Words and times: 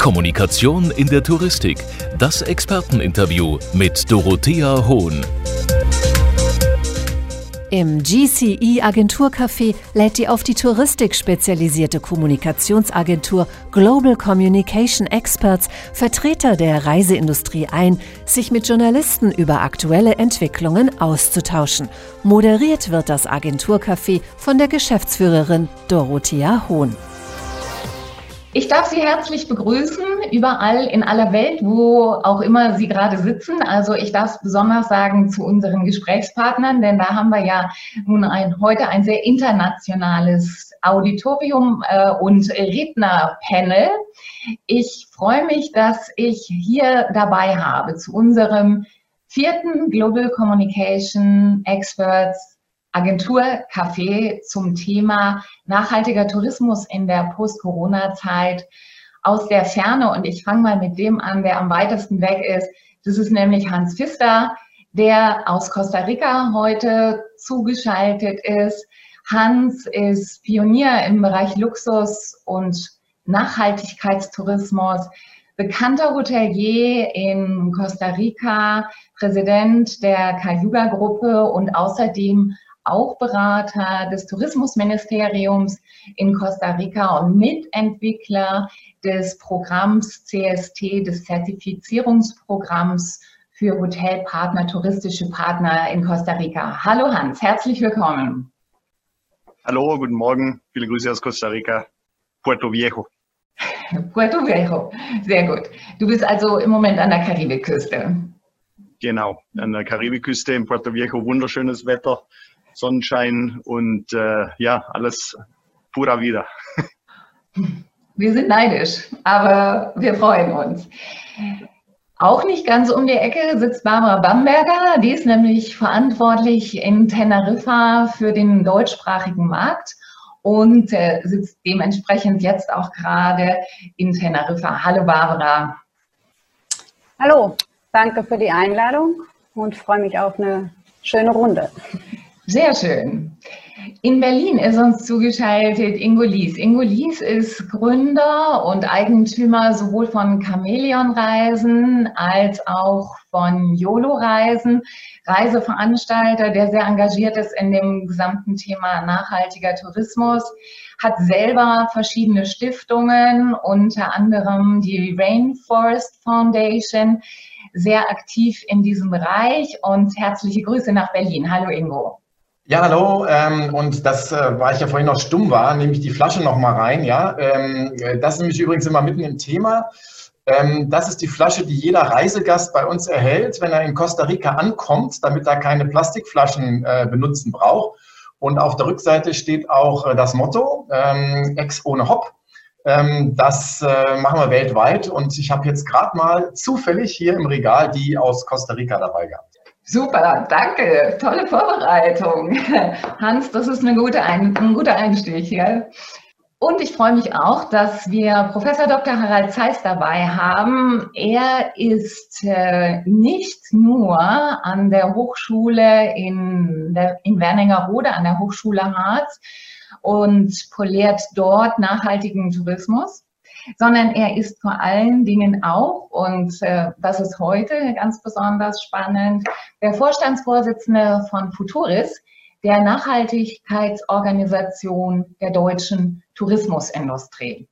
Kommunikation 0.00 0.90
in 0.92 1.08
der 1.08 1.22
Touristik. 1.22 1.76
Das 2.18 2.40
Experteninterview 2.40 3.58
mit 3.74 4.10
Dorothea 4.10 4.88
Hohn. 4.88 5.26
Im 7.68 8.02
GCE 8.02 8.82
Agenturcafé 8.82 9.74
lädt 9.92 10.16
die 10.16 10.26
auf 10.26 10.42
die 10.42 10.54
Touristik 10.54 11.14
spezialisierte 11.14 12.00
Kommunikationsagentur 12.00 13.46
Global 13.72 14.16
Communication 14.16 15.06
Experts 15.06 15.68
Vertreter 15.92 16.56
der 16.56 16.86
Reiseindustrie 16.86 17.68
ein, 17.70 18.00
sich 18.24 18.50
mit 18.50 18.66
Journalisten 18.66 19.30
über 19.30 19.60
aktuelle 19.60 20.14
Entwicklungen 20.14 20.98
auszutauschen. 20.98 21.90
Moderiert 22.22 22.90
wird 22.90 23.10
das 23.10 23.28
Agenturcafé 23.28 24.22
von 24.38 24.56
der 24.56 24.68
Geschäftsführerin 24.68 25.68
Dorothea 25.88 26.64
Hohn. 26.70 26.96
Ich 28.52 28.66
darf 28.66 28.86
Sie 28.86 29.00
herzlich 29.00 29.46
begrüßen, 29.46 30.04
überall 30.32 30.86
in 30.86 31.04
aller 31.04 31.32
Welt, 31.32 31.60
wo 31.62 32.14
auch 32.14 32.40
immer 32.40 32.74
Sie 32.74 32.88
gerade 32.88 33.16
sitzen. 33.18 33.62
Also 33.62 33.94
ich 33.94 34.10
darf 34.10 34.34
es 34.34 34.40
besonders 34.42 34.88
sagen 34.88 35.30
zu 35.30 35.44
unseren 35.44 35.84
Gesprächspartnern, 35.84 36.82
denn 36.82 36.98
da 36.98 37.10
haben 37.10 37.28
wir 37.28 37.44
ja 37.46 37.70
nun 38.06 38.24
ein, 38.24 38.60
heute 38.60 38.88
ein 38.88 39.04
sehr 39.04 39.24
internationales 39.24 40.72
Auditorium 40.82 41.84
äh, 41.88 42.10
und 42.10 42.50
Rednerpanel. 42.50 43.88
Ich 44.66 45.06
freue 45.12 45.46
mich, 45.46 45.70
dass 45.70 46.10
ich 46.16 46.48
hier 46.48 47.08
dabei 47.14 47.56
habe 47.56 47.94
zu 47.94 48.12
unserem 48.12 48.84
vierten 49.28 49.90
Global 49.90 50.28
Communication 50.30 51.62
Experts 51.66 52.58
Agenturcafé 52.92 54.40
zum 54.42 54.74
Thema 54.74 55.44
nachhaltiger 55.66 56.26
Tourismus 56.26 56.86
in 56.90 57.06
der 57.06 57.32
Post-Corona-Zeit 57.36 58.66
aus 59.22 59.48
der 59.48 59.64
Ferne. 59.64 60.10
Und 60.10 60.24
ich 60.24 60.44
fange 60.44 60.62
mal 60.62 60.78
mit 60.78 60.98
dem 60.98 61.20
an, 61.20 61.42
der 61.42 61.60
am 61.60 61.70
weitesten 61.70 62.20
weg 62.20 62.44
ist. 62.44 62.68
Das 63.04 63.18
ist 63.18 63.30
nämlich 63.30 63.70
Hans 63.70 63.96
Pfister, 63.96 64.54
der 64.92 65.48
aus 65.48 65.70
Costa 65.70 66.00
Rica 66.00 66.52
heute 66.54 67.24
zugeschaltet 67.38 68.40
ist. 68.42 68.86
Hans 69.30 69.86
ist 69.86 70.42
Pionier 70.42 71.04
im 71.06 71.22
Bereich 71.22 71.56
Luxus 71.56 72.42
und 72.44 72.90
Nachhaltigkeitstourismus, 73.26 75.08
bekannter 75.56 76.14
Hotelier 76.14 77.14
in 77.14 77.72
Costa 77.72 78.06
Rica, 78.06 78.88
Präsident 79.18 80.02
der 80.02 80.34
Cayuga-Gruppe 80.42 81.44
und 81.44 81.70
außerdem 81.76 82.56
auch 82.84 83.18
Berater 83.18 84.08
des 84.10 84.26
Tourismusministeriums 84.26 85.80
in 86.16 86.34
Costa 86.34 86.72
Rica 86.72 87.18
und 87.18 87.36
Mitentwickler 87.36 88.68
des 89.04 89.38
Programms 89.38 90.24
CST, 90.24 91.06
des 91.06 91.24
Zertifizierungsprogramms 91.24 93.20
für 93.52 93.78
Hotelpartner, 93.78 94.66
touristische 94.66 95.28
Partner 95.28 95.90
in 95.90 96.04
Costa 96.04 96.32
Rica. 96.32 96.82
Hallo 96.82 97.12
Hans, 97.12 97.42
herzlich 97.42 97.80
willkommen. 97.80 98.50
Hallo, 99.66 99.98
guten 99.98 100.14
Morgen. 100.14 100.62
Viele 100.72 100.86
Grüße 100.86 101.10
aus 101.10 101.20
Costa 101.20 101.48
Rica, 101.48 101.86
Puerto 102.42 102.72
Viejo. 102.72 103.06
Puerto 104.14 104.46
Viejo, 104.46 104.90
sehr 105.22 105.46
gut. 105.46 105.68
Du 105.98 106.06
bist 106.06 106.24
also 106.24 106.58
im 106.58 106.70
Moment 106.70 106.98
an 106.98 107.10
der 107.10 107.20
Karibikküste. 107.20 108.16
Genau, 109.00 109.42
an 109.58 109.72
der 109.72 109.84
Karibikküste 109.84 110.54
in 110.54 110.64
Puerto 110.64 110.94
Viejo, 110.94 111.24
wunderschönes 111.24 111.84
Wetter. 111.84 112.22
Sonnenschein 112.80 113.60
und 113.64 114.12
äh, 114.12 114.46
ja, 114.58 114.84
alles 114.88 115.36
pura 115.92 116.20
wieder. 116.20 116.46
Wir 118.16 118.32
sind 118.32 118.48
neidisch, 118.48 119.08
aber 119.24 119.94
wir 119.96 120.14
freuen 120.14 120.52
uns. 120.52 120.88
Auch 122.18 122.44
nicht 122.44 122.66
ganz 122.66 122.90
um 122.90 123.06
die 123.06 123.14
Ecke 123.14 123.58
sitzt 123.58 123.82
Barbara 123.82 124.18
Bamberger. 124.20 125.00
Die 125.00 125.12
ist 125.12 125.24
nämlich 125.24 125.74
verantwortlich 125.74 126.82
in 126.82 127.08
Teneriffa 127.08 128.08
für 128.08 128.32
den 128.32 128.62
deutschsprachigen 128.62 129.46
Markt 129.46 129.94
und 130.42 130.92
äh, 130.92 131.22
sitzt 131.24 131.58
dementsprechend 131.64 132.42
jetzt 132.42 132.70
auch 132.70 132.92
gerade 132.92 133.56
in 133.96 134.12
Teneriffa. 134.12 134.84
Hallo 134.84 135.04
Barbara. 135.04 135.76
Hallo, 137.18 137.56
danke 137.92 138.22
für 138.22 138.36
die 138.36 138.50
Einladung 138.50 139.22
und 139.54 139.74
freue 139.74 140.00
mich 140.00 140.18
auf 140.18 140.38
eine 140.38 140.70
schöne 141.02 141.30
Runde. 141.30 141.70
Sehr 142.50 142.74
schön. 142.74 143.38
In 144.02 144.18
Berlin 144.18 144.58
ist 144.58 144.76
uns 144.76 145.06
zugeschaltet 145.06 145.96
Ingo 146.00 146.22
Lies. 146.22 146.58
Ingo 146.58 146.80
Lies 146.80 147.20
ist 147.20 147.70
Gründer 147.70 148.64
und 148.66 148.92
Eigentümer 148.92 149.72
sowohl 149.72 150.08
von 150.08 150.42
Chamäleon 150.42 151.12
Reisen 151.12 152.08
als 152.16 152.60
auch 152.66 153.14
von 153.30 153.76
YOLO 153.76 154.14
Reisen, 154.16 154.82
Reiseveranstalter, 155.26 156.50
der 156.50 156.72
sehr 156.72 156.84
engagiert 156.84 157.36
ist 157.36 157.52
in 157.56 157.70
dem 157.70 158.08
gesamten 158.08 158.56
Thema 158.56 159.02
nachhaltiger 159.02 159.76
Tourismus, 159.76 160.42
hat 161.00 161.18
selber 161.18 161.88
verschiedene 161.92 162.46
Stiftungen, 162.46 163.54
unter 163.62 164.12
anderem 164.12 164.80
die 164.80 165.16
Rainforest 165.16 166.20
Foundation, 166.24 167.22
sehr 167.74 168.10
aktiv 168.10 168.64
in 168.66 168.82
diesem 168.82 169.08
Bereich 169.08 169.78
und 169.82 170.12
herzliche 170.18 170.62
Grüße 170.62 170.92
nach 170.92 171.12
Berlin. 171.12 171.48
Hallo 171.48 171.70
Ingo. 171.70 172.19
Ja, 172.70 172.82
hallo. 172.82 173.26
Ähm, 173.28 173.74
und 173.74 174.06
das 174.06 174.30
äh, 174.30 174.60
war 174.60 174.72
ich 174.72 174.78
ja 174.78 174.86
vorhin 174.86 175.06
noch 175.06 175.18
stumm 175.18 175.50
war, 175.50 175.74
nehme 175.74 175.90
ich 175.90 175.98
die 175.98 176.10
Flasche 176.10 176.40
noch 176.40 176.56
mal 176.56 176.74
rein. 176.74 177.02
Ja, 177.02 177.36
ähm, 177.36 177.96
das 178.20 178.34
ist 178.34 178.40
nämlich 178.42 178.60
übrigens 178.60 178.86
immer 178.86 179.02
mitten 179.02 179.24
im 179.24 179.38
Thema. 179.38 179.90
Ähm, 180.46 180.88
das 180.88 181.08
ist 181.08 181.20
die 181.20 181.26
Flasche, 181.26 181.66
die 181.66 181.74
jeder 181.74 182.02
Reisegast 182.02 182.72
bei 182.72 182.86
uns 182.86 183.08
erhält, 183.08 183.60
wenn 183.60 183.72
er 183.72 183.82
in 183.82 183.96
Costa 183.96 184.22
Rica 184.22 184.50
ankommt, 184.50 185.16
damit 185.24 185.48
er 185.48 185.56
keine 185.56 185.84
Plastikflaschen 185.84 186.84
äh, 186.84 187.08
benutzen 187.10 187.50
braucht. 187.50 187.98
Und 188.38 188.60
auf 188.60 188.76
der 188.76 188.86
Rückseite 188.86 189.34
steht 189.34 189.68
auch 189.68 190.06
äh, 190.06 190.14
das 190.14 190.34
Motto, 190.34 190.86
ähm, 190.92 191.56
Ex 191.56 191.84
ohne 191.84 192.08
Hop. 192.08 192.32
Ähm, 192.84 193.34
das 193.34 193.82
äh, 193.82 194.16
machen 194.20 194.38
wir 194.38 194.50
weltweit. 194.50 195.08
Und 195.08 195.36
ich 195.36 195.50
habe 195.50 195.66
jetzt 195.66 195.88
gerade 195.88 196.16
mal 196.16 196.54
zufällig 196.54 197.16
hier 197.16 197.34
im 197.34 197.46
Regal 197.46 197.90
die 197.90 198.16
aus 198.16 198.46
Costa 198.46 198.74
Rica 198.74 198.96
dabei 199.00 199.26
gehabt. 199.26 199.49
Super, 199.90 200.46
danke. 200.48 201.18
Tolle 201.20 201.48
Vorbereitung. 201.48 202.56
Hans, 203.18 203.50
das 203.50 203.66
ist 203.66 203.84
eine 203.84 203.96
gute 203.96 204.22
ein, 204.22 204.56
ein 204.56 204.72
guter 204.72 204.94
Einstieg 204.94 205.44
hier. 205.44 205.90
Und 206.60 206.80
ich 206.80 206.92
freue 206.92 207.14
mich 207.14 207.34
auch, 207.34 207.70
dass 207.70 208.08
wir 208.08 208.50
Professor 208.52 208.86
Dr. 208.86 209.20
Harald 209.20 209.52
Zeiss 209.52 209.82
dabei 209.82 210.28
haben. 210.28 211.10
Er 211.14 211.72
ist 211.74 212.44
äh, 212.44 213.02
nicht 213.04 213.72
nur 213.72 214.20
an 214.20 214.90
der 214.90 215.16
Hochschule 215.16 216.14
in, 216.16 216.94
der, 216.94 217.18
in 217.24 217.40
Wernigerode, 217.40 218.14
an 218.14 218.22
der 218.22 218.38
Hochschule 218.38 218.96
Harz 218.96 219.40
und 220.02 220.54
poliert 220.70 221.20
dort 221.34 221.80
nachhaltigen 221.80 222.52
Tourismus, 222.52 223.24
sondern 223.78 224.10
er 224.12 224.36
ist 224.36 224.60
vor 224.60 224.80
allen 224.80 225.24
Dingen 225.24 225.62
auch, 225.62 226.10
und 226.10 226.60
äh, 226.62 226.90
das 226.98 227.20
ist 227.20 227.38
heute 227.38 227.94
ganz 227.94 228.20
besonders 228.22 228.82
spannend, 228.82 229.46
der 229.82 229.94
Vorstandsvorsitzende 229.94 231.24
von 231.30 231.52
Futuris, 231.52 232.20
der 232.62 232.82
Nachhaltigkeitsorganisation 232.82 235.34
der 235.40 235.50
deutschen 235.50 236.22
Tourismusindustrie. 236.34 237.66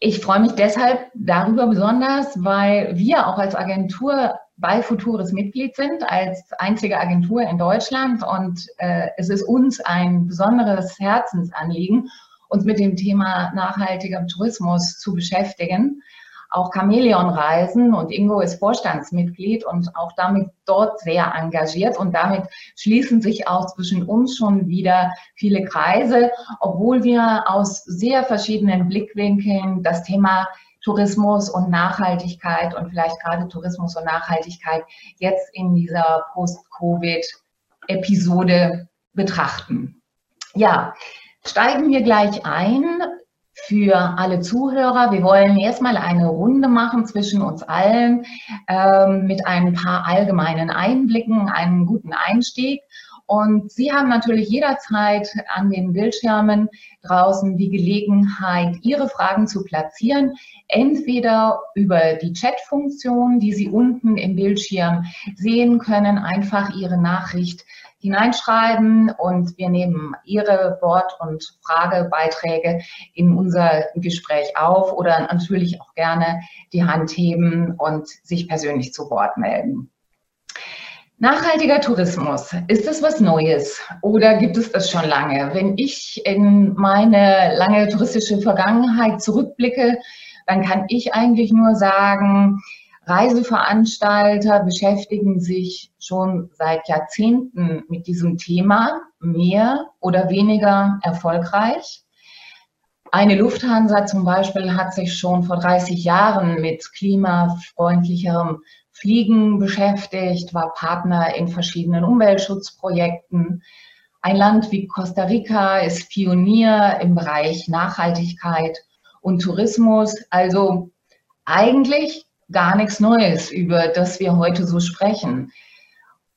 Ich 0.00 0.20
freue 0.20 0.40
mich 0.40 0.52
deshalb 0.52 1.10
darüber 1.14 1.66
besonders, 1.66 2.44
weil 2.44 2.96
wir 2.96 3.26
auch 3.26 3.38
als 3.38 3.56
Agentur 3.56 4.38
bei 4.56 4.82
Futuris 4.82 5.32
Mitglied 5.32 5.74
sind, 5.74 6.08
als 6.08 6.52
einzige 6.58 7.00
Agentur 7.00 7.42
in 7.42 7.58
Deutschland. 7.58 8.24
Und 8.24 8.64
äh, 8.78 9.08
es 9.16 9.28
ist 9.28 9.42
uns 9.42 9.80
ein 9.80 10.26
besonderes 10.26 10.98
Herzensanliegen, 10.98 12.08
uns 12.48 12.64
mit 12.64 12.78
dem 12.78 12.96
Thema 12.96 13.52
nachhaltiger 13.54 14.26
Tourismus 14.26 14.98
zu 14.98 15.14
beschäftigen. 15.14 16.02
Auch 16.50 16.72
Chamäleon 16.72 17.28
Reisen 17.28 17.92
und 17.92 18.10
Ingo 18.10 18.40
ist 18.40 18.58
Vorstandsmitglied 18.58 19.66
und 19.66 19.94
auch 19.94 20.12
damit 20.12 20.48
dort 20.64 20.98
sehr 21.00 21.34
engagiert 21.34 21.98
und 21.98 22.14
damit 22.14 22.44
schließen 22.74 23.20
sich 23.20 23.46
auch 23.46 23.66
zwischen 23.74 24.04
uns 24.04 24.38
schon 24.38 24.66
wieder 24.66 25.12
viele 25.34 25.62
Kreise, 25.64 26.30
obwohl 26.60 27.04
wir 27.04 27.44
aus 27.46 27.84
sehr 27.84 28.24
verschiedenen 28.24 28.88
Blickwinkeln 28.88 29.82
das 29.82 30.04
Thema 30.04 30.48
Tourismus 30.80 31.50
und 31.50 31.68
Nachhaltigkeit 31.68 32.74
und 32.74 32.88
vielleicht 32.88 33.20
gerade 33.20 33.46
Tourismus 33.48 33.94
und 33.94 34.06
Nachhaltigkeit 34.06 34.84
jetzt 35.18 35.50
in 35.52 35.74
dieser 35.74 36.24
Post-Covid-Episode 36.32 38.88
betrachten. 39.12 40.00
Ja, 40.54 40.94
steigen 41.44 41.90
wir 41.90 42.02
gleich 42.02 42.44
ein 42.44 43.02
für 43.66 43.96
alle 43.96 44.40
Zuhörer. 44.40 45.12
Wir 45.12 45.22
wollen 45.22 45.58
erstmal 45.58 45.96
eine 45.96 46.28
Runde 46.28 46.68
machen 46.68 47.06
zwischen 47.06 47.42
uns 47.42 47.62
allen 47.62 48.24
ähm, 48.68 49.26
mit 49.26 49.46
ein 49.46 49.74
paar 49.74 50.06
allgemeinen 50.06 50.70
Einblicken, 50.70 51.48
einem 51.48 51.86
guten 51.86 52.12
Einstieg. 52.12 52.80
Und 53.26 53.70
Sie 53.70 53.92
haben 53.92 54.08
natürlich 54.08 54.48
jederzeit 54.48 55.28
an 55.54 55.68
den 55.68 55.92
Bildschirmen 55.92 56.70
draußen 57.02 57.58
die 57.58 57.68
Gelegenheit, 57.68 58.76
Ihre 58.80 59.06
Fragen 59.10 59.46
zu 59.46 59.64
platzieren, 59.64 60.32
entweder 60.66 61.60
über 61.74 62.14
die 62.14 62.32
Chat-Funktion, 62.32 63.38
die 63.38 63.52
Sie 63.52 63.68
unten 63.68 64.16
im 64.16 64.34
Bildschirm 64.34 65.04
sehen 65.36 65.78
können, 65.78 66.16
einfach 66.16 66.74
Ihre 66.74 66.96
Nachricht 66.96 67.66
hineinschreiben 67.98 69.10
und 69.18 69.56
wir 69.58 69.68
nehmen 69.68 70.14
Ihre 70.24 70.78
Wort- 70.80 71.16
und 71.20 71.56
Fragebeiträge 71.62 72.80
in 73.14 73.36
unser 73.36 73.84
Gespräch 73.94 74.56
auf 74.56 74.92
oder 74.92 75.20
natürlich 75.20 75.80
auch 75.80 75.94
gerne 75.94 76.40
die 76.72 76.84
Hand 76.84 77.10
heben 77.10 77.74
und 77.76 78.08
sich 78.08 78.48
persönlich 78.48 78.92
zu 78.92 79.10
Wort 79.10 79.36
melden. 79.36 79.90
Nachhaltiger 81.20 81.80
Tourismus, 81.80 82.54
ist 82.68 82.86
das 82.86 83.02
was 83.02 83.18
Neues 83.18 83.80
oder 84.02 84.36
gibt 84.36 84.56
es 84.56 84.70
das 84.70 84.88
schon 84.88 85.04
lange? 85.04 85.52
Wenn 85.52 85.76
ich 85.76 86.22
in 86.24 86.74
meine 86.74 87.56
lange 87.56 87.88
touristische 87.88 88.40
Vergangenheit 88.40 89.20
zurückblicke, 89.20 89.98
dann 90.46 90.64
kann 90.64 90.84
ich 90.86 91.14
eigentlich 91.14 91.52
nur 91.52 91.74
sagen, 91.74 92.60
Reiseveranstalter 93.08 94.64
beschäftigen 94.64 95.40
sich 95.40 95.92
schon 95.98 96.50
seit 96.52 96.88
Jahrzehnten 96.88 97.84
mit 97.88 98.06
diesem 98.06 98.36
Thema, 98.36 99.00
mehr 99.20 99.86
oder 100.00 100.28
weniger 100.28 101.00
erfolgreich. 101.02 102.04
Eine 103.10 103.36
Lufthansa 103.36 104.04
zum 104.04 104.24
Beispiel 104.24 104.76
hat 104.76 104.92
sich 104.92 105.16
schon 105.16 105.42
vor 105.42 105.56
30 105.56 106.04
Jahren 106.04 106.60
mit 106.60 106.92
klimafreundlicherem 106.92 108.62
Fliegen 108.92 109.58
beschäftigt, 109.58 110.52
war 110.52 110.74
Partner 110.74 111.34
in 111.34 111.48
verschiedenen 111.48 112.04
Umweltschutzprojekten. 112.04 113.62
Ein 114.20 114.36
Land 114.36 114.70
wie 114.72 114.86
Costa 114.86 115.24
Rica 115.24 115.78
ist 115.78 116.10
Pionier 116.10 116.98
im 117.00 117.14
Bereich 117.14 117.68
Nachhaltigkeit 117.68 118.76
und 119.22 119.40
Tourismus. 119.40 120.16
Also 120.30 120.90
eigentlich 121.44 122.27
gar 122.50 122.76
nichts 122.76 123.00
Neues, 123.00 123.50
über 123.50 123.88
das 123.88 124.20
wir 124.20 124.36
heute 124.36 124.66
so 124.66 124.80
sprechen. 124.80 125.52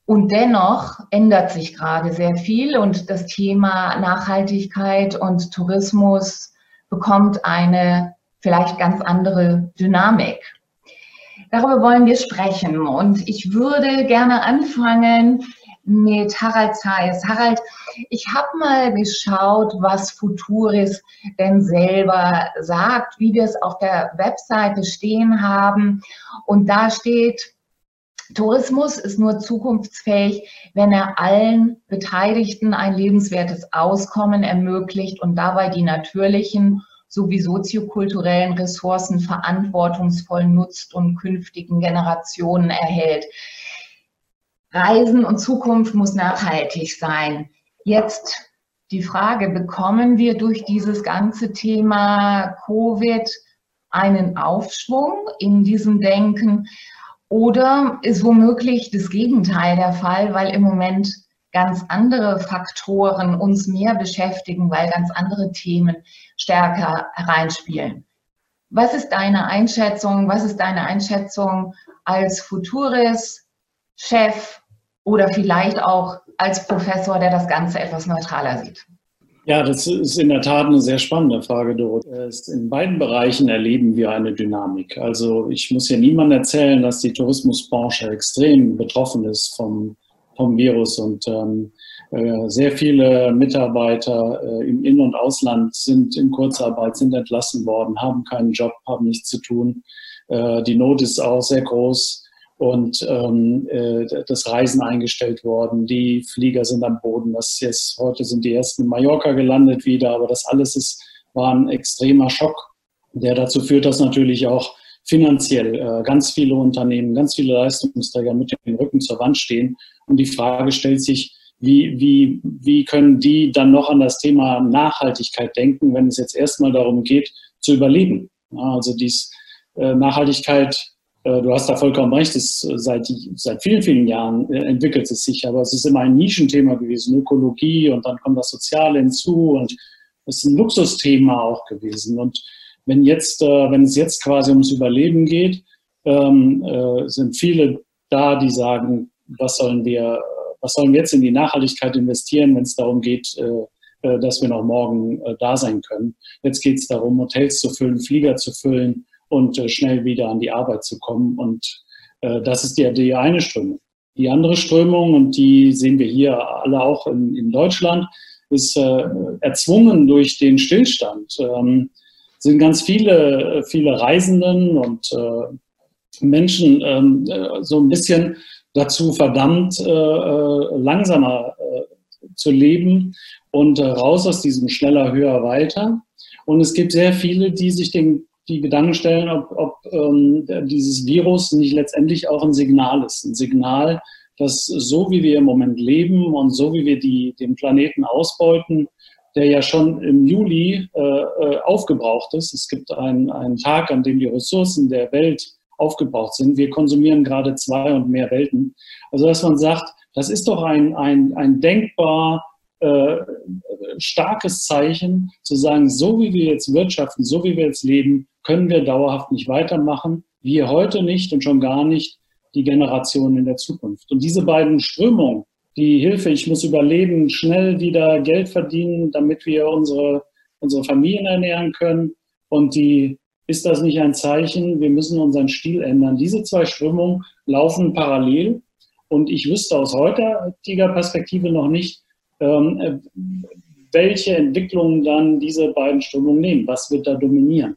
Und 0.05 0.31
dennoch 0.31 0.99
ändert 1.11 1.51
sich 1.51 1.77
gerade 1.77 2.11
sehr 2.11 2.35
viel 2.35 2.77
und 2.77 3.09
das 3.09 3.27
Thema 3.27 3.97
Nachhaltigkeit 3.99 5.15
und 5.15 5.53
Tourismus 5.53 6.53
bekommt 6.89 7.45
eine 7.45 8.15
vielleicht 8.41 8.77
ganz 8.77 9.01
andere 9.01 9.71
Dynamik. 9.79 10.39
Darüber 11.51 11.81
wollen 11.81 12.05
wir 12.05 12.17
sprechen 12.17 12.87
und 12.87 13.27
ich 13.27 13.53
würde 13.53 14.05
gerne 14.05 14.43
anfangen 14.43 15.43
mit 15.83 16.39
Harald 16.39 16.75
Zeiss. 16.75 17.23
Harald, 17.25 17.59
ich 18.09 18.25
habe 18.33 18.57
mal 18.57 18.93
geschaut, 18.93 19.73
was 19.79 20.11
Futuris 20.11 21.01
denn 21.39 21.61
selber 21.61 22.49
sagt, 22.59 23.19
wie 23.19 23.33
wir 23.33 23.43
es 23.43 23.61
auf 23.61 23.79
der 23.79 24.11
Webseite 24.17 24.83
stehen 24.83 25.41
haben. 25.41 26.01
Und 26.45 26.67
da 26.67 26.89
steht, 26.89 27.41
Tourismus 28.35 28.97
ist 28.97 29.19
nur 29.19 29.39
zukunftsfähig, 29.39 30.49
wenn 30.73 30.91
er 30.91 31.19
allen 31.19 31.81
Beteiligten 31.87 32.73
ein 32.73 32.93
lebenswertes 32.93 33.73
Auskommen 33.73 34.43
ermöglicht 34.43 35.21
und 35.21 35.35
dabei 35.35 35.69
die 35.69 35.83
natürlichen 35.83 36.81
sowie 37.11 37.41
soziokulturellen 37.41 38.53
Ressourcen 38.53 39.19
verantwortungsvoll 39.19 40.45
nutzt 40.45 40.93
und 40.93 41.17
künftigen 41.17 41.81
Generationen 41.81 42.69
erhält. 42.69 43.25
Reisen 44.73 45.25
und 45.25 45.39
Zukunft 45.39 45.95
muss 45.95 46.13
nachhaltig 46.13 46.97
sein. 46.97 47.49
Jetzt 47.83 48.51
die 48.91 49.03
Frage, 49.03 49.49
bekommen 49.49 50.17
wir 50.17 50.37
durch 50.37 50.63
dieses 50.65 51.03
ganze 51.03 51.51
Thema 51.53 52.55
Covid 52.65 53.29
einen 53.89 54.37
Aufschwung 54.37 55.27
in 55.39 55.63
diesem 55.63 56.01
Denken 56.01 56.67
oder 57.29 57.99
ist 58.01 58.23
womöglich 58.23 58.91
das 58.91 59.09
Gegenteil 59.09 59.77
der 59.77 59.93
Fall, 59.93 60.33
weil 60.33 60.53
im 60.53 60.61
Moment 60.61 61.09
ganz 61.51 61.83
andere 61.89 62.39
Faktoren 62.39 63.35
uns 63.35 63.67
mehr 63.67 63.95
beschäftigen, 63.95 64.69
weil 64.69 64.89
ganz 64.89 65.11
andere 65.11 65.51
Themen 65.51 65.97
stärker 66.37 67.07
hereinspielen. 67.13 68.05
Was 68.69 68.93
ist 68.93 69.09
deine 69.09 69.47
Einschätzung? 69.47 70.29
Was 70.29 70.45
ist 70.45 70.55
deine 70.57 70.85
Einschätzung 70.85 71.73
als 72.05 72.39
Futuris-Chef 72.41 74.60
oder 75.03 75.29
vielleicht 75.29 75.81
auch 75.81 76.17
als 76.37 76.67
Professor, 76.67 77.19
der 77.19 77.31
das 77.31 77.47
Ganze 77.47 77.79
etwas 77.79 78.07
neutraler 78.07 78.63
sieht? 78.63 78.85
Ja, 79.45 79.63
das 79.63 79.87
ist 79.87 80.19
in 80.19 80.29
der 80.29 80.41
Tat 80.41 80.67
eine 80.67 80.81
sehr 80.81 80.99
spannende 80.99 81.41
Frage, 81.41 81.75
Dorothee. 81.75 82.29
In 82.53 82.69
beiden 82.69 82.99
Bereichen 82.99 83.49
erleben 83.49 83.95
wir 83.95 84.11
eine 84.11 84.33
Dynamik. 84.33 84.97
Also 84.99 85.49
ich 85.49 85.71
muss 85.71 85.87
hier 85.87 85.97
niemandem 85.97 86.39
erzählen, 86.39 86.81
dass 86.83 86.99
die 86.99 87.11
Tourismusbranche 87.11 88.11
extrem 88.11 88.77
betroffen 88.77 89.25
ist 89.25 89.55
vom, 89.55 89.95
vom 90.35 90.57
Virus 90.57 90.99
und 90.99 91.27
ähm, 91.27 91.71
äh, 92.11 92.49
sehr 92.49 92.71
viele 92.73 93.31
Mitarbeiter 93.33 94.41
äh, 94.43 94.69
im 94.69 94.83
In- 94.83 94.99
und 94.99 95.15
Ausland 95.15 95.73
sind 95.73 96.15
in 96.17 96.29
Kurzarbeit, 96.29 96.95
sind 96.97 97.13
entlassen 97.15 97.65
worden, 97.65 97.99
haben 97.99 98.23
keinen 98.25 98.51
Job, 98.51 98.73
haben 98.87 99.05
nichts 99.05 99.29
zu 99.29 99.41
tun. 99.41 99.81
Äh, 100.27 100.61
die 100.63 100.75
Not 100.75 101.01
ist 101.01 101.19
auch 101.19 101.41
sehr 101.41 101.61
groß 101.61 102.20
und 102.61 103.03
ähm, 103.09 103.67
äh, 103.71 104.05
das 104.27 104.45
Reisen 104.45 104.83
eingestellt 104.83 105.43
worden. 105.43 105.87
Die 105.87 106.23
Flieger 106.31 106.63
sind 106.63 106.83
am 106.83 106.99
Boden. 107.01 107.33
Das 107.33 107.59
jetzt, 107.59 107.97
heute 107.97 108.23
sind 108.23 108.45
die 108.45 108.53
ersten 108.53 108.83
in 108.83 108.87
Mallorca 108.87 109.31
gelandet 109.31 109.83
wieder, 109.83 110.11
aber 110.11 110.27
das 110.27 110.45
alles 110.45 110.75
ist, 110.75 111.03
war 111.33 111.55
ein 111.55 111.69
extremer 111.69 112.29
Schock, 112.29 112.55
der 113.13 113.33
dazu 113.33 113.61
führt, 113.61 113.85
dass 113.85 113.99
natürlich 113.99 114.45
auch 114.45 114.75
finanziell 115.05 115.73
äh, 115.73 116.03
ganz 116.03 116.33
viele 116.33 116.53
Unternehmen, 116.53 117.15
ganz 117.15 117.33
viele 117.33 117.53
Leistungsträger 117.53 118.35
mit 118.35 118.53
dem 118.63 118.75
Rücken 118.75 119.01
zur 119.01 119.17
Wand 119.17 119.39
stehen. 119.39 119.75
Und 120.05 120.17
die 120.17 120.27
Frage 120.27 120.71
stellt 120.71 121.03
sich, 121.03 121.35
wie, 121.57 121.99
wie, 121.99 122.41
wie 122.43 122.85
können 122.85 123.19
die 123.19 123.51
dann 123.51 123.71
noch 123.71 123.89
an 123.89 124.01
das 124.01 124.19
Thema 124.19 124.59
Nachhaltigkeit 124.59 125.57
denken, 125.57 125.95
wenn 125.95 126.09
es 126.09 126.17
jetzt 126.17 126.35
erstmal 126.35 126.71
darum 126.71 127.01
geht, 127.01 127.33
zu 127.59 127.73
überleben? 127.73 128.29
Also 128.55 128.95
dies 128.95 129.31
äh, 129.77 129.95
Nachhaltigkeit 129.95 130.90
du 131.23 131.53
hast 131.53 131.69
da 131.69 131.75
vollkommen 131.75 132.13
recht, 132.13 132.35
es, 132.35 132.63
äh, 132.63 132.77
seit, 132.77 133.07
seit 133.35 133.61
vielen, 133.61 133.81
vielen 133.81 134.07
Jahren 134.07 134.51
äh, 134.51 134.65
entwickelt 134.65 135.09
es 135.09 135.23
sich, 135.23 135.47
aber 135.47 135.61
es 135.61 135.73
ist 135.73 135.85
immer 135.85 136.01
ein 136.01 136.15
Nischenthema 136.15 136.75
gewesen, 136.75 137.19
Ökologie 137.19 137.89
und 137.89 138.05
dann 138.05 138.17
kommt 138.17 138.37
das 138.37 138.49
Soziale 138.49 138.99
hinzu 138.99 139.51
und 139.51 139.75
es 140.25 140.37
ist 140.37 140.45
ein 140.45 140.57
Luxusthema 140.57 141.39
auch 141.39 141.65
gewesen. 141.65 142.19
Und 142.19 142.41
wenn, 142.85 143.03
jetzt, 143.03 143.41
wenn 143.41 143.83
es 143.83 143.95
jetzt 143.95 144.23
quasi 144.23 144.51
ums 144.51 144.71
Überleben 144.71 145.25
geht, 145.25 145.63
ähm, 146.05 146.63
sind 147.07 147.35
viele 147.35 147.81
da, 148.09 148.37
die 148.37 148.49
sagen, 148.49 149.11
was 149.39 149.57
sollen 149.57 149.83
wir, 149.83 150.19
was 150.61 150.73
sollen 150.73 150.93
wir 150.93 150.99
jetzt 151.01 151.13
in 151.13 151.21
die 151.21 151.31
Nachhaltigkeit 151.31 151.95
investieren, 151.95 152.55
wenn 152.55 152.63
es 152.63 152.75
darum 152.75 153.01
geht, 153.01 153.35
dass 154.03 154.41
wir 154.41 154.49
noch 154.49 154.63
morgen 154.63 155.21
da 155.39 155.57
sein 155.57 155.81
können. 155.81 156.15
Jetzt 156.43 156.61
geht 156.61 156.77
es 156.77 156.87
darum, 156.87 157.19
Hotels 157.19 157.59
zu 157.59 157.69
füllen, 157.69 157.99
Flieger 157.99 158.35
zu 158.35 158.51
füllen, 158.51 159.05
und 159.31 159.57
äh, 159.57 159.69
schnell 159.69 160.03
wieder 160.03 160.29
an 160.29 160.39
die 160.39 160.51
Arbeit 160.51 160.83
zu 160.83 160.99
kommen. 160.99 161.37
Und 161.37 161.65
äh, 162.21 162.41
das 162.41 162.63
ist 162.63 162.77
die, 162.77 162.91
die 162.93 163.15
eine 163.15 163.41
Strömung. 163.41 163.79
Die 164.17 164.29
andere 164.29 164.57
Strömung, 164.57 165.13
und 165.13 165.37
die 165.37 165.71
sehen 165.71 165.97
wir 165.97 166.07
hier 166.07 166.37
alle 166.37 166.81
auch 166.81 167.07
in, 167.07 167.35
in 167.35 167.51
Deutschland, 167.51 168.05
ist 168.49 168.75
äh, 168.77 169.03
erzwungen 169.39 170.05
durch 170.07 170.37
den 170.37 170.57
Stillstand. 170.57 171.37
Ähm, 171.39 171.89
sind 172.39 172.57
ganz 172.57 172.81
viele, 172.81 173.63
viele 173.67 173.99
Reisenden 173.99 174.77
und 174.77 175.11
äh, 175.13 176.25
Menschen 176.25 176.81
ähm, 176.83 177.25
äh, 177.29 177.63
so 177.63 177.79
ein 177.79 177.87
bisschen 177.87 178.35
dazu 178.73 179.13
verdammt, 179.13 179.79
äh, 179.79 179.83
langsamer 179.83 181.53
zu 182.35 182.51
leben 182.51 183.13
und 183.51 183.79
raus 183.79 184.27
aus 184.27 184.41
diesem 184.41 184.69
schneller, 184.69 185.11
höher, 185.11 185.43
weiter. 185.43 186.01
Und 186.45 186.61
es 186.61 186.73
gibt 186.73 186.91
sehr 186.91 187.13
viele, 187.13 187.51
die 187.51 187.71
sich 187.71 187.91
den 187.91 188.25
die 188.51 188.61
Gedanken 188.61 188.93
stellen, 188.93 189.29
ob, 189.29 189.51
ob 189.51 189.75
ähm, 189.91 190.45
dieses 190.67 191.05
Virus 191.05 191.51
nicht 191.51 191.73
letztendlich 191.73 192.29
auch 192.29 192.43
ein 192.43 192.53
Signal 192.53 193.03
ist. 193.03 193.23
Ein 193.23 193.35
Signal, 193.35 194.01
dass 194.37 194.65
so 194.65 195.09
wie 195.09 195.23
wir 195.23 195.37
im 195.37 195.45
Moment 195.45 195.79
leben 195.79 196.33
und 196.33 196.51
so 196.51 196.73
wie 196.73 196.85
wir 196.85 196.99
die, 196.99 197.35
den 197.39 197.55
Planeten 197.55 198.03
ausbeuten, 198.03 198.87
der 199.35 199.45
ja 199.45 199.61
schon 199.61 200.03
im 200.03 200.27
Juli 200.27 200.89
äh, 200.93 200.99
äh 200.99 201.59
aufgebraucht 201.63 202.33
ist. 202.33 202.53
Es 202.53 202.67
gibt 202.67 202.91
einen, 202.91 203.31
einen 203.31 203.57
Tag, 203.57 203.91
an 203.91 204.03
dem 204.03 204.19
die 204.19 204.27
Ressourcen 204.27 204.89
der 204.89 205.11
Welt 205.11 205.41
aufgebraucht 205.77 206.35
sind. 206.35 206.57
Wir 206.57 206.69
konsumieren 206.69 207.23
gerade 207.23 207.55
zwei 207.55 207.93
und 207.93 208.09
mehr 208.09 208.29
Welten. 208.29 208.75
Also 209.11 209.25
dass 209.27 209.43
man 209.43 209.57
sagt, 209.57 209.89
das 210.13 210.29
ist 210.29 210.47
doch 210.47 210.63
ein, 210.63 210.95
ein, 210.95 211.33
ein 211.35 211.61
denkbar 211.61 212.45
äh, 212.81 213.17
starkes 213.97 214.65
Zeichen, 214.65 215.31
zu 215.43 215.55
sagen, 215.55 215.89
so 215.89 216.19
wie 216.19 216.33
wir 216.33 216.45
jetzt 216.45 216.73
wirtschaften, 216.73 217.23
so 217.23 217.43
wie 217.43 217.55
wir 217.55 217.65
jetzt 217.65 217.83
leben, 217.83 218.27
können 218.43 218.69
wir 218.69 218.83
dauerhaft 218.83 219.31
nicht 219.31 219.47
weitermachen. 219.47 220.23
Wir 220.41 220.69
heute 220.69 221.03
nicht 221.03 221.31
und 221.33 221.43
schon 221.43 221.59
gar 221.59 221.83
nicht 221.83 222.17
die 222.55 222.63
Generationen 222.63 223.37
in 223.37 223.45
der 223.45 223.57
Zukunft. 223.57 224.11
Und 224.11 224.23
diese 224.23 224.43
beiden 224.43 224.79
Strömungen 224.79 225.45
die 225.77 225.99
Hilfe, 225.99 226.29
ich 226.29 226.47
muss 226.47 226.63
überleben, 226.63 227.29
schnell 227.29 227.79
wieder 227.79 228.19
Geld 228.21 228.49
verdienen, 228.49 229.11
damit 229.11 229.45
wir 229.45 229.67
unsere, 229.67 230.23
unsere 230.59 230.83
Familien 230.83 231.25
ernähren 231.25 231.71
können. 231.71 232.13
Und 232.49 232.75
die, 232.75 233.17
ist 233.47 233.65
das 233.65 233.81
nicht 233.81 233.99
ein 233.99 234.13
Zeichen, 234.13 234.81
wir 234.81 234.89
müssen 234.89 235.19
unseren 235.19 235.47
Stil 235.47 235.81
ändern? 235.81 236.17
Diese 236.17 236.43
zwei 236.43 236.65
Strömungen 236.65 237.23
laufen 237.45 237.93
parallel. 237.93 238.61
Und 239.07 239.29
ich 239.29 239.49
wüsste 239.49 239.77
aus 239.77 239.93
heutiger 239.93 240.89
Perspektive 240.89 241.51
noch 241.51 241.67
nicht, 241.67 242.01
ähm, 242.39 243.01
welche 243.91 244.35
Entwicklungen 244.35 245.03
dann 245.03 245.39
diese 245.39 245.69
beiden 245.73 246.01
Strömungen 246.01 246.39
nehmen. 246.41 246.67
Was 246.67 246.89
wird 246.91 247.07
da 247.07 247.15
dominieren? 247.15 247.75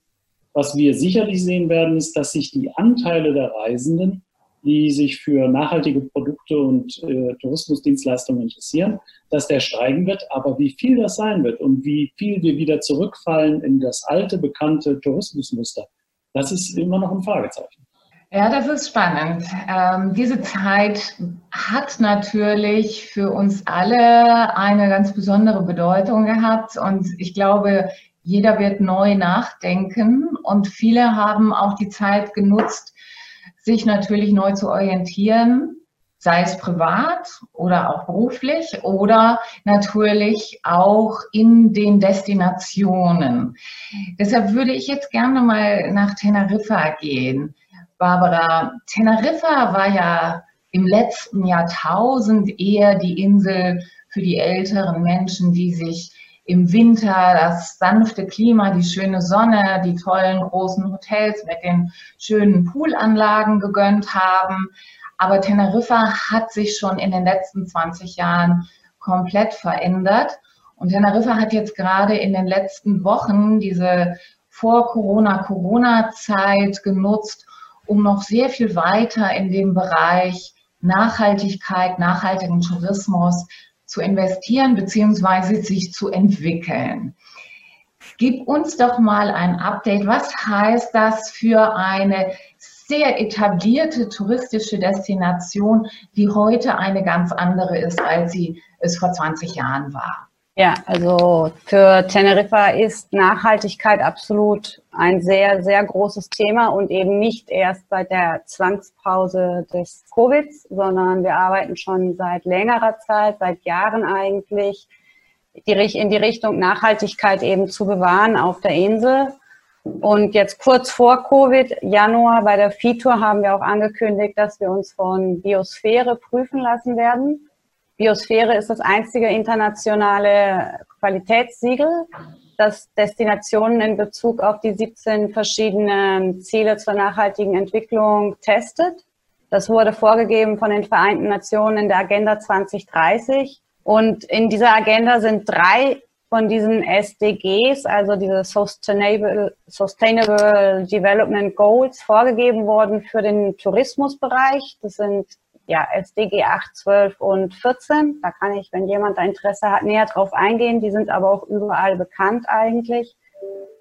Was 0.54 0.76
wir 0.76 0.94
sicherlich 0.94 1.44
sehen 1.44 1.68
werden, 1.68 1.96
ist, 1.96 2.16
dass 2.16 2.32
sich 2.32 2.50
die 2.50 2.70
Anteile 2.74 3.34
der 3.34 3.52
Reisenden 3.52 4.24
die 4.64 4.90
sich 4.90 5.20
für 5.20 5.46
nachhaltige 5.46 6.00
Produkte 6.00 6.56
und 6.56 7.02
äh, 7.02 7.34
Tourismusdienstleistungen 7.40 8.42
interessieren, 8.42 8.98
dass 9.30 9.46
der 9.46 9.60
steigen 9.60 10.06
wird. 10.06 10.24
Aber 10.30 10.58
wie 10.58 10.74
viel 10.78 10.96
das 10.96 11.16
sein 11.16 11.44
wird 11.44 11.60
und 11.60 11.84
wie 11.84 12.12
viel 12.16 12.42
wir 12.42 12.56
wieder 12.56 12.80
zurückfallen 12.80 13.62
in 13.62 13.78
das 13.78 14.02
alte, 14.04 14.38
bekannte 14.38 15.00
Tourismusmuster, 15.00 15.86
das 16.32 16.50
ist 16.50 16.76
immer 16.78 16.98
noch 16.98 17.12
ein 17.12 17.22
Fragezeichen. 17.22 17.86
Ja, 18.32 18.50
das 18.50 18.66
ist 18.66 18.88
spannend. 18.88 19.44
Ähm, 19.68 20.12
diese 20.14 20.40
Zeit 20.40 21.14
hat 21.52 22.00
natürlich 22.00 23.06
für 23.06 23.30
uns 23.30 23.64
alle 23.66 24.56
eine 24.56 24.88
ganz 24.88 25.14
besondere 25.14 25.62
Bedeutung 25.62 26.24
gehabt 26.24 26.76
und 26.76 27.06
ich 27.18 27.34
glaube, 27.34 27.90
jeder 28.24 28.58
wird 28.58 28.80
neu 28.80 29.14
nachdenken 29.14 30.30
und 30.42 30.66
viele 30.66 31.14
haben 31.14 31.52
auch 31.52 31.74
die 31.74 31.90
Zeit 31.90 32.32
genutzt, 32.32 32.94
sich 33.58 33.84
natürlich 33.84 34.32
neu 34.32 34.52
zu 34.52 34.70
orientieren, 34.70 35.76
sei 36.16 36.40
es 36.40 36.56
privat 36.56 37.28
oder 37.52 37.90
auch 37.90 38.06
beruflich 38.06 38.82
oder 38.82 39.40
natürlich 39.64 40.60
auch 40.64 41.18
in 41.32 41.74
den 41.74 42.00
Destinationen. 42.00 43.56
Deshalb 44.18 44.54
würde 44.54 44.72
ich 44.72 44.86
jetzt 44.86 45.10
gerne 45.10 45.42
mal 45.42 45.92
nach 45.92 46.14
Teneriffa 46.14 46.96
gehen. 46.98 47.54
Barbara, 47.98 48.72
Teneriffa 48.86 49.74
war 49.74 49.88
ja 49.88 50.44
im 50.70 50.86
letzten 50.86 51.46
Jahrtausend 51.46 52.58
eher 52.58 52.98
die 52.98 53.22
Insel 53.22 53.82
für 54.08 54.22
die 54.22 54.38
älteren 54.38 55.02
Menschen, 55.02 55.52
die 55.52 55.74
sich 55.74 56.10
im 56.44 56.72
Winter 56.72 57.36
das 57.40 57.78
sanfte 57.78 58.26
Klima, 58.26 58.70
die 58.70 58.82
schöne 58.82 59.22
Sonne, 59.22 59.80
die 59.84 59.94
tollen 59.96 60.42
großen 60.42 60.92
Hotels 60.92 61.42
mit 61.46 61.56
den 61.64 61.90
schönen 62.18 62.66
Poolanlagen 62.66 63.60
gegönnt 63.60 64.14
haben. 64.14 64.68
Aber 65.16 65.40
Teneriffa 65.40 66.12
hat 66.30 66.52
sich 66.52 66.76
schon 66.78 66.98
in 66.98 67.12
den 67.12 67.24
letzten 67.24 67.66
20 67.66 68.16
Jahren 68.16 68.68
komplett 68.98 69.54
verändert. 69.54 70.32
Und 70.76 70.90
Teneriffa 70.90 71.36
hat 71.36 71.54
jetzt 71.54 71.76
gerade 71.76 72.16
in 72.16 72.34
den 72.34 72.46
letzten 72.46 73.04
Wochen 73.04 73.58
diese 73.58 74.18
Vor-Corona-Corona-Zeit 74.50 76.82
genutzt, 76.82 77.46
um 77.86 78.02
noch 78.02 78.20
sehr 78.22 78.50
viel 78.50 78.76
weiter 78.76 79.32
in 79.34 79.50
dem 79.50 79.72
Bereich 79.72 80.52
Nachhaltigkeit, 80.80 81.98
nachhaltigen 81.98 82.60
Tourismus 82.60 83.46
zu 83.94 84.00
investieren 84.00 84.74
bzw. 84.74 85.62
sich 85.62 85.92
zu 85.92 86.10
entwickeln. 86.10 87.14
Gib 88.18 88.46
uns 88.48 88.76
doch 88.76 88.98
mal 88.98 89.30
ein 89.30 89.54
Update. 89.56 90.06
Was 90.06 90.34
heißt 90.46 90.92
das 90.92 91.30
für 91.30 91.74
eine 91.74 92.32
sehr 92.58 93.20
etablierte 93.20 94.08
touristische 94.08 94.78
Destination, 94.78 95.86
die 96.16 96.28
heute 96.28 96.76
eine 96.76 97.04
ganz 97.04 97.32
andere 97.32 97.78
ist, 97.78 98.00
als 98.02 98.32
sie 98.32 98.60
es 98.80 98.98
vor 98.98 99.12
20 99.12 99.54
Jahren 99.54 99.94
war? 99.94 100.28
Ja, 100.56 100.74
also 100.86 101.50
für 101.64 102.06
Teneriffa 102.06 102.68
ist 102.68 103.12
Nachhaltigkeit 103.12 104.00
absolut 104.00 104.80
ein 104.92 105.20
sehr, 105.20 105.64
sehr 105.64 105.82
großes 105.82 106.30
Thema 106.30 106.68
und 106.68 106.92
eben 106.92 107.18
nicht 107.18 107.50
erst 107.50 107.88
seit 107.90 108.12
der 108.12 108.42
Zwangspause 108.46 109.66
des 109.72 110.04
Covid, 110.14 110.46
sondern 110.70 111.24
wir 111.24 111.34
arbeiten 111.34 111.76
schon 111.76 112.14
seit 112.14 112.44
längerer 112.44 113.00
Zeit, 113.00 113.38
seit 113.40 113.64
Jahren 113.64 114.04
eigentlich, 114.04 114.86
in 115.54 116.10
die 116.10 116.16
Richtung 116.16 116.60
Nachhaltigkeit 116.60 117.42
eben 117.42 117.66
zu 117.68 117.84
bewahren 117.86 118.36
auf 118.36 118.60
der 118.60 118.72
Insel. 118.72 119.32
Und 119.82 120.36
jetzt 120.36 120.60
kurz 120.60 120.88
vor 120.92 121.24
Covid, 121.24 121.78
Januar 121.82 122.42
bei 122.44 122.56
der 122.56 122.70
Vitor 122.70 123.18
haben 123.18 123.42
wir 123.42 123.56
auch 123.56 123.60
angekündigt, 123.60 124.38
dass 124.38 124.60
wir 124.60 124.70
uns 124.70 124.92
von 124.92 125.42
Biosphäre 125.42 126.14
prüfen 126.14 126.60
lassen 126.60 126.96
werden. 126.96 127.50
Biosphäre 127.96 128.56
ist 128.56 128.70
das 128.70 128.80
einzige 128.80 129.28
internationale 129.28 130.80
Qualitätssiegel, 130.98 132.06
das 132.58 132.92
Destinationen 132.94 133.80
in 133.80 133.96
Bezug 133.96 134.40
auf 134.40 134.60
die 134.60 134.72
17 134.72 135.30
verschiedenen 135.32 136.42
Ziele 136.42 136.76
zur 136.76 136.94
nachhaltigen 136.94 137.56
Entwicklung 137.56 138.36
testet. 138.40 139.04
Das 139.50 139.68
wurde 139.68 139.92
vorgegeben 139.92 140.58
von 140.58 140.70
den 140.70 140.84
Vereinten 140.84 141.28
Nationen 141.28 141.78
in 141.78 141.88
der 141.88 141.98
Agenda 141.98 142.40
2030. 142.40 143.60
Und 143.84 144.24
in 144.24 144.48
dieser 144.48 144.74
Agenda 144.74 145.20
sind 145.20 145.48
drei 145.48 146.02
von 146.28 146.48
diesen 146.48 146.82
SDGs, 146.82 147.86
also 147.86 148.16
diese 148.16 148.42
Sustainable, 148.42 149.54
Sustainable 149.68 150.84
Development 150.90 151.54
Goals, 151.54 152.02
vorgegeben 152.02 152.66
worden 152.66 153.02
für 153.02 153.22
den 153.22 153.56
Tourismusbereich. 153.56 154.78
Das 154.82 154.94
sind 154.94 155.26
ja, 155.66 155.86
SDG 155.94 156.44
8, 156.44 156.76
12 156.76 157.20
und 157.20 157.54
14. 157.54 158.20
Da 158.22 158.30
kann 158.30 158.54
ich, 158.54 158.70
wenn 158.72 158.88
jemand 158.88 159.18
Interesse 159.18 159.70
hat, 159.70 159.82
näher 159.82 160.06
drauf 160.06 160.32
eingehen. 160.32 160.80
Die 160.80 160.90
sind 160.90 161.10
aber 161.10 161.30
auch 161.30 161.44
überall 161.44 161.96
bekannt 161.96 162.46
eigentlich. 162.48 163.16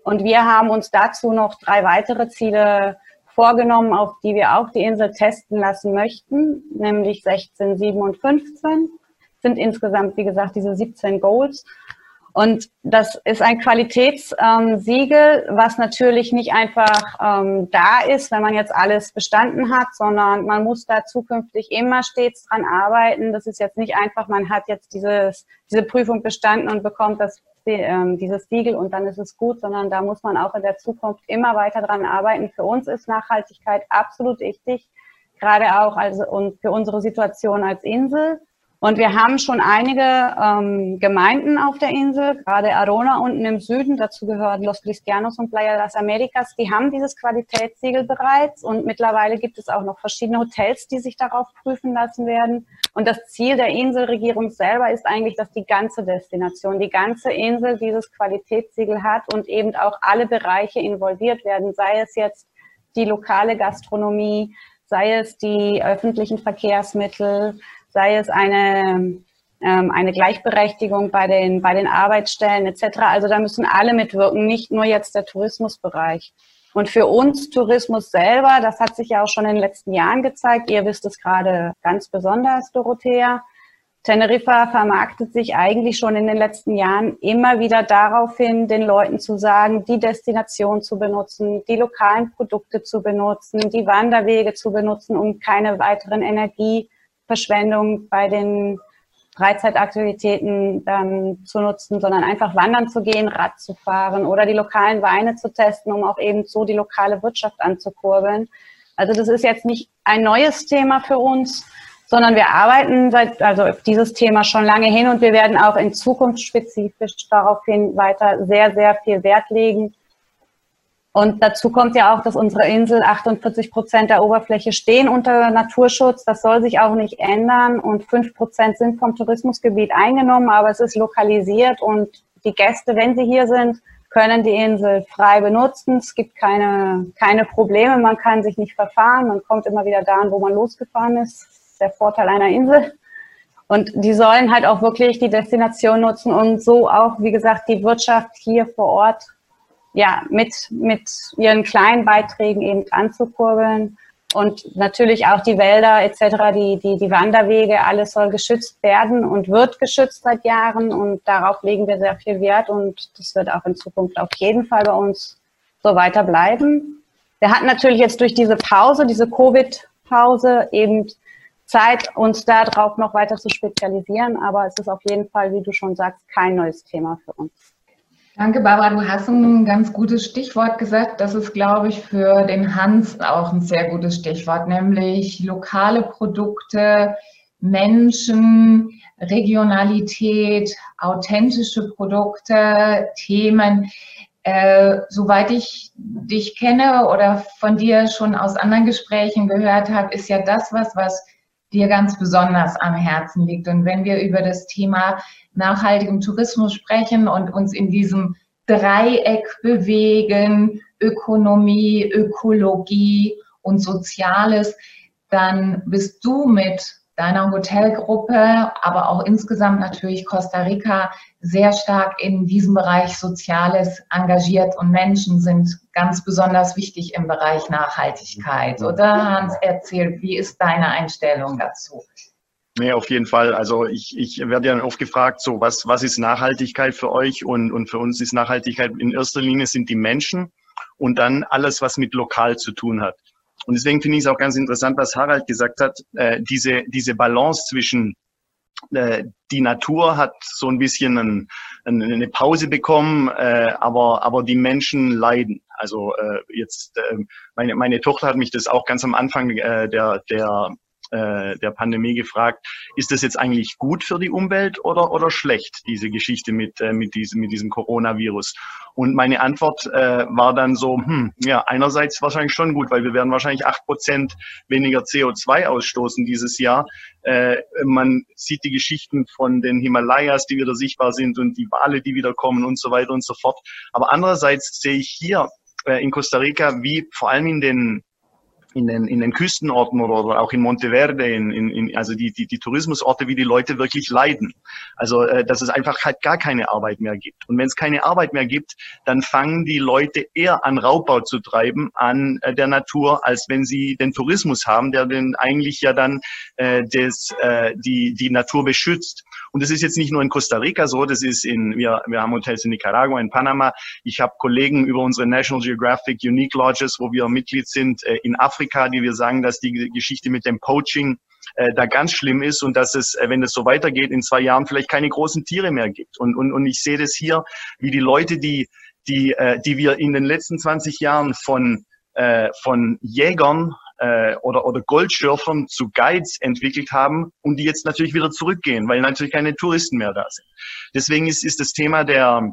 Und 0.04 0.24
wir 0.24 0.46
haben 0.46 0.70
uns 0.70 0.92
dazu 0.92 1.32
noch 1.32 1.56
drei 1.56 1.84
weitere 1.84 2.28
Ziele 2.28 2.98
vorgenommen, 3.34 3.94
auf 3.94 4.14
die 4.24 4.36
wir 4.36 4.58
auch 4.58 4.70
die 4.70 4.84
Insel 4.84 5.12
testen 5.12 5.60
lassen 5.60 5.94
möchten, 5.94 6.64
nämlich 6.74 7.24
16, 7.24 7.78
7 7.78 8.00
und 8.00 8.18
15. 8.18 8.90
Sind 9.42 9.58
insgesamt, 9.58 10.16
wie 10.18 10.24
gesagt, 10.24 10.56
diese 10.56 10.76
17 10.76 11.20
Goals. 11.20 11.66
Und 12.34 12.70
das 12.82 13.22
ist 13.26 13.44
ein 13.44 13.60
Qualitätssiegel, 13.60 15.46
was 15.50 15.78
natürlich 15.78 16.34
nicht 16.34 16.52
einfach 16.52 17.20
ähm, 17.22 17.70
da 17.70 18.02
ist, 18.08 18.32
wenn 18.32 18.42
man 18.42 18.56
jetzt 18.56 18.74
alles 18.74 19.12
bestanden 19.14 19.72
hat, 19.72 19.94
sondern 19.94 20.46
man 20.46 20.64
muss 20.64 20.86
da 20.88 21.06
zukünftig 21.06 21.68
immer 21.70 22.02
stets 22.02 22.46
dran 22.46 22.66
arbeiten. 22.66 23.34
Das 23.34 23.46
ist 23.46 23.60
jetzt 23.60 23.78
nicht 23.78 23.96
einfach, 23.96 24.28
man 24.28 24.50
hat 24.50 24.64
jetzt 24.68 24.96
dieses, 24.96 25.46
diese 25.70 25.84
Prüfung 25.84 26.24
bestanden 26.24 26.70
und 26.70 26.82
bekommt 26.82 27.22
das, 27.22 27.40
ähm, 27.68 28.18
dieses 28.18 28.50
Siegel 28.50 28.76
und 28.76 28.92
dann 28.92 29.06
ist 29.06 29.20
es 29.20 29.38
gut, 29.38 29.62
sondern 29.62 29.92
da 29.92 30.02
muss 30.02 30.24
man 30.24 30.36
auch 30.36 30.56
in 30.56 30.64
der 30.64 30.78
Zukunft 30.78 31.24
immer 31.28 31.56
weiter 31.56 31.84
dran 31.84 32.04
arbeiten. 32.04 32.50
Für 32.50 32.64
uns 32.64 32.88
ist 32.88 33.08
Nachhaltigkeit 33.08 33.84
absolut 33.90 34.40
wichtig, 34.40 34.90
gerade 35.40 35.80
auch 35.80 35.98
also 35.98 36.26
und 36.28 36.60
für 36.62 36.72
unsere 36.72 37.00
Situation 37.00 37.64
als 37.64 37.84
Insel. 37.84 38.42
Und 38.84 38.98
wir 38.98 39.14
haben 39.14 39.40
schon 39.40 39.62
einige 39.62 40.02
ähm, 40.02 41.00
Gemeinden 41.00 41.58
auf 41.58 41.78
der 41.78 41.92
Insel, 41.92 42.44
gerade 42.44 42.76
Arona 42.76 43.20
unten 43.20 43.46
im 43.46 43.62
Süden, 43.62 43.96
dazu 43.96 44.26
gehören 44.26 44.62
Los 44.62 44.82
Cristianos 44.82 45.40
und 45.40 45.52
Playa 45.52 45.78
las 45.78 45.96
Americas, 45.96 46.54
die 46.58 46.70
haben 46.70 46.92
dieses 46.92 47.16
Qualitätssiegel 47.16 48.04
bereits 48.04 48.62
und 48.62 48.86
mittlerweile 48.86 49.38
gibt 49.38 49.58
es 49.58 49.70
auch 49.70 49.84
noch 49.84 50.00
verschiedene 50.00 50.40
Hotels, 50.40 50.90
die 50.90 51.00
sich 51.00 51.16
darauf 51.16 51.48
prüfen 51.64 51.94
lassen 51.94 52.26
werden. 52.26 52.68
Und 52.94 53.08
das 53.08 53.26
Ziel 53.28 53.56
der 53.56 53.70
Inselregierung 53.70 54.50
selber 54.50 54.92
ist 54.92 55.08
eigentlich, 55.08 55.36
dass 55.38 55.50
die 55.52 55.66
ganze 55.66 56.04
Destination, 56.04 56.78
die 56.78 56.90
ganze 56.90 57.32
Insel 57.32 57.78
dieses 57.78 58.12
Qualitätssiegel 58.12 59.02
hat 59.02 59.34
und 59.34 59.48
eben 59.48 59.78
auch 59.78 59.98
alle 60.02 60.28
Bereiche 60.28 60.82
involviert 60.82 61.46
werden, 61.46 61.74
sei 61.74 62.02
es 62.02 62.18
jetzt 62.18 62.50
die 62.98 63.06
lokale 63.06 63.56
Gastronomie, 63.56 64.54
sei 64.88 65.14
es 65.14 65.38
die 65.38 65.82
öffentlichen 65.82 66.38
Verkehrsmittel, 66.38 67.58
sei 67.94 68.18
es 68.18 68.30
eine, 68.30 69.22
ähm, 69.62 69.92
eine 69.92 70.12
Gleichberechtigung 70.12 71.12
bei 71.12 71.28
den, 71.28 71.62
bei 71.62 71.74
den 71.74 71.88
Arbeitsstellen 71.88 72.66
etc. 72.66 73.00
Also 73.00 73.28
da 73.28 73.40
müssen 73.40 73.66
alle 73.66 73.94
mitwirken, 73.94 74.46
nicht 74.46 74.72
nur 74.72 74.84
jetzt 74.84 75.16
der 75.16 75.26
Tourismusbereich. 75.26 76.34
Und 76.74 76.90
für 76.90 77.06
uns 77.06 77.50
Tourismus 77.52 78.10
selber, 78.10 78.60
das 78.62 78.80
hat 78.80 78.96
sich 78.96 79.10
ja 79.10 79.24
auch 79.24 79.28
schon 79.28 79.46
in 79.46 79.52
den 79.56 79.62
letzten 79.62 79.94
Jahren 79.94 80.24
gezeigt, 80.24 80.72
ihr 80.72 80.86
wisst 80.86 81.06
es 81.06 81.20
gerade 81.20 81.74
ganz 81.84 82.10
besonders, 82.10 82.72
Dorothea, 82.72 83.44
Teneriffa 84.04 84.68
vermarktet 84.68 85.32
sich 85.32 85.56
eigentlich 85.56 85.98
schon 85.98 86.18
in 86.18 86.28
den 86.28 86.36
letzten 86.36 86.76
Jahren 86.76 87.18
immer 87.20 87.60
wieder 87.60 87.84
darauf 87.84 88.36
hin, 88.36 88.68
den 88.68 88.82
Leuten 88.82 89.18
zu 89.18 89.38
sagen, 89.38 89.86
die 89.86 89.98
Destination 89.98 90.82
zu 90.82 91.00
benutzen, 91.00 91.64
die 91.70 91.78
lokalen 91.78 92.32
Produkte 92.32 92.84
zu 92.84 93.02
benutzen, 93.02 93.70
die 93.70 93.86
Wanderwege 93.86 94.56
zu 94.56 94.74
benutzen, 94.74 95.16
um 95.16 95.40
keine 95.40 95.80
weiteren 95.80 96.22
Energie 96.22 96.90
Verschwendung 97.28 98.08
bei 98.10 98.28
den 98.28 98.80
Freizeitaktivitäten 99.36 100.86
dann 100.86 101.44
zu 101.46 101.60
nutzen, 101.60 102.00
sondern 102.00 102.24
einfach 102.24 102.56
wandern 102.56 102.90
zu 102.90 103.02
gehen, 103.02 103.28
Rad 103.28 103.60
zu 103.60 103.74
fahren 103.74 104.26
oder 104.26 104.46
die 104.46 104.54
lokalen 104.54 105.02
Weine 105.02 105.36
zu 105.36 105.52
testen, 105.52 105.92
um 105.92 106.04
auch 106.04 106.20
eben 106.20 106.46
so 106.46 106.66
die 106.66 106.74
lokale 106.74 107.22
Wirtschaft 107.24 107.60
anzukurbeln. 107.60 108.48
Also 108.96 109.14
das 109.14 109.28
ist 109.28 109.44
jetzt 109.44 109.66
nicht 109.66 109.90
ein 110.04 110.22
neues 110.22 110.68
Thema 110.68 111.00
für 111.00 111.18
uns, 111.18 111.66
sondern 112.06 112.36
wir 112.36 112.50
arbeiten 112.50 113.10
seit, 113.10 113.42
also 113.42 113.72
dieses 113.88 114.14
Thema 114.14 114.44
schon 114.44 114.66
lange 114.66 114.88
hin 114.88 115.08
und 115.08 115.22
wir 115.22 115.34
werden 115.34 115.58
auch 115.58 115.78
in 115.78 115.96
Zukunft 115.96 116.42
spezifisch 116.42 117.28
daraufhin 117.30 117.96
weiter 117.96 118.46
sehr, 118.46 118.72
sehr 118.74 119.00
viel 119.04 119.24
Wert 119.24 119.50
legen. 119.50 119.96
Und 121.14 121.44
dazu 121.44 121.72
kommt 121.72 121.96
ja 121.96 122.16
auch, 122.16 122.24
dass 122.24 122.36
unsere 122.36 122.68
Insel 122.68 123.04
48 123.04 123.72
Prozent 123.72 124.10
der 124.10 124.24
Oberfläche 124.24 124.72
stehen 124.72 125.08
unter 125.08 125.52
Naturschutz. 125.52 126.26
Das 126.26 126.42
soll 126.42 126.62
sich 126.64 126.80
auch 126.80 126.96
nicht 126.96 127.20
ändern. 127.20 127.80
Und 127.80 128.04
fünf 128.04 128.34
Prozent 128.34 128.78
sind 128.78 129.00
vom 129.00 129.16
Tourismusgebiet 129.16 129.92
eingenommen, 129.94 130.50
aber 130.50 130.72
es 130.72 130.80
ist 130.80 130.96
lokalisiert 130.96 131.82
und 131.82 132.10
die 132.44 132.54
Gäste, 132.54 132.96
wenn 132.96 133.16
sie 133.16 133.26
hier 133.26 133.48
sind, 133.48 133.82
können 134.10 134.44
die 134.44 134.56
Insel 134.56 135.06
frei 135.10 135.40
benutzen. 135.40 135.98
Es 135.98 136.14
gibt 136.14 136.36
keine, 136.36 137.06
keine 137.18 137.46
Probleme. 137.46 137.98
Man 137.98 138.18
kann 138.18 138.44
sich 138.44 138.58
nicht 138.58 138.74
verfahren. 138.74 139.28
Man 139.28 139.44
kommt 139.44 139.66
immer 139.66 139.86
wieder 139.86 140.04
da, 140.04 140.18
wo 140.30 140.40
man 140.40 140.54
losgefahren 140.54 141.18
ist 141.18 141.48
der 141.80 141.92
Vorteil 141.92 142.30
einer 142.30 142.48
Insel. 142.48 142.94
Und 143.68 143.92
die 143.96 144.14
sollen 144.14 144.54
halt 144.54 144.66
auch 144.66 144.82
wirklich 144.82 145.20
die 145.20 145.30
Destination 145.30 146.02
nutzen 146.02 146.34
und 146.34 146.62
so 146.62 146.90
auch, 146.90 147.20
wie 147.20 147.32
gesagt, 147.32 147.68
die 147.68 147.84
Wirtschaft 147.84 148.32
hier 148.36 148.68
vor 148.68 148.88
Ort 148.88 149.24
ja, 149.94 150.24
mit, 150.30 150.54
mit 150.72 151.10
ihren 151.38 151.64
kleinen 151.64 152.06
Beiträgen 152.06 152.62
eben 152.62 152.86
anzukurbeln. 152.92 153.98
Und 154.34 154.76
natürlich 154.76 155.28
auch 155.28 155.42
die 155.42 155.60
Wälder 155.60 156.02
etc., 156.02 156.52
die, 156.56 156.80
die, 156.80 156.98
die 156.98 157.12
Wanderwege, 157.12 157.82
alles 157.82 158.14
soll 158.14 158.30
geschützt 158.30 158.82
werden 158.82 159.24
und 159.24 159.48
wird 159.48 159.80
geschützt 159.80 160.24
seit 160.24 160.44
Jahren. 160.44 160.92
Und 160.92 161.22
darauf 161.28 161.62
legen 161.62 161.88
wir 161.88 162.00
sehr 162.00 162.16
viel 162.16 162.42
Wert. 162.42 162.70
Und 162.70 163.12
das 163.18 163.36
wird 163.36 163.52
auch 163.52 163.64
in 163.66 163.76
Zukunft 163.76 164.18
auf 164.18 164.30
jeden 164.38 164.66
Fall 164.66 164.84
bei 164.84 164.94
uns 164.94 165.40
so 165.84 165.94
weiter 165.96 166.24
bleiben. 166.24 167.04
Wir 167.40 167.52
hatten 167.52 167.68
natürlich 167.68 168.00
jetzt 168.00 168.22
durch 168.22 168.34
diese 168.34 168.56
Pause, 168.56 169.06
diese 169.06 169.30
Covid-Pause 169.30 170.70
eben 170.72 171.08
Zeit, 171.66 172.16
uns 172.16 172.46
darauf 172.46 172.98
noch 172.98 173.14
weiter 173.14 173.36
zu 173.36 173.50
spezialisieren. 173.50 174.38
Aber 174.38 174.66
es 174.66 174.74
ist 174.80 174.90
auf 174.90 175.02
jeden 175.08 175.30
Fall, 175.30 175.54
wie 175.54 175.62
du 175.62 175.72
schon 175.72 175.96
sagst, 175.96 176.22
kein 176.34 176.56
neues 176.56 176.84
Thema 176.84 177.20
für 177.24 177.34
uns. 177.34 177.73
Danke, 178.36 178.62
Barbara. 178.62 178.90
Du 178.90 179.08
hast 179.08 179.30
ein 179.30 179.64
ganz 179.64 179.94
gutes 179.94 180.26
Stichwort 180.26 180.80
gesagt. 180.80 181.22
Das 181.22 181.36
ist, 181.36 181.54
glaube 181.54 181.90
ich, 181.90 182.02
für 182.02 182.44
den 182.48 182.76
Hans 182.76 183.20
auch 183.20 183.54
ein 183.54 183.62
sehr 183.62 183.90
gutes 183.90 184.16
Stichwort, 184.16 184.68
nämlich 184.68 185.40
lokale 185.42 186.02
Produkte, 186.02 187.16
Menschen, 187.60 188.90
Regionalität, 189.20 190.76
authentische 190.98 191.90
Produkte, 191.90 193.10
Themen. 193.18 193.92
Äh, 194.42 195.02
soweit 195.10 195.52
ich 195.52 195.92
dich 195.96 196.58
kenne 196.58 197.08
oder 197.08 197.46
von 197.60 197.78
dir 197.78 198.08
schon 198.08 198.34
aus 198.34 198.56
anderen 198.56 198.88
Gesprächen 198.88 199.48
gehört 199.48 199.90
habe, 199.90 200.12
ist 200.12 200.28
ja 200.28 200.42
das 200.42 200.74
was, 200.74 200.96
was 200.96 201.24
dir 201.74 201.88
ganz 201.88 202.18
besonders 202.18 202.76
am 202.80 202.96
Herzen 202.96 203.46
liegt. 203.46 203.68
Und 203.68 203.86
wenn 203.86 204.04
wir 204.04 204.22
über 204.22 204.42
das 204.42 204.68
Thema 204.68 205.18
nachhaltigen 205.54 206.22
Tourismus 206.22 206.74
sprechen 206.74 207.28
und 207.28 207.50
uns 207.54 207.74
in 207.74 207.90
diesem 207.90 208.36
Dreieck 208.66 209.46
bewegen, 209.62 210.82
Ökonomie, 211.02 212.10
Ökologie 212.14 213.36
und 213.62 213.80
Soziales, 213.80 214.76
dann 215.30 215.82
bist 215.86 216.24
du 216.24 216.46
mit 216.46 217.03
deiner 217.16 217.52
Hotelgruppe, 217.52 218.72
aber 218.82 219.10
auch 219.10 219.26
insgesamt 219.26 219.80
natürlich 219.80 220.26
Costa 220.26 220.64
Rica 220.64 221.12
sehr 221.42 221.72
stark 221.74 222.22
in 222.22 222.46
diesem 222.46 222.74
Bereich 222.74 223.18
Soziales 223.18 224.02
engagiert 224.10 224.76
und 224.78 224.90
Menschen 224.90 225.40
sind 225.40 225.70
ganz 225.94 226.24
besonders 226.24 226.76
wichtig 226.76 227.14
im 227.16 227.28
Bereich 227.28 227.70
Nachhaltigkeit. 227.70 228.82
Oder 228.82 229.32
Hans, 229.32 229.54
erzähl, 229.62 230.22
wie 230.22 230.38
ist 230.38 230.60
deine 230.60 230.88
Einstellung 230.88 231.60
dazu? 231.60 232.04
Nee, 232.80 232.92
auf 232.92 233.10
jeden 233.12 233.28
Fall. 233.28 233.54
Also 233.54 233.86
ich, 233.86 234.18
ich 234.18 234.40
werde 234.40 234.70
ja 234.70 234.84
oft 234.84 234.98
gefragt, 234.98 235.42
so 235.42 235.62
was, 235.62 235.86
was 235.86 236.02
ist 236.02 236.18
Nachhaltigkeit 236.18 236.96
für 236.96 237.12
euch? 237.12 237.46
Und, 237.46 237.72
und 237.72 237.90
für 237.90 238.00
uns 238.00 238.20
ist 238.20 238.34
Nachhaltigkeit 238.34 238.92
in 238.98 239.12
erster 239.12 239.42
Linie 239.42 239.68
sind 239.68 239.90
die 239.90 239.96
Menschen 239.96 240.52
und 240.98 241.20
dann 241.20 241.44
alles, 241.44 241.84
was 241.84 241.98
mit 241.98 242.16
lokal 242.16 242.58
zu 242.58 242.72
tun 242.72 243.02
hat. 243.02 243.16
Und 243.66 243.76
deswegen 243.76 244.02
finde 244.02 244.18
ich 244.18 244.24
es 244.24 244.28
auch 244.28 244.38
ganz 244.38 244.56
interessant, 244.56 244.98
was 244.98 245.16
Harald 245.16 245.48
gesagt 245.48 245.80
hat, 245.80 245.98
äh, 246.16 246.42
diese, 246.42 246.84
diese 246.88 247.16
Balance 247.16 247.64
zwischen 247.70 248.16
äh, 248.92 249.24
die 249.52 249.62
Natur 249.62 250.18
hat 250.18 250.34
so 250.42 250.68
ein 250.68 250.80
bisschen 250.80 251.18
ein, 251.18 251.48
ein, 251.86 252.02
eine 252.02 252.28
Pause 252.28 252.68
bekommen, 252.68 253.30
äh, 253.30 253.74
aber, 253.80 254.24
aber 254.24 254.44
die 254.44 254.56
Menschen 254.56 255.12
leiden. 255.12 255.62
Also 255.78 256.14
äh, 256.16 256.40
jetzt, 256.50 256.98
äh, 256.98 257.18
meine, 257.56 257.76
meine 257.76 258.02
Tochter 258.02 258.28
hat 258.28 258.36
mich 258.36 258.52
das 258.52 258.68
auch 258.68 258.86
ganz 258.86 259.04
am 259.04 259.16
Anfang 259.16 259.52
äh, 259.52 259.90
der, 259.90 260.24
der 260.30 260.70
äh, 261.14 261.58
der 261.60 261.72
Pandemie 261.72 262.16
gefragt, 262.16 262.66
ist 262.96 263.12
das 263.12 263.22
jetzt 263.22 263.40
eigentlich 263.40 263.78
gut 263.78 264.04
für 264.04 264.20
die 264.20 264.30
Umwelt 264.30 264.84
oder, 264.84 265.12
oder 265.12 265.30
schlecht, 265.30 265.84
diese 265.88 266.10
Geschichte 266.10 266.52
mit, 266.52 266.82
äh, 266.82 266.92
mit, 266.92 267.14
diesem, 267.16 267.40
mit 267.40 267.52
diesem 267.52 267.70
Coronavirus? 267.70 268.56
Und 268.96 269.16
meine 269.16 269.42
Antwort 269.42 269.86
äh, 269.88 270.26
war 270.30 270.54
dann 270.54 270.76
so, 270.76 270.98
hm, 270.98 271.34
ja, 271.38 271.64
einerseits 271.68 272.22
wahrscheinlich 272.22 272.54
schon 272.54 272.74
gut, 272.74 272.92
weil 272.92 273.04
wir 273.04 273.14
werden 273.14 273.32
wahrscheinlich 273.32 273.66
acht 273.66 273.86
Prozent 273.86 274.34
weniger 274.68 275.02
CO2 275.02 275.66
ausstoßen 275.66 276.26
dieses 276.26 276.58
Jahr. 276.60 276.86
Äh, 277.22 277.58
man 277.84 278.26
sieht 278.36 278.64
die 278.64 278.72
Geschichten 278.72 279.26
von 279.28 279.62
den 279.62 279.80
Himalayas, 279.82 280.46
die 280.46 280.58
wieder 280.58 280.76
sichtbar 280.76 281.14
sind 281.14 281.40
und 281.40 281.58
die 281.58 281.68
Wale, 281.72 282.02
die 282.02 282.16
wieder 282.16 282.34
kommen 282.34 282.66
und 282.66 282.80
so 282.80 282.92
weiter 282.92 283.12
und 283.12 283.24
so 283.24 283.34
fort. 283.34 283.60
Aber 283.92 284.12
andererseits 284.12 284.80
sehe 284.82 284.98
ich 284.98 285.10
hier 285.10 285.50
äh, 285.86 286.04
in 286.04 286.12
Costa 286.12 286.38
Rica, 286.38 286.82
wie 286.82 287.08
vor 287.14 287.30
allem 287.30 287.48
in 287.48 287.62
den 287.62 288.04
in 288.74 288.88
den, 288.88 289.08
in 289.08 289.20
den 289.22 289.32
Küstenorten 289.32 290.02
oder, 290.02 290.26
oder 290.26 290.42
auch 290.42 290.52
in 290.52 290.62
Monteverde, 290.62 291.28
in, 291.28 291.52
in, 291.52 291.70
in, 291.70 291.98
also 291.98 292.16
die, 292.16 292.32
die, 292.32 292.48
die 292.48 292.60
Tourismusorte, 292.60 293.28
wie 293.28 293.36
die 293.36 293.44
Leute 293.44 293.78
wirklich 293.78 294.10
leiden. 294.10 294.54
Also, 294.96 295.24
äh, 295.24 295.46
dass 295.46 295.62
es 295.62 295.70
einfach 295.70 295.98
halt 296.04 296.22
gar 296.22 296.38
keine 296.38 296.72
Arbeit 296.72 297.00
mehr 297.00 297.18
gibt. 297.18 297.48
Und 297.48 297.58
wenn 297.58 297.68
es 297.68 297.76
keine 297.76 298.04
Arbeit 298.04 298.34
mehr 298.34 298.46
gibt, 298.46 298.74
dann 299.06 299.22
fangen 299.22 299.66
die 299.66 299.80
Leute 299.80 300.26
eher 300.34 300.66
an 300.66 300.78
Raubbau 300.78 301.22
zu 301.22 301.40
treiben 301.40 301.90
an 301.94 302.40
äh, 302.42 302.54
der 302.54 302.68
Natur, 302.68 303.26
als 303.26 303.46
wenn 303.50 303.66
sie 303.66 303.96
den 303.98 304.14
Tourismus 304.14 304.66
haben, 304.66 304.92
der 304.92 305.06
den 305.06 305.36
eigentlich 305.36 305.82
ja 305.82 305.94
dann 305.94 306.22
äh, 306.58 306.84
des, 306.84 307.34
äh, 307.42 307.74
die, 307.78 308.14
die 308.14 308.30
Natur 308.30 308.64
beschützt. 308.64 309.24
Und 309.52 309.62
das 309.62 309.70
ist 309.70 309.82
jetzt 309.82 309.98
nicht 309.98 310.12
nur 310.12 310.22
in 310.22 310.30
Costa 310.30 310.58
Rica 310.58 310.88
so, 310.88 311.06
das 311.06 311.22
ist 311.22 311.46
in, 311.46 311.78
wir, 311.78 312.02
wir 312.08 312.22
haben 312.22 312.34
Hotels 312.34 312.66
in 312.66 312.72
Nicaragua, 312.72 313.20
in 313.20 313.30
Panama. 313.30 313.72
Ich 314.04 314.20
habe 314.20 314.34
Kollegen 314.40 314.86
über 314.86 315.02
unsere 315.02 315.28
National 315.28 315.62
Geographic 315.62 316.20
Unique 316.24 316.56
Lodges, 316.56 316.98
wo 317.00 317.12
wir 317.12 317.28
Mitglied 317.30 317.68
sind, 317.68 318.04
äh, 318.04 318.18
in 318.24 318.36
Afrika, 318.36 318.63
die 318.68 319.02
wir 319.02 319.14
sagen, 319.14 319.42
dass 319.42 319.60
die 319.60 319.90
Geschichte 319.94 320.30
mit 320.30 320.46
dem 320.46 320.60
Poaching 320.60 321.18
äh, 321.56 321.74
da 321.76 321.86
ganz 321.86 322.14
schlimm 322.14 322.42
ist 322.42 322.64
und 322.64 322.76
dass 322.76 322.96
es, 322.96 323.16
äh, 323.16 323.30
wenn 323.30 323.44
es 323.44 323.52
so 323.52 323.66
weitergeht, 323.66 324.12
in 324.12 324.22
zwei 324.22 324.42
Jahren 324.42 324.66
vielleicht 324.66 324.90
keine 324.90 325.10
großen 325.10 325.46
Tiere 325.46 325.72
mehr 325.72 325.90
gibt. 325.90 326.20
Und, 326.20 326.36
und, 326.36 326.52
und 326.52 326.66
ich 326.66 326.82
sehe 326.82 326.98
das 326.98 327.16
hier, 327.16 327.44
wie 327.80 327.92
die 327.92 328.00
Leute, 328.00 328.38
die, 328.38 328.68
die, 329.08 329.34
äh, 329.34 329.60
die 329.66 329.78
wir 329.78 330.00
in 330.00 330.14
den 330.14 330.24
letzten 330.24 330.58
20 330.58 331.00
Jahren 331.00 331.34
von, 331.34 331.86
äh, 332.14 332.50
von 332.62 332.98
Jägern 333.02 333.74
äh, 334.00 334.36
oder, 334.38 334.66
oder 334.66 334.82
Goldschürfern 334.82 335.68
zu 335.68 335.90
Guides 335.94 336.38
entwickelt 336.42 336.92
haben 336.92 337.32
und 337.42 337.58
die 337.58 337.64
jetzt 337.64 337.86
natürlich 337.86 338.14
wieder 338.14 338.32
zurückgehen, 338.32 338.88
weil 338.88 339.02
natürlich 339.02 339.34
keine 339.34 339.56
Touristen 339.56 339.98
mehr 339.98 340.14
da 340.14 340.26
sind. 340.30 340.48
Deswegen 340.96 341.28
ist, 341.28 341.44
ist 341.44 341.60
das 341.60 341.72
Thema 341.72 342.04
der, 342.04 342.52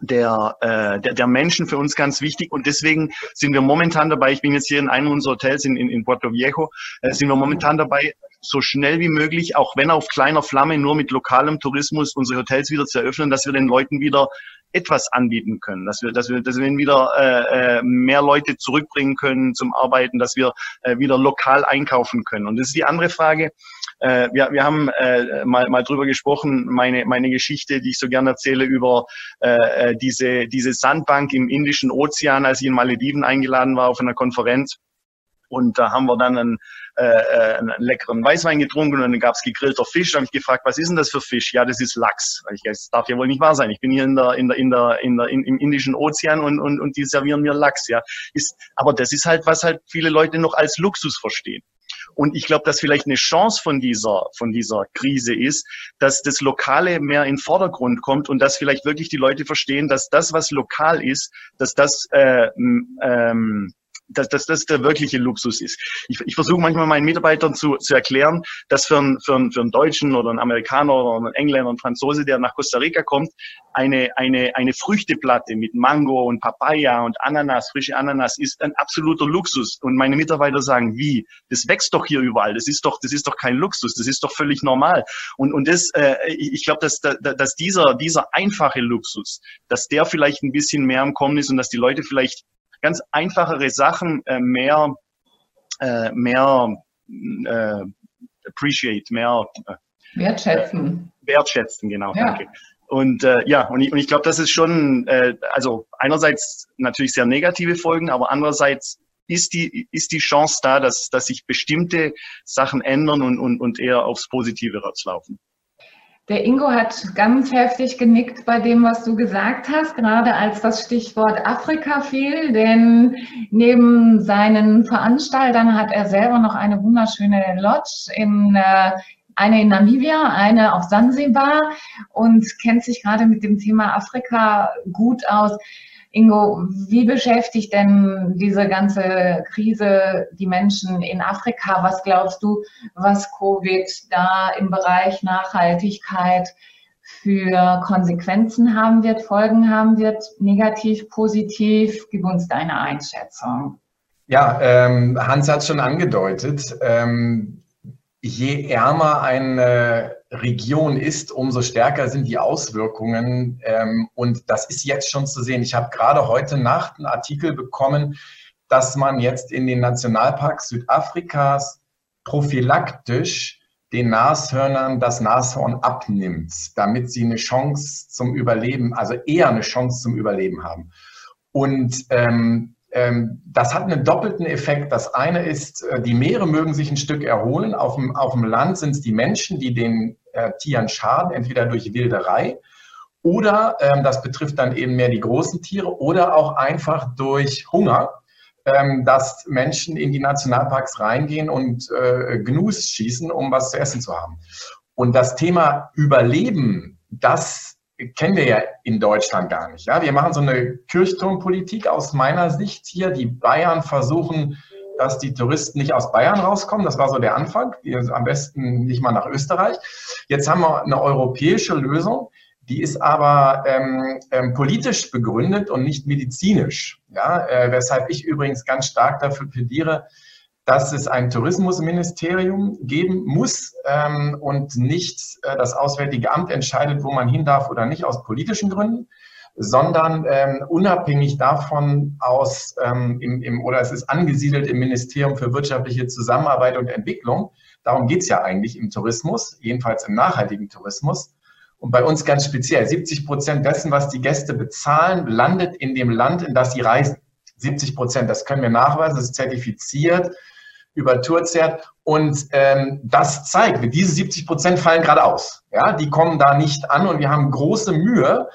der, 0.00 0.56
äh, 0.60 1.00
der, 1.00 1.14
der 1.14 1.26
Menschen 1.26 1.66
für 1.66 1.78
uns 1.78 1.94
ganz 1.94 2.20
wichtig. 2.20 2.52
Und 2.52 2.66
deswegen 2.66 3.10
sind 3.34 3.52
wir 3.52 3.60
momentan 3.60 4.10
dabei, 4.10 4.32
ich 4.32 4.40
bin 4.40 4.52
jetzt 4.52 4.68
hier 4.68 4.78
in 4.78 4.88
einem 4.88 5.10
unserer 5.10 5.32
Hotels 5.32 5.64
in, 5.64 5.76
in, 5.76 5.88
in 5.88 6.04
Puerto 6.04 6.32
Viejo, 6.32 6.70
äh, 7.02 7.12
sind 7.12 7.28
wir 7.28 7.36
momentan 7.36 7.78
dabei, 7.78 8.14
so 8.40 8.60
schnell 8.60 9.00
wie 9.00 9.08
möglich, 9.08 9.56
auch 9.56 9.74
wenn 9.76 9.90
auf 9.90 10.08
kleiner 10.08 10.42
Flamme, 10.42 10.78
nur 10.78 10.94
mit 10.94 11.10
lokalem 11.10 11.58
Tourismus 11.60 12.14
unsere 12.14 12.40
Hotels 12.40 12.70
wieder 12.70 12.84
zu 12.84 13.00
eröffnen, 13.00 13.30
dass 13.30 13.46
wir 13.46 13.52
den 13.52 13.66
Leuten 13.66 14.00
wieder 14.00 14.28
etwas 14.72 15.10
anbieten 15.12 15.60
können, 15.60 15.86
dass 15.86 16.02
wir, 16.02 16.12
dass 16.12 16.28
wir, 16.28 16.42
dass 16.42 16.58
wir 16.58 16.68
wieder 16.76 17.10
äh, 17.16 17.78
äh, 17.78 17.82
mehr 17.82 18.20
Leute 18.20 18.56
zurückbringen 18.56 19.16
können 19.16 19.54
zum 19.54 19.74
Arbeiten, 19.74 20.18
dass 20.18 20.36
wir 20.36 20.52
äh, 20.82 20.98
wieder 20.98 21.16
lokal 21.16 21.64
einkaufen 21.64 22.22
können. 22.24 22.46
Und 22.46 22.56
das 22.56 22.68
ist 22.68 22.76
die 22.76 22.84
andere 22.84 23.08
Frage. 23.08 23.50
Äh, 24.00 24.28
wir, 24.32 24.50
wir 24.52 24.64
haben 24.64 24.88
äh, 24.90 25.44
mal, 25.44 25.68
mal 25.70 25.82
drüber 25.82 26.04
gesprochen, 26.06 26.66
meine, 26.66 27.06
meine 27.06 27.30
Geschichte, 27.30 27.80
die 27.80 27.90
ich 27.90 27.98
so 27.98 28.08
gerne 28.08 28.30
erzähle 28.30 28.64
über 28.64 29.06
äh, 29.40 29.90
äh 29.90 29.96
diese, 29.96 30.46
diese 30.48 30.72
Sandbank 30.72 31.32
im 31.32 31.48
Indischen 31.48 31.90
Ozean, 31.90 32.44
als 32.44 32.60
ich 32.60 32.66
in 32.66 32.74
Malediven 32.74 33.24
eingeladen 33.24 33.74
war 33.76 33.88
auf 33.88 34.00
einer 34.00 34.14
Konferenz. 34.14 34.76
Und 35.48 35.78
da 35.78 35.90
haben 35.90 36.06
wir 36.06 36.16
dann 36.16 36.38
einen, 36.38 36.58
äh, 36.96 37.04
äh 37.04 37.54
einen 37.58 37.72
leckeren 37.78 38.22
Weißwein 38.22 38.58
getrunken 38.58 38.96
und 38.96 39.00
dann 39.00 39.20
gab's 39.20 39.42
gegrillter 39.42 39.84
Fisch. 39.84 40.12
Da 40.12 40.16
habe 40.16 40.24
ich 40.24 40.30
gefragt, 40.30 40.62
was 40.64 40.78
ist 40.78 40.88
denn 40.88 40.96
das 40.96 41.10
für 41.10 41.20
Fisch? 41.20 41.52
Ja, 41.52 41.64
das 41.64 41.80
ist 41.80 41.96
Lachs. 41.96 42.42
Ich, 42.52 42.60
das 42.64 42.88
darf 42.90 43.08
ja 43.08 43.16
wohl 43.16 43.26
nicht 43.26 43.40
wahr 43.40 43.54
sein. 43.54 43.70
Ich 43.70 43.80
bin 43.80 43.90
hier 43.90 44.04
in 44.04 44.16
der, 44.16 44.34
in 44.34 44.48
der, 44.48 44.58
in 44.58 44.70
der, 44.70 44.98
in 45.02 45.16
der, 45.16 45.28
in, 45.28 45.44
im 45.44 45.58
Indischen 45.58 45.94
Ozean 45.94 46.40
und, 46.40 46.60
und, 46.60 46.80
und 46.80 46.96
die 46.96 47.04
servieren 47.04 47.40
mir 47.40 47.54
Lachs. 47.54 47.88
Ja, 47.88 48.02
ist, 48.34 48.54
aber 48.76 48.92
das 48.92 49.12
ist 49.12 49.24
halt, 49.24 49.46
was 49.46 49.62
halt 49.62 49.80
viele 49.90 50.10
Leute 50.10 50.38
noch 50.38 50.54
als 50.54 50.78
Luxus 50.78 51.18
verstehen. 51.18 51.62
Und 52.14 52.34
ich 52.34 52.46
glaube, 52.46 52.64
dass 52.64 52.80
vielleicht 52.80 53.06
eine 53.06 53.14
Chance 53.14 53.60
von 53.62 53.80
dieser, 53.80 54.26
von 54.36 54.52
dieser 54.52 54.84
Krise 54.94 55.34
ist, 55.34 55.66
dass 55.98 56.22
das 56.22 56.40
Lokale 56.40 57.00
mehr 57.00 57.24
in 57.24 57.36
den 57.36 57.38
Vordergrund 57.38 58.02
kommt 58.02 58.28
und 58.28 58.40
dass 58.40 58.56
vielleicht 58.56 58.84
wirklich 58.84 59.08
die 59.08 59.16
Leute 59.16 59.44
verstehen, 59.44 59.88
dass 59.88 60.08
das, 60.08 60.32
was 60.32 60.50
lokal 60.50 61.02
ist, 61.02 61.32
dass 61.58 61.74
das 61.74 62.06
äh, 62.10 62.48
ähm, 63.02 63.72
dass, 64.08 64.28
dass 64.28 64.46
das 64.46 64.64
der 64.64 64.82
wirkliche 64.82 65.18
Luxus 65.18 65.60
ist. 65.60 65.78
Ich, 66.08 66.20
ich 66.24 66.34
versuche 66.34 66.60
manchmal 66.60 66.86
meinen 66.86 67.04
Mitarbeitern 67.04 67.54
zu, 67.54 67.76
zu 67.76 67.94
erklären, 67.94 68.42
dass 68.68 68.86
für 68.86 68.98
einen, 68.98 69.20
für, 69.20 69.36
einen, 69.36 69.52
für 69.52 69.60
einen 69.60 69.70
Deutschen 69.70 70.14
oder 70.14 70.30
einen 70.30 70.38
Amerikaner 70.38 70.94
oder 70.94 71.26
einen 71.26 71.34
Engländer, 71.34 71.68
einen 71.68 71.78
Franzose, 71.78 72.24
der 72.24 72.38
nach 72.38 72.54
Costa 72.54 72.78
Rica 72.78 73.02
kommt, 73.02 73.30
eine, 73.72 74.16
eine, 74.16 74.56
eine 74.56 74.72
Früchteplatte 74.72 75.54
mit 75.54 75.74
Mango 75.74 76.24
und 76.24 76.40
Papaya 76.40 77.04
und 77.04 77.20
Ananas, 77.20 77.70
frische 77.70 77.96
Ananas, 77.96 78.36
ist 78.38 78.60
ein 78.62 78.74
absoluter 78.74 79.26
Luxus. 79.26 79.78
Und 79.82 79.94
meine 79.94 80.16
Mitarbeiter 80.16 80.62
sagen, 80.62 80.96
wie? 80.96 81.26
Das 81.50 81.64
wächst 81.68 81.94
doch 81.94 82.06
hier 82.06 82.20
überall. 82.20 82.54
Das 82.54 82.66
ist 82.66 82.84
doch, 82.84 82.98
das 83.00 83.12
ist 83.12 83.26
doch 83.26 83.36
kein 83.36 83.54
Luxus. 83.54 83.94
Das 83.94 84.06
ist 84.06 84.24
doch 84.24 84.32
völlig 84.32 84.62
normal. 84.62 85.04
Und, 85.36 85.52
und 85.52 85.68
das, 85.68 85.90
äh, 85.94 86.16
ich 86.26 86.64
glaube, 86.64 86.80
dass, 86.80 87.00
dass 87.00 87.54
dieser, 87.54 87.94
dieser 87.94 88.34
einfache 88.34 88.80
Luxus, 88.80 89.40
dass 89.68 89.86
der 89.86 90.06
vielleicht 90.06 90.42
ein 90.42 90.52
bisschen 90.52 90.84
mehr 90.84 91.02
am 91.02 91.14
Kommen 91.14 91.38
ist 91.38 91.50
und 91.50 91.56
dass 91.56 91.68
die 91.68 91.76
Leute 91.76 92.02
vielleicht 92.02 92.44
ganz 92.80 93.00
einfachere 93.10 93.70
Sachen 93.70 94.22
äh, 94.26 94.40
mehr, 94.40 94.94
äh, 95.80 96.10
mehr 96.12 96.76
äh, 97.46 97.82
appreciate, 98.46 99.12
mehr 99.12 99.44
äh, 99.66 99.74
wertschätzen. 100.14 101.12
Wertschätzen, 101.22 101.88
genau, 101.88 102.14
ja. 102.14 102.26
danke. 102.26 102.46
Und 102.88 103.22
äh, 103.22 103.40
ja, 103.46 103.68
und 103.68 103.82
ich, 103.82 103.92
und 103.92 103.98
ich 103.98 104.08
glaube, 104.08 104.22
das 104.22 104.38
ist 104.38 104.50
schon, 104.50 105.06
äh, 105.08 105.36
also 105.52 105.86
einerseits 105.98 106.68
natürlich 106.78 107.12
sehr 107.12 107.26
negative 107.26 107.74
Folgen, 107.74 108.08
aber 108.08 108.30
andererseits 108.30 108.98
ist 109.26 109.52
die, 109.52 109.86
ist 109.92 110.12
die 110.12 110.18
Chance 110.18 110.60
da, 110.62 110.80
dass, 110.80 111.10
dass 111.10 111.26
sich 111.26 111.44
bestimmte 111.46 112.14
Sachen 112.44 112.80
ändern 112.80 113.20
und, 113.20 113.38
und, 113.38 113.60
und 113.60 113.78
eher 113.78 114.04
aufs 114.06 114.26
Positive 114.28 114.80
rauslaufen. 114.80 115.38
Der 116.28 116.44
Ingo 116.44 116.70
hat 116.70 117.14
ganz 117.14 117.50
heftig 117.52 117.96
genickt 117.96 118.44
bei 118.44 118.60
dem, 118.60 118.82
was 118.82 119.02
du 119.02 119.16
gesagt 119.16 119.70
hast, 119.70 119.96
gerade 119.96 120.34
als 120.34 120.60
das 120.60 120.84
Stichwort 120.84 121.40
Afrika 121.46 122.02
fiel, 122.02 122.52
denn 122.52 123.16
neben 123.50 124.20
seinen 124.20 124.84
Veranstaltern 124.84 125.74
hat 125.74 125.90
er 125.90 126.04
selber 126.04 126.38
noch 126.38 126.54
eine 126.54 126.82
wunderschöne 126.82 127.56
Lodge 127.58 128.12
in 128.14 128.54
äh, 128.56 128.90
eine 129.36 129.62
in 129.62 129.68
Namibia, 129.68 130.24
eine 130.34 130.74
auf 130.74 130.84
Sansibar 130.84 131.72
und 132.12 132.44
kennt 132.60 132.84
sich 132.84 133.02
gerade 133.02 133.24
mit 133.24 133.42
dem 133.42 133.56
Thema 133.56 133.96
Afrika 133.96 134.70
gut 134.92 135.22
aus. 135.28 135.56
Ingo, 136.10 136.66
wie 136.88 137.04
beschäftigt 137.04 137.72
denn 137.72 138.34
diese 138.36 138.66
ganze 138.66 139.44
Krise 139.52 140.26
die 140.32 140.46
Menschen 140.46 141.02
in 141.02 141.20
Afrika? 141.20 141.82
Was 141.82 142.02
glaubst 142.02 142.42
du, 142.42 142.62
was 142.94 143.30
Covid 143.38 143.86
da 144.10 144.50
im 144.58 144.70
Bereich 144.70 145.22
Nachhaltigkeit 145.22 146.48
für 147.02 147.82
Konsequenzen 147.84 148.74
haben 148.74 149.02
wird, 149.02 149.22
Folgen 149.22 149.68
haben 149.70 149.98
wird, 149.98 150.24
negativ, 150.38 151.08
positiv? 151.10 152.06
Gib 152.10 152.24
uns 152.24 152.48
deine 152.48 152.80
Einschätzung. 152.80 153.78
Ja, 154.26 154.58
ähm, 154.60 155.18
Hans 155.20 155.48
hat 155.48 155.64
schon 155.64 155.80
angedeutet, 155.80 156.76
ähm, 156.82 157.64
je 158.20 158.70
ärmer 158.70 159.22
eine 159.22 160.17
Region 160.30 160.96
ist, 160.96 161.32
umso 161.32 161.62
stärker 161.62 162.08
sind 162.08 162.26
die 162.26 162.38
Auswirkungen. 162.38 163.60
Ähm, 163.64 164.08
und 164.14 164.50
das 164.50 164.68
ist 164.68 164.84
jetzt 164.84 165.10
schon 165.10 165.26
zu 165.26 165.42
sehen. 165.42 165.62
Ich 165.62 165.74
habe 165.74 165.90
gerade 165.90 166.28
heute 166.28 166.58
Nacht 166.58 166.96
einen 166.96 167.06
Artikel 167.06 167.54
bekommen, 167.54 168.18
dass 168.68 168.96
man 168.96 169.20
jetzt 169.20 169.50
in 169.52 169.66
den 169.66 169.80
Nationalparks 169.80 170.68
Südafrikas 170.68 171.80
prophylaktisch 172.24 173.60
den 173.92 174.10
Nashörnern 174.10 175.00
das 175.00 175.20
Nashorn 175.20 175.76
abnimmt, 175.76 176.52
damit 176.76 177.10
sie 177.10 177.24
eine 177.24 177.36
Chance 177.36 178.08
zum 178.10 178.34
Überleben, 178.34 178.92
also 178.92 179.14
eher 179.14 179.48
eine 179.48 179.62
Chance 179.62 180.02
zum 180.02 180.16
Überleben 180.16 180.62
haben. 180.62 180.92
Und 181.52 182.04
ähm, 182.10 182.74
das 182.90 183.74
hat 183.74 183.82
einen 183.82 184.04
doppelten 184.04 184.46
Effekt. 184.46 184.92
Das 184.92 185.12
eine 185.12 185.44
ist, 185.44 185.82
äh, 185.82 186.00
die 186.00 186.14
Meere 186.14 186.46
mögen 186.46 186.74
sich 186.74 186.90
ein 186.90 186.96
Stück 186.96 187.22
erholen. 187.22 187.74
Auf 187.74 187.96
dem, 187.96 188.16
auf 188.16 188.32
dem 188.32 188.44
Land 188.44 188.78
sind 188.78 188.90
es 188.90 189.00
die 189.00 189.12
Menschen, 189.12 189.58
die 189.58 189.74
den 189.74 190.16
äh, 190.32 190.52
Tieren 190.58 190.88
schaden, 190.88 191.32
entweder 191.32 191.66
durch 191.66 191.92
Wilderei 191.92 192.58
oder, 193.22 193.76
ähm, 193.80 194.02
das 194.04 194.22
betrifft 194.22 194.58
dann 194.58 194.76
eben 194.76 194.96
mehr 194.96 195.08
die 195.08 195.20
großen 195.20 195.60
Tiere, 195.60 196.00
oder 196.00 196.36
auch 196.36 196.56
einfach 196.56 197.14
durch 197.16 197.66
Hunger, 197.72 198.10
ähm, 198.64 199.04
dass 199.04 199.44
Menschen 199.46 199.96
in 199.96 200.12
die 200.12 200.20
Nationalparks 200.20 201.00
reingehen 201.00 201.50
und 201.50 201.90
äh, 201.90 202.38
Gnus 202.38 202.88
schießen, 202.88 203.30
um 203.30 203.50
was 203.50 203.70
zu 203.70 203.78
essen 203.78 204.00
zu 204.00 204.14
haben. 204.14 204.38
Und 204.94 205.14
das 205.14 205.36
Thema 205.36 205.90
Überleben, 205.94 206.98
das 207.10 207.67
kennen 208.16 208.36
wir 208.36 208.46
ja 208.46 208.62
in 208.84 209.00
Deutschland 209.00 209.50
gar 209.50 209.70
nicht. 209.70 209.86
Ja? 209.86 210.02
Wir 210.02 210.12
machen 210.12 210.32
so 210.32 210.40
eine 210.40 210.76
Kirchturmpolitik 210.88 211.86
aus 211.86 212.12
meiner 212.12 212.50
Sicht 212.50 212.86
hier. 212.86 213.10
Die 213.10 213.26
Bayern 213.26 213.82
versuchen, 213.82 214.58
dass 214.98 215.18
die 215.18 215.34
Touristen 215.34 215.78
nicht 215.78 215.92
aus 215.92 216.12
Bayern 216.12 216.40
rauskommen. 216.40 216.84
Das 216.84 216.98
war 216.98 217.08
so 217.08 217.18
der 217.18 217.36
Anfang. 217.36 217.74
Am 218.12 218.24
besten 218.24 218.84
nicht 218.84 219.02
mal 219.02 219.12
nach 219.12 219.26
Österreich. 219.26 219.76
Jetzt 220.28 220.48
haben 220.48 220.60
wir 220.60 220.82
eine 220.82 221.00
europäische 221.00 221.74
Lösung. 221.74 222.30
Die 222.68 222.82
ist 222.82 223.00
aber 223.00 223.64
ähm, 223.66 224.20
ähm, 224.30 224.54
politisch 224.54 225.10
begründet 225.10 225.70
und 225.70 225.84
nicht 225.84 226.06
medizinisch. 226.06 227.00
Ja? 227.08 227.46
Äh, 227.46 227.72
weshalb 227.72 228.10
ich 228.10 228.24
übrigens 228.24 228.64
ganz 228.64 228.86
stark 228.86 229.20
dafür 229.20 229.48
plädiere, 229.48 230.06
dass 230.68 230.92
es 230.92 231.08
ein 231.08 231.30
Tourismusministerium 231.30 232.76
geben 232.82 233.24
muss 233.24 233.72
ähm, 233.86 234.36
und 234.38 234.76
nicht 234.76 235.38
äh, 235.42 235.56
das 235.56 235.72
Auswärtige 235.72 236.30
Amt 236.30 236.50
entscheidet, 236.50 237.02
wo 237.02 237.10
man 237.10 237.26
hin 237.26 237.46
darf 237.46 237.70
oder 237.70 237.86
nicht 237.86 238.04
aus 238.04 238.22
politischen 238.22 238.68
Gründen, 238.68 239.08
sondern 239.56 240.26
ähm, 240.28 240.62
unabhängig 240.68 241.38
davon 241.38 242.18
aus 242.20 242.74
ähm, 242.84 243.18
im, 243.22 243.42
im, 243.42 243.64
oder 243.64 243.80
es 243.80 243.92
ist 243.92 244.10
angesiedelt 244.10 244.66
im 244.66 244.78
Ministerium 244.78 245.38
für 245.38 245.54
wirtschaftliche 245.54 246.06
Zusammenarbeit 246.06 246.76
und 246.76 246.88
Entwicklung. 246.88 247.50
Darum 247.82 248.06
geht 248.06 248.20
es 248.20 248.28
ja 248.28 248.42
eigentlich 248.42 248.76
im 248.76 248.90
Tourismus, 248.90 249.56
jedenfalls 249.62 250.06
im 250.06 250.14
nachhaltigen 250.14 250.68
Tourismus. 250.68 251.34
Und 251.78 251.92
bei 251.92 252.04
uns 252.04 252.26
ganz 252.26 252.44
speziell, 252.44 252.86
70 252.86 253.24
Prozent 253.24 253.64
dessen, 253.64 253.90
was 253.90 254.10
die 254.10 254.20
Gäste 254.20 254.52
bezahlen, 254.52 255.28
landet 255.28 255.76
in 255.76 255.94
dem 255.94 256.10
Land, 256.10 256.42
in 256.42 256.52
das 256.52 256.74
sie 256.74 256.82
reisen. 256.82 257.16
70 257.56 257.96
Prozent, 257.96 258.28
das 258.28 258.44
können 258.44 258.60
wir 258.60 258.68
nachweisen, 258.68 259.16
das 259.16 259.24
ist 259.24 259.34
zertifiziert 259.34 260.30
über 260.98 261.22
Tourzert. 261.22 261.92
Und 262.02 262.46
ähm, 262.50 263.00
das 263.04 263.50
zeigt, 263.50 263.94
diese 263.94 264.12
70 264.12 264.46
Prozent 264.46 264.78
fallen 264.78 265.02
gerade 265.02 265.22
aus. 265.22 265.62
Ja, 265.72 265.92
die 265.92 266.10
kommen 266.10 266.38
da 266.38 266.58
nicht 266.58 266.90
an 266.90 267.06
und 267.06 267.20
wir 267.20 267.30
haben 267.30 267.50
große 267.50 267.92
Mühe, 267.92 268.48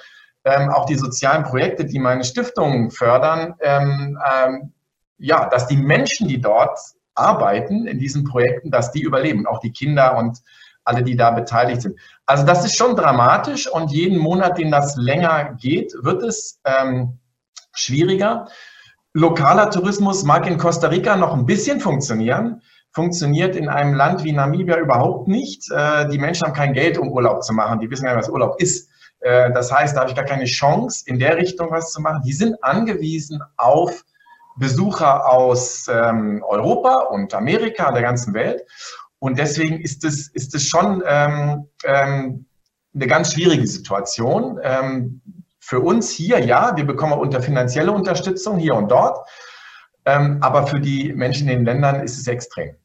ähm, 0.43 0.69
auch 0.69 0.85
die 0.85 0.95
sozialen 0.95 1.43
Projekte, 1.43 1.85
die 1.85 1.99
meine 1.99 2.25
Stiftungen 2.25 2.91
fördern, 2.91 3.55
ähm, 3.61 4.19
ähm, 4.35 4.73
ja, 5.17 5.47
dass 5.47 5.67
die 5.67 5.77
Menschen, 5.77 6.27
die 6.27 6.41
dort 6.41 6.77
arbeiten 7.15 7.87
in 7.87 7.97
diesen 7.97 8.25
Projekten, 8.25 8.71
dass 8.71 8.91
die 8.91 9.01
überleben, 9.01 9.47
auch 9.47 9.59
die 9.59 9.71
Kinder 9.71 10.17
und 10.17 10.39
alle, 10.83 11.01
die 11.01 11.15
da 11.15 11.31
beteiligt 11.31 11.83
sind. 11.83 11.97
Also 12.25 12.45
das 12.45 12.65
ist 12.65 12.75
schon 12.75 12.97
dramatisch 12.97 13.71
und 13.71 13.91
jeden 13.91 14.17
Monat, 14.17 14.57
den 14.57 14.69
das 14.69 14.97
länger 14.97 15.53
geht, 15.53 15.93
wird 16.01 16.23
es 16.23 16.59
ähm, 16.65 17.19
schwieriger. 17.73 18.47
Lokaler 19.13 19.69
Tourismus 19.69 20.23
mag 20.23 20.47
in 20.47 20.57
Costa 20.57 20.87
Rica 20.87 21.15
noch 21.15 21.33
ein 21.33 21.45
bisschen 21.45 21.79
funktionieren, 21.79 22.61
funktioniert 22.91 23.55
in 23.55 23.69
einem 23.69 23.93
Land 23.93 24.23
wie 24.23 24.31
Namibia 24.31 24.77
überhaupt 24.77 25.27
nicht. 25.27 25.69
Äh, 25.71 26.09
die 26.09 26.17
Menschen 26.17 26.47
haben 26.47 26.53
kein 26.53 26.73
Geld, 26.73 26.97
um 26.97 27.11
Urlaub 27.11 27.43
zu 27.43 27.53
machen. 27.53 27.79
Die 27.79 27.89
wissen 27.89 28.05
gar 28.05 28.15
nicht, 28.15 28.23
was 28.23 28.33
Urlaub 28.33 28.59
ist. 28.59 28.89
Äh, 29.19 29.51
das 29.53 29.71
heißt, 29.71 29.95
da 29.95 30.01
habe 30.01 30.09
ich 30.09 30.15
gar 30.15 30.25
keine 30.25 30.45
Chance, 30.45 31.03
in 31.05 31.19
der 31.19 31.37
Richtung 31.37 31.69
was 31.69 31.91
zu 31.91 32.01
machen. 32.01 32.23
Die 32.25 32.33
sind 32.33 32.63
angewiesen 32.63 33.39
auf 33.55 34.03
Besucher 34.57 35.29
aus 35.31 35.87
ähm, 35.91 36.43
Europa 36.47 37.07
und 37.09 37.33
Amerika, 37.35 37.91
der 37.91 38.01
ganzen 38.01 38.33
Welt. 38.33 38.63
Und 39.19 39.37
deswegen 39.37 39.79
ist 39.79 40.03
es, 40.03 40.27
ist 40.29 40.53
es 40.55 40.67
schon 40.67 41.03
ähm, 41.05 41.67
ähm, 41.85 42.45
eine 42.95 43.07
ganz 43.07 43.33
schwierige 43.33 43.65
Situation. 43.65 44.59
Ähm, 44.63 45.21
für 45.65 45.79
uns 45.79 46.11
hier, 46.11 46.39
ja, 46.39 46.75
wir 46.75 46.85
bekommen 46.85 47.13
unter 47.13 47.41
finanzielle 47.41 47.93
Unterstützung 47.93 48.57
hier 48.59 48.75
und 48.75 48.91
dort, 48.91 49.25
ähm, 50.05 50.39
aber 50.41 50.67
für 50.67 50.81
die 50.81 51.13
Menschen 51.13 51.47
in 51.47 51.59
den 51.59 51.65
Ländern 51.65 52.01
ist 52.01 52.17
es 52.17 52.27
extrem. 52.27 52.75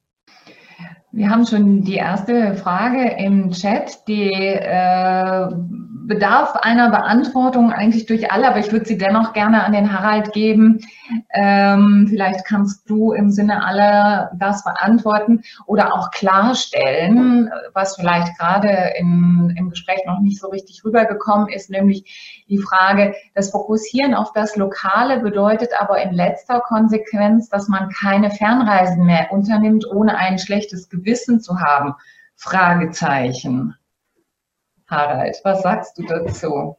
Wir 1.11 1.29
haben 1.29 1.45
schon 1.45 1.83
die 1.83 1.97
erste 1.97 2.55
Frage 2.55 3.17
im 3.19 3.51
Chat, 3.51 4.07
die 4.07 4.31
äh, 4.31 5.49
bedarf 6.09 6.55
einer 6.57 6.91
Beantwortung 6.91 7.71
eigentlich 7.71 8.07
durch 8.07 8.33
alle, 8.33 8.49
aber 8.49 8.59
ich 8.59 8.73
würde 8.73 8.87
sie 8.87 8.97
dennoch 8.97 9.35
gerne 9.35 9.63
an 9.63 9.73
den 9.73 9.93
Harald 9.93 10.33
geben. 10.33 10.81
Ähm, 11.33 12.07
vielleicht 12.09 12.47
kannst 12.47 12.89
du 12.89 13.13
im 13.13 13.31
Sinne 13.31 13.65
aller 13.65 14.31
das 14.35 14.65
beantworten 14.65 15.43
oder 15.67 15.95
auch 15.95 16.11
klarstellen, 16.11 17.51
was 17.75 17.97
vielleicht 17.97 18.37
gerade 18.39 18.95
im, 18.99 19.55
im 19.57 19.71
Gespräch 19.71 20.01
noch 20.07 20.21
nicht 20.21 20.41
so 20.41 20.49
richtig 20.49 20.83
rübergekommen 20.85 21.49
ist, 21.49 21.69
nämlich 21.69 22.45
die 22.49 22.59
Frage, 22.59 23.15
das 23.35 23.51
Fokussieren 23.51 24.15
auf 24.15 24.33
das 24.33 24.57
Lokale 24.57 25.21
bedeutet 25.21 25.71
aber 25.79 26.03
in 26.03 26.13
letzter 26.13 26.61
Konsequenz, 26.61 27.51
dass 27.51 27.69
man 27.69 27.91
keine 27.91 28.31
Fernreisen 28.31 29.05
mehr 29.05 29.31
unternimmt, 29.31 29.85
ohne 29.87 30.17
ein 30.17 30.39
schlechtes 30.39 30.89
Gewissen 30.89 31.41
zu 31.41 31.61
haben. 31.61 31.95
Fragezeichen. 32.35 33.75
Harald, 34.89 35.37
was 35.45 35.63
sagst 35.63 35.99
du 35.99 36.03
dazu? 36.05 36.77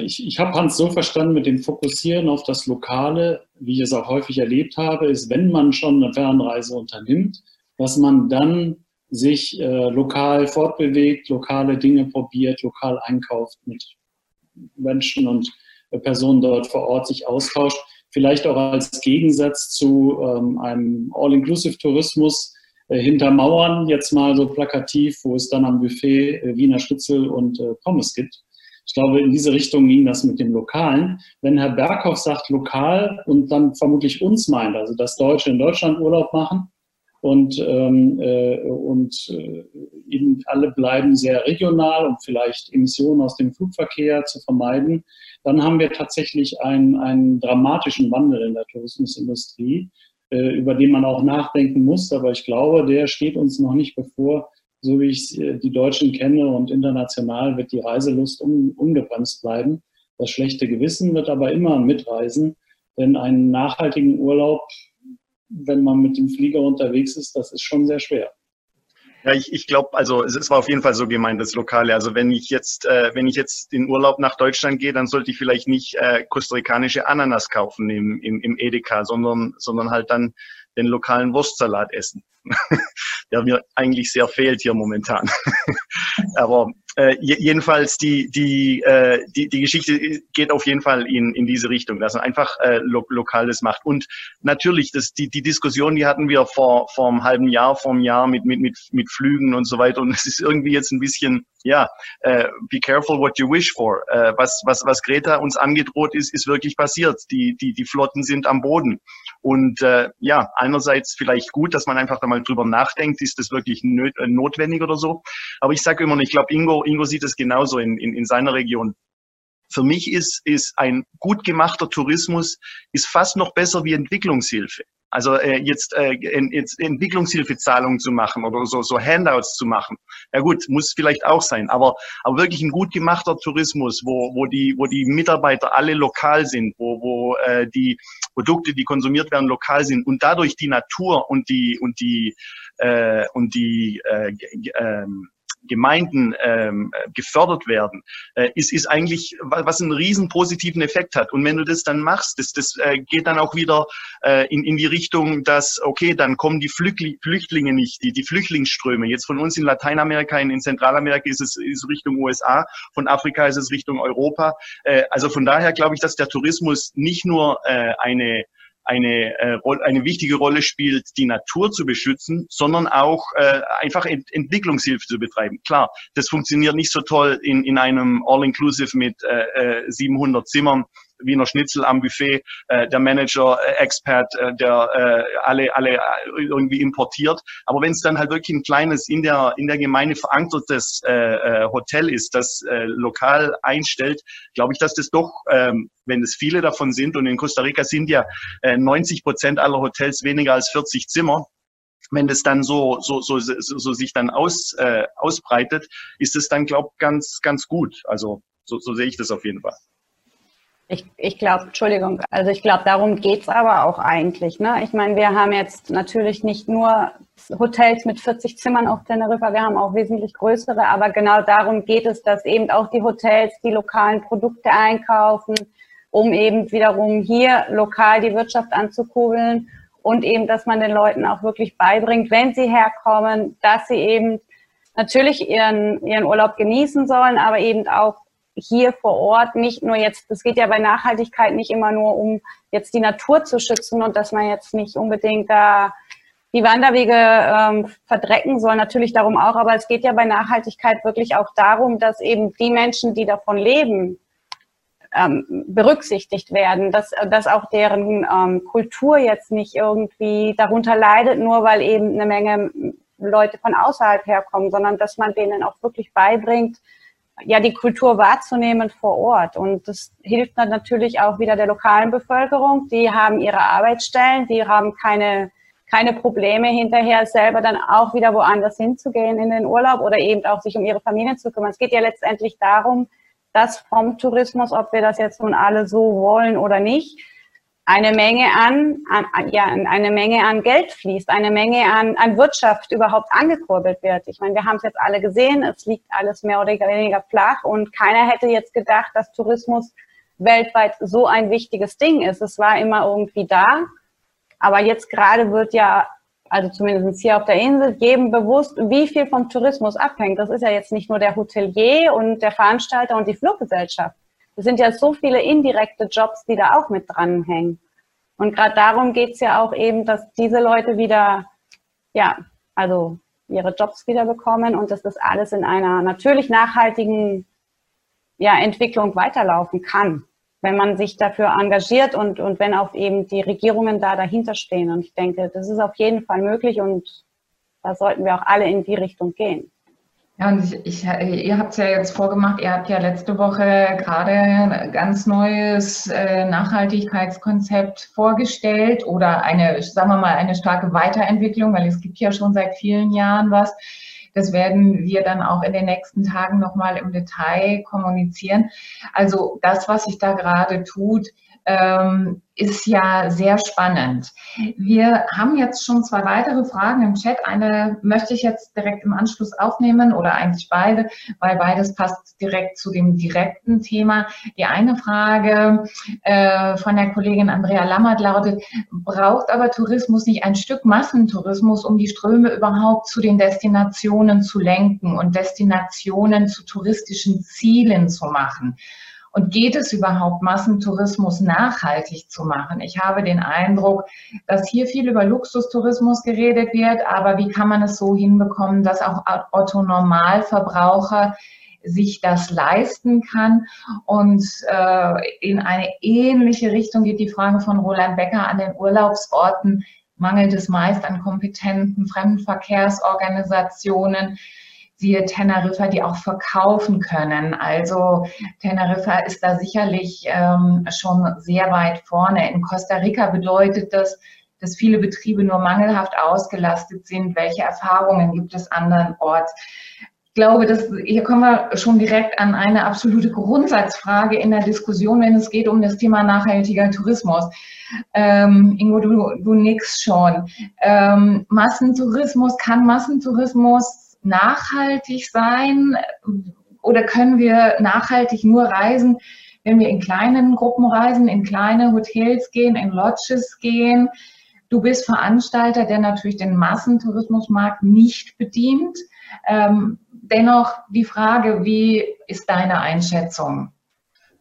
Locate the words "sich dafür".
330.96-331.54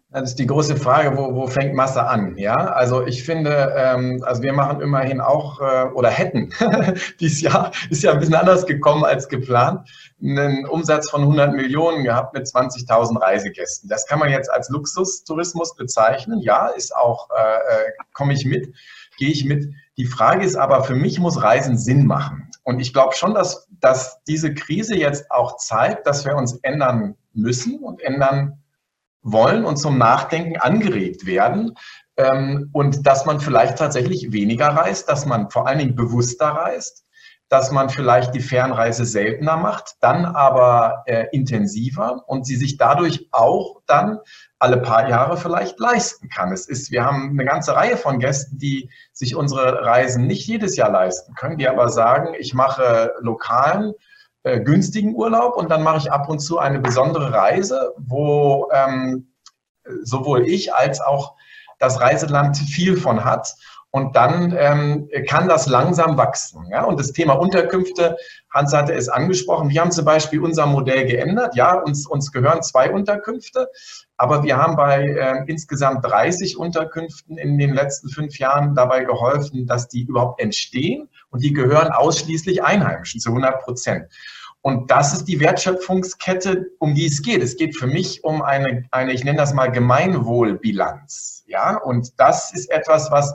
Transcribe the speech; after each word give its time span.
Das 0.10 0.30
ist 0.30 0.39
die 0.39 0.48
große 0.48 0.78
Frage, 0.78 1.17
wo, 1.17 1.36
wo 1.36 1.48
fängt 1.48 1.74
Masse 1.74 2.02
an? 2.02 2.38
Ja, 2.38 2.56
also 2.56 3.06
ich 3.06 3.26
finde, 3.26 3.74
ähm, 3.76 4.24
also 4.26 4.41
wir 4.41 4.54
machen 4.54 4.80
immerhin 4.80 5.20
auch 5.20 5.60
äh, 5.60 5.89
oder 5.93 6.10
hätten 6.10 6.54
dieses 7.20 7.41
Jahr 7.41 7.74
ist 7.89 8.04
ja 8.04 8.13
ein 8.13 8.20
bisschen 8.20 8.36
anders 8.36 8.65
gekommen 8.65 9.04
als 9.04 9.28
geplant, 9.28 9.89
einen 10.24 10.65
Umsatz 10.65 11.10
von 11.10 11.24
100 11.24 11.54
Millionen 11.54 12.06
gehabt 12.06 12.34
mit 12.34 12.48
20.000 12.48 13.22
Reisegästen. 13.22 13.89
Das 13.89 14.06
kann 14.06 14.20
man 14.20 14.30
jetzt 14.30 14.50
als 14.50 14.70
Luxustourismus 14.70 15.76
bezeichnen. 15.76 16.39
Ja, 16.39 16.67
ist 16.67 16.96
auch 16.96 17.28
äh, 17.30 17.41
äh 17.41 17.91
komme 18.13 18.32
ich 18.32 18.46
mit, 18.46 18.74
gehe 19.17 19.30
ich 19.30 19.43
mit. 19.43 19.74
Die 19.98 20.06
Frage 20.06 20.46
ist 20.46 20.56
aber, 20.56 20.86
für 20.86 20.96
mich 20.96 21.20
muss 21.20 21.43
Reisen 21.43 21.78
Sinn 21.78 22.06
machen. 22.06 22.50
Und 22.63 22.80
ich 22.80 22.93
glaube 22.93 23.13
schon, 23.17 23.34
dass, 23.34 23.67
dass 23.82 24.24
diese 24.24 24.54
Krise 24.54 24.96
jetzt 24.96 25.30
auch 25.32 25.58
zeigt, 25.58 26.08
dass 26.08 26.24
wir 26.24 26.38
uns 26.38 26.54
ändern 26.62 27.15
müssen 27.34 27.80
und 27.80 28.02
ändern 28.02 28.63
wollen 29.32 29.66
und 29.66 29.78
zum 29.78 29.98
Nachdenken 29.98 30.58
angeregt 30.58 31.26
werden. 31.26 31.74
Ähm, 32.18 32.70
und 32.74 33.06
dass 33.06 33.26
man 33.26 33.40
vielleicht 33.40 33.78
tatsächlich 33.78 34.32
weniger 34.32 34.70
reist, 34.70 35.10
dass 35.10 35.26
man 35.26 35.50
vor 35.50 35.68
allen 35.68 35.80
Dingen 35.80 35.96
bewusster 35.96 36.48
reist, 36.48 37.06
dass 37.50 37.72
man 37.72 37.90
vielleicht 37.90 38.36
die 38.36 38.42
Fernreise 38.42 39.06
seltener 39.06 39.56
macht, 39.56 39.96
dann 40.02 40.26
aber 40.26 41.04
äh, 41.06 41.28
intensiver 41.32 42.24
und 42.28 42.46
sie 42.46 42.58
sich 42.58 42.78
dadurch 42.78 43.30
auch 43.32 43.82
dann 43.88 44.20
alle 44.60 44.78
paar 44.78 45.08
Jahre 45.08 45.38
vielleicht 45.38 45.80
leisten 45.80 46.30
kann. 46.30 46.52
Es 46.52 46.68
ist, 46.68 46.92
wir 46.92 47.06
haben 47.06 47.30
eine 47.30 47.46
ganze 47.46 47.76
Reihe 47.76 47.96
von 47.96 48.20
Gästen, 48.20 48.58
die 48.58 48.90
sich 49.13 49.36
unsere 49.36 49.86
Reisen 49.86 50.28
nicht 50.28 50.48
jedes 50.48 50.76
Jahr 50.76 50.92
leisten 50.92 51.36
können, 51.36 51.58
die 51.58 51.70
aber 51.70 51.90
sagen, 51.90 52.34
ich 52.38 52.54
mache 52.54 53.13
lokalen 53.20 53.94
äh, 54.43 54.60
günstigen 54.60 55.15
Urlaub 55.15 55.56
und 55.56 55.69
dann 55.69 55.84
mache 55.84 55.97
ich 55.97 56.12
ab 56.12 56.30
und 56.30 56.39
zu 56.39 56.60
eine 56.60 56.80
besondere 56.80 57.32
Reise, 57.34 57.93
wo 57.97 58.69
ähm, 58.73 59.34
sowohl 60.04 60.47
ich 60.47 60.73
als 60.73 61.00
auch 61.02 61.36
das 61.80 62.02
Reiseland 62.02 62.58
viel 62.58 62.97
von 62.97 63.23
hat. 63.23 63.56
Und 63.91 64.15
dann 64.15 64.54
ähm, 64.58 65.10
kann 65.28 65.47
das 65.47 65.67
langsam 65.67 66.17
wachsen. 66.17 66.65
Ja? 66.69 66.84
Und 66.84 67.00
das 67.00 67.13
Thema 67.13 67.34
Unterkünfte, 67.34 68.17
Hans 68.54 68.73
hatte 68.73 68.93
es 68.93 69.08
angesprochen, 69.08 69.69
wir 69.69 69.80
haben 69.80 69.91
zum 69.91 70.04
Beispiel 70.04 70.41
unser 70.41 70.65
Modell 70.65 71.06
geändert. 71.06 71.56
Ja, 71.56 71.73
uns, 71.73 72.06
uns 72.06 72.32
gehören 72.32 72.62
zwei 72.63 72.91
Unterkünfte, 72.91 73.69
aber 74.17 74.43
wir 74.43 74.58
haben 74.58 74.76
bei 74.76 75.04
äh, 75.04 75.43
insgesamt 75.47 76.04
30 76.06 76.58
Unterkünften 76.58 77.38
in 77.38 77.58
den 77.58 77.73
letzten 77.73 78.10
fünf 78.10 78.38
Jahren 78.39 78.76
dabei 78.76 79.06
geholfen, 79.06 79.65
dass 79.67 79.88
die 79.88 80.04
überhaupt 80.04 80.41
entstehen 80.41 81.10
und 81.30 81.43
die 81.43 81.54
gehören 81.54 81.89
ausschließlich 81.89 82.63
Einheimischen 82.63 83.21
zu 83.21 83.30
100 83.30 83.62
Prozent. 83.62 84.08
Und 84.62 84.91
das 84.91 85.13
ist 85.13 85.26
die 85.26 85.39
Wertschöpfungskette, 85.39 86.71
um 86.80 86.93
die 86.93 87.06
es 87.06 87.21
geht. 87.21 87.41
Es 87.41 87.56
geht 87.56 87.78
für 87.78 87.88
mich 87.88 88.23
um 88.26 88.41
eine, 88.41 88.84
eine 88.91 89.13
ich 89.13 89.23
nenne 89.23 89.38
das 89.38 89.54
mal 89.54 89.71
Gemeinwohlbilanz. 89.71 91.45
Ja, 91.47 91.78
und 91.78 92.19
das 92.19 92.54
ist 92.54 92.69
etwas, 92.69 93.10
was 93.10 93.34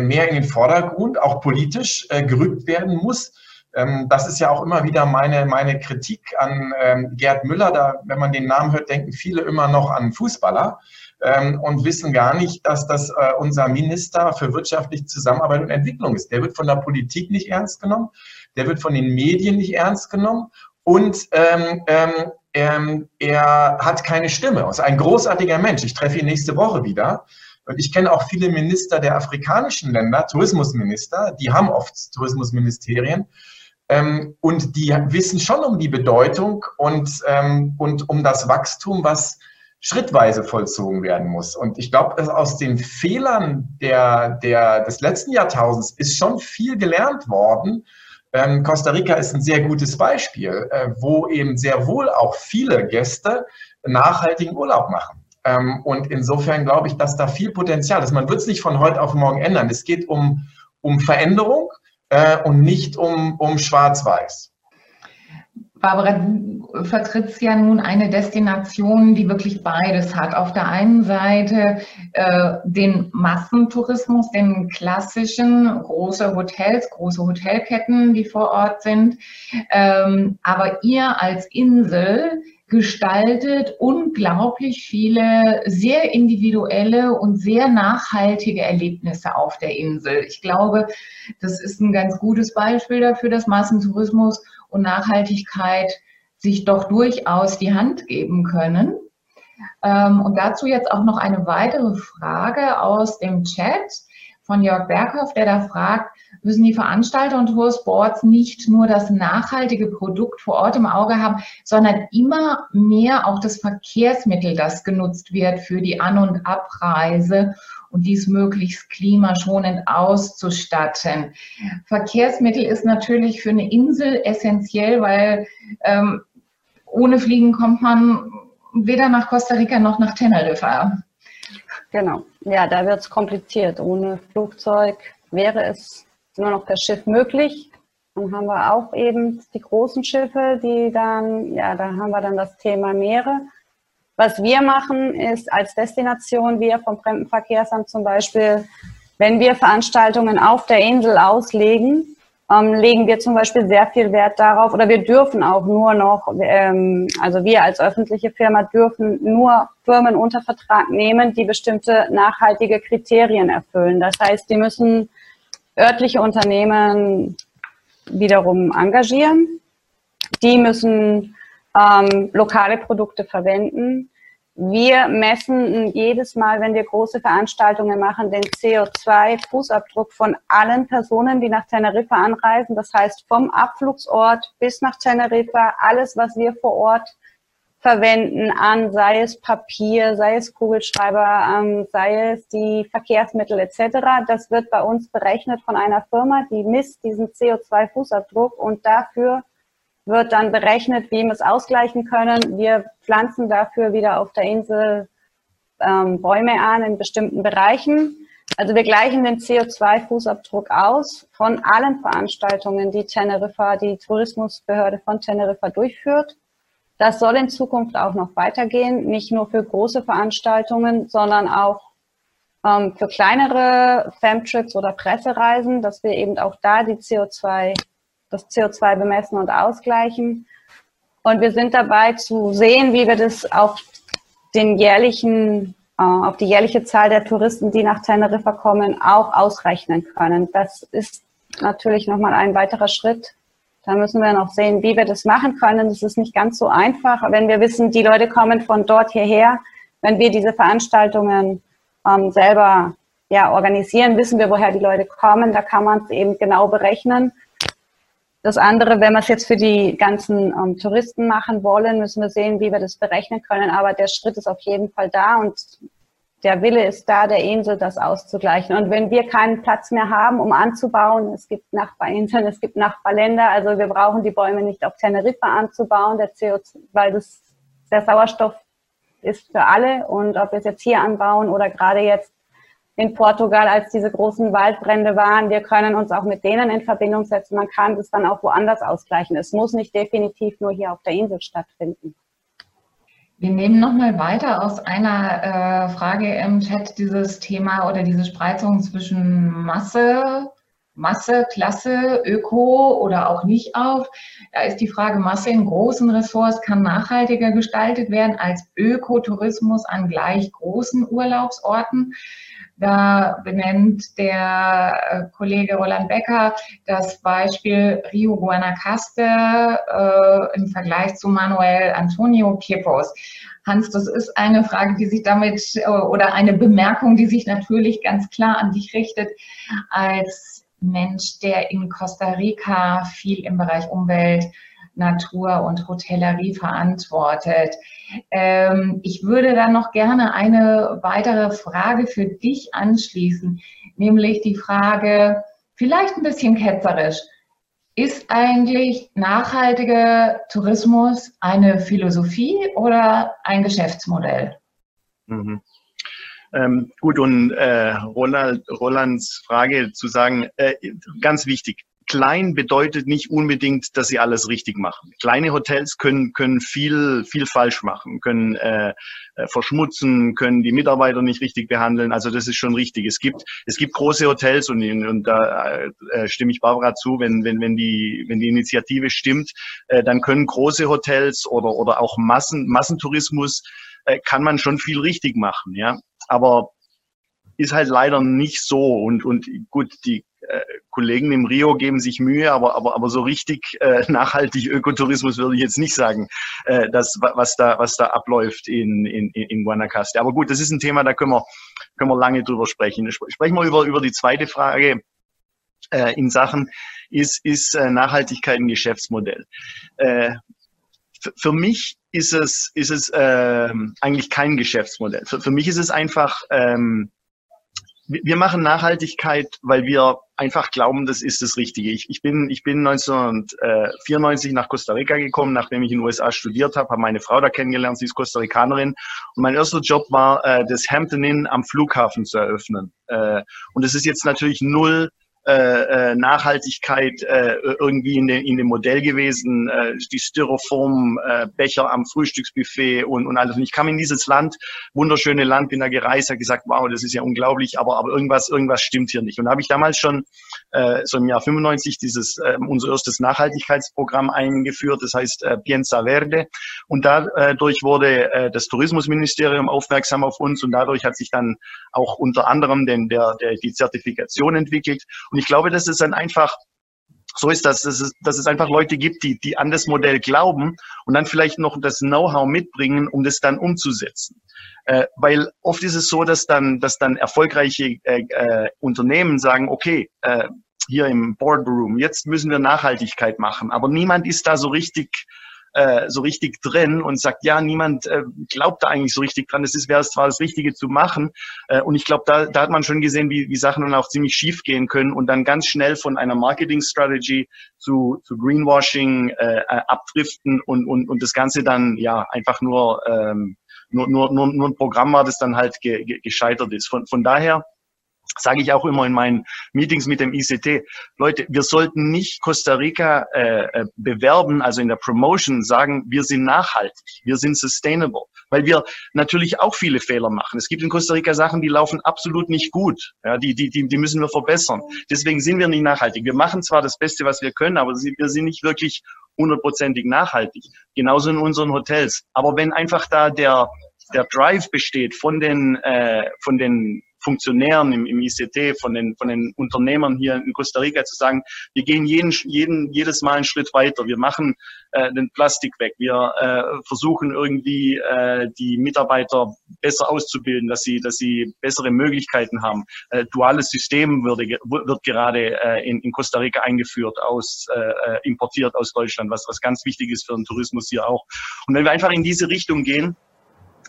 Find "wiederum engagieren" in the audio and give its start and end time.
168.06-169.60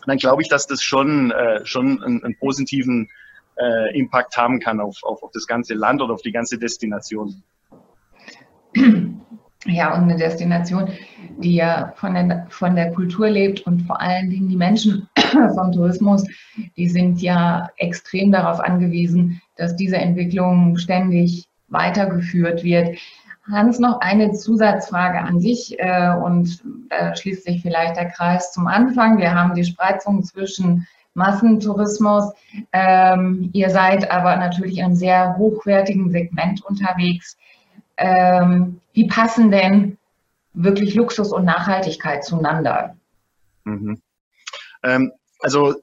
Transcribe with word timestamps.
dann 0.06 0.18
glaube 0.18 0.42
ich, 0.42 0.48
dass 0.48 0.66
das 0.66 0.82
schon, 0.82 1.30
äh, 1.30 1.64
schon 1.64 2.02
einen, 2.02 2.24
einen 2.24 2.38
positiven 2.38 3.08
äh, 3.56 3.98
Impact 3.98 4.36
haben 4.36 4.60
kann 4.60 4.80
auf, 4.80 4.96
auf, 5.02 5.22
auf 5.22 5.30
das 5.32 5.46
ganze 5.46 5.74
Land 5.74 6.02
oder 6.02 6.14
auf 6.14 6.22
die 6.22 6.32
ganze 6.32 6.58
Destination. 6.58 7.42
Ja, 9.66 9.94
und 9.94 10.02
eine 10.02 10.16
Destination, 10.16 10.90
die 11.38 11.54
ja 11.54 11.94
von 11.96 12.12
der, 12.12 12.46
von 12.50 12.76
der 12.76 12.92
Kultur 12.92 13.30
lebt 13.30 13.60
und 13.60 13.80
vor 13.82 13.98
allen 13.98 14.28
Dingen 14.28 14.48
die 14.48 14.56
Menschen 14.56 15.08
vom 15.54 15.72
Tourismus, 15.72 16.26
die 16.76 16.88
sind 16.88 17.22
ja 17.22 17.70
extrem 17.78 18.30
darauf 18.30 18.60
angewiesen, 18.60 19.40
dass 19.56 19.74
diese 19.74 19.96
Entwicklung 19.96 20.76
ständig 20.76 21.48
weitergeführt 21.68 22.62
wird. 22.62 22.98
Hans, 23.50 23.78
noch 23.78 24.00
eine 24.00 24.32
Zusatzfrage 24.32 25.18
an 25.18 25.38
dich 25.38 25.78
äh, 25.78 26.14
und 26.14 26.62
da 26.90 27.14
schließt 27.16 27.44
sich 27.44 27.62
vielleicht 27.62 27.96
der 27.96 28.10
Kreis 28.10 28.52
zum 28.52 28.66
Anfang. 28.66 29.18
Wir 29.18 29.34
haben 29.34 29.54
die 29.54 29.64
Spreizung 29.64 30.22
zwischen 30.22 30.86
Massentourismus. 31.14 32.32
Ähm, 32.72 33.50
ihr 33.52 33.70
seid 33.70 34.10
aber 34.10 34.36
natürlich 34.36 34.78
in 34.78 34.84
einem 34.84 34.94
sehr 34.96 35.36
hochwertigen 35.36 36.10
Segment 36.10 36.64
unterwegs. 36.64 37.36
Ähm, 37.96 38.80
wie 38.92 39.06
passen 39.06 39.50
denn 39.50 39.98
wirklich 40.52 40.94
Luxus 40.94 41.32
und 41.32 41.44
Nachhaltigkeit 41.44 42.24
zueinander? 42.24 42.96
Mhm. 43.64 44.00
Ähm, 44.82 45.12
also 45.40 45.74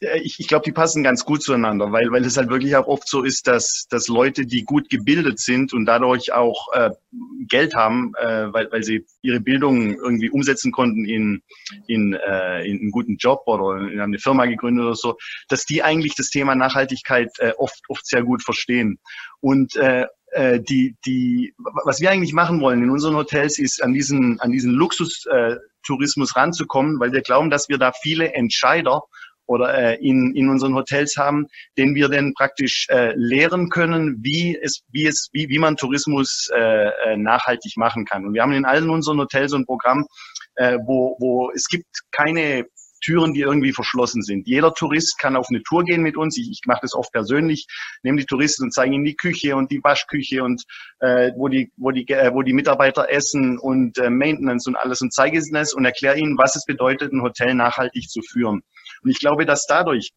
ich, 0.00 0.40
ich 0.40 0.48
glaube, 0.48 0.64
die 0.64 0.72
passen 0.72 1.02
ganz 1.02 1.24
gut 1.24 1.42
zueinander, 1.42 1.92
weil, 1.92 2.10
weil 2.10 2.24
es 2.24 2.38
halt 2.38 2.48
wirklich 2.48 2.74
auch 2.74 2.86
oft 2.86 3.06
so 3.06 3.22
ist, 3.22 3.46
dass, 3.46 3.86
dass 3.90 4.08
Leute, 4.08 4.46
die 4.46 4.64
gut 4.64 4.88
gebildet 4.88 5.38
sind 5.38 5.74
und 5.74 5.84
dadurch 5.84 6.32
auch 6.32 6.72
äh, 6.72 6.90
Geld 7.48 7.74
haben, 7.74 8.12
äh, 8.18 8.52
weil, 8.52 8.70
weil 8.72 8.82
sie 8.82 9.04
ihre 9.20 9.40
Bildung 9.40 9.94
irgendwie 9.94 10.30
umsetzen 10.30 10.72
konnten 10.72 11.04
in, 11.04 11.42
in, 11.86 12.14
äh, 12.14 12.64
in 12.66 12.80
einen 12.80 12.90
guten 12.90 13.16
Job 13.16 13.42
oder 13.46 13.78
in 13.88 14.00
eine 14.00 14.18
Firma 14.18 14.46
gegründet 14.46 14.86
oder 14.86 14.94
so, 14.94 15.18
dass 15.48 15.66
die 15.66 15.82
eigentlich 15.82 16.14
das 16.14 16.30
Thema 16.30 16.54
Nachhaltigkeit 16.54 17.30
äh, 17.38 17.52
oft, 17.58 17.82
oft 17.88 18.06
sehr 18.06 18.22
gut 18.22 18.42
verstehen. 18.42 18.98
Und 19.40 19.76
äh, 19.76 20.06
äh, 20.32 20.60
die, 20.60 20.96
die, 21.04 21.54
was 21.84 22.00
wir 22.00 22.10
eigentlich 22.10 22.32
machen 22.32 22.60
wollen 22.60 22.82
in 22.82 22.90
unseren 22.90 23.16
Hotels 23.16 23.58
ist, 23.58 23.82
an 23.82 23.92
diesen, 23.92 24.40
an 24.40 24.50
diesen 24.50 24.72
Luxustourismus 24.72 26.36
ranzukommen, 26.36 27.00
weil 27.00 27.12
wir 27.12 27.20
glauben, 27.20 27.50
dass 27.50 27.68
wir 27.68 27.76
da 27.76 27.92
viele 27.92 28.32
Entscheider 28.32 29.02
oder 29.50 29.74
äh, 29.74 29.96
in, 29.96 30.32
in 30.36 30.48
unseren 30.48 30.76
Hotels 30.76 31.16
haben, 31.16 31.48
den 31.76 31.96
wir 31.96 32.08
dann 32.08 32.32
praktisch 32.34 32.86
äh, 32.88 33.12
lehren 33.16 33.68
können, 33.68 34.18
wie 34.22 34.56
es, 34.56 34.82
wie 34.92 35.06
es, 35.06 35.28
wie, 35.32 35.48
wie 35.48 35.58
man 35.58 35.76
Tourismus 35.76 36.48
äh, 36.54 36.88
äh, 36.88 37.16
nachhaltig 37.16 37.76
machen 37.76 38.04
kann. 38.04 38.24
Und 38.24 38.34
wir 38.34 38.42
haben 38.42 38.52
in 38.52 38.64
allen 38.64 38.88
unseren 38.88 39.18
Hotels 39.18 39.50
so 39.50 39.56
ein 39.56 39.66
Programm, 39.66 40.06
äh, 40.54 40.78
wo, 40.86 41.16
wo 41.18 41.50
es 41.50 41.66
gibt 41.66 41.88
keine 42.12 42.64
Türen, 43.02 43.32
die 43.32 43.40
irgendwie 43.40 43.72
verschlossen 43.72 44.22
sind. 44.22 44.46
Jeder 44.46 44.72
Tourist 44.72 45.18
kann 45.18 45.34
auf 45.34 45.46
eine 45.48 45.62
Tour 45.62 45.82
gehen 45.82 46.02
mit 46.02 46.16
uns. 46.16 46.38
Ich, 46.38 46.48
ich 46.48 46.60
mache 46.66 46.80
das 46.82 46.94
oft 46.94 47.10
persönlich, 47.10 47.66
nehme 48.04 48.18
die 48.18 48.26
Touristen 48.26 48.64
und 48.64 48.72
zeige 48.72 48.94
ihnen 48.94 49.04
die 49.04 49.16
Küche 49.16 49.56
und 49.56 49.72
die 49.72 49.82
Waschküche 49.82 50.44
und 50.44 50.62
äh, 51.00 51.32
wo, 51.36 51.48
die, 51.48 51.72
wo, 51.76 51.90
die, 51.90 52.06
äh, 52.08 52.32
wo 52.32 52.42
die 52.42 52.52
Mitarbeiter 52.52 53.10
essen 53.10 53.58
und 53.58 53.98
äh, 53.98 54.10
Maintenance 54.10 54.68
und 54.68 54.76
alles 54.76 55.00
und 55.00 55.12
zeige 55.12 55.38
ihnen 55.38 55.54
das 55.54 55.74
und 55.74 55.84
erkläre 55.84 56.18
ihnen, 56.18 56.38
was 56.38 56.54
es 56.54 56.64
bedeutet, 56.66 57.12
ein 57.12 57.22
Hotel 57.22 57.54
nachhaltig 57.54 58.08
zu 58.08 58.20
führen. 58.22 58.62
Und 59.02 59.10
ich 59.10 59.18
glaube, 59.18 59.46
dass 59.46 59.66
dadurch 59.66 60.10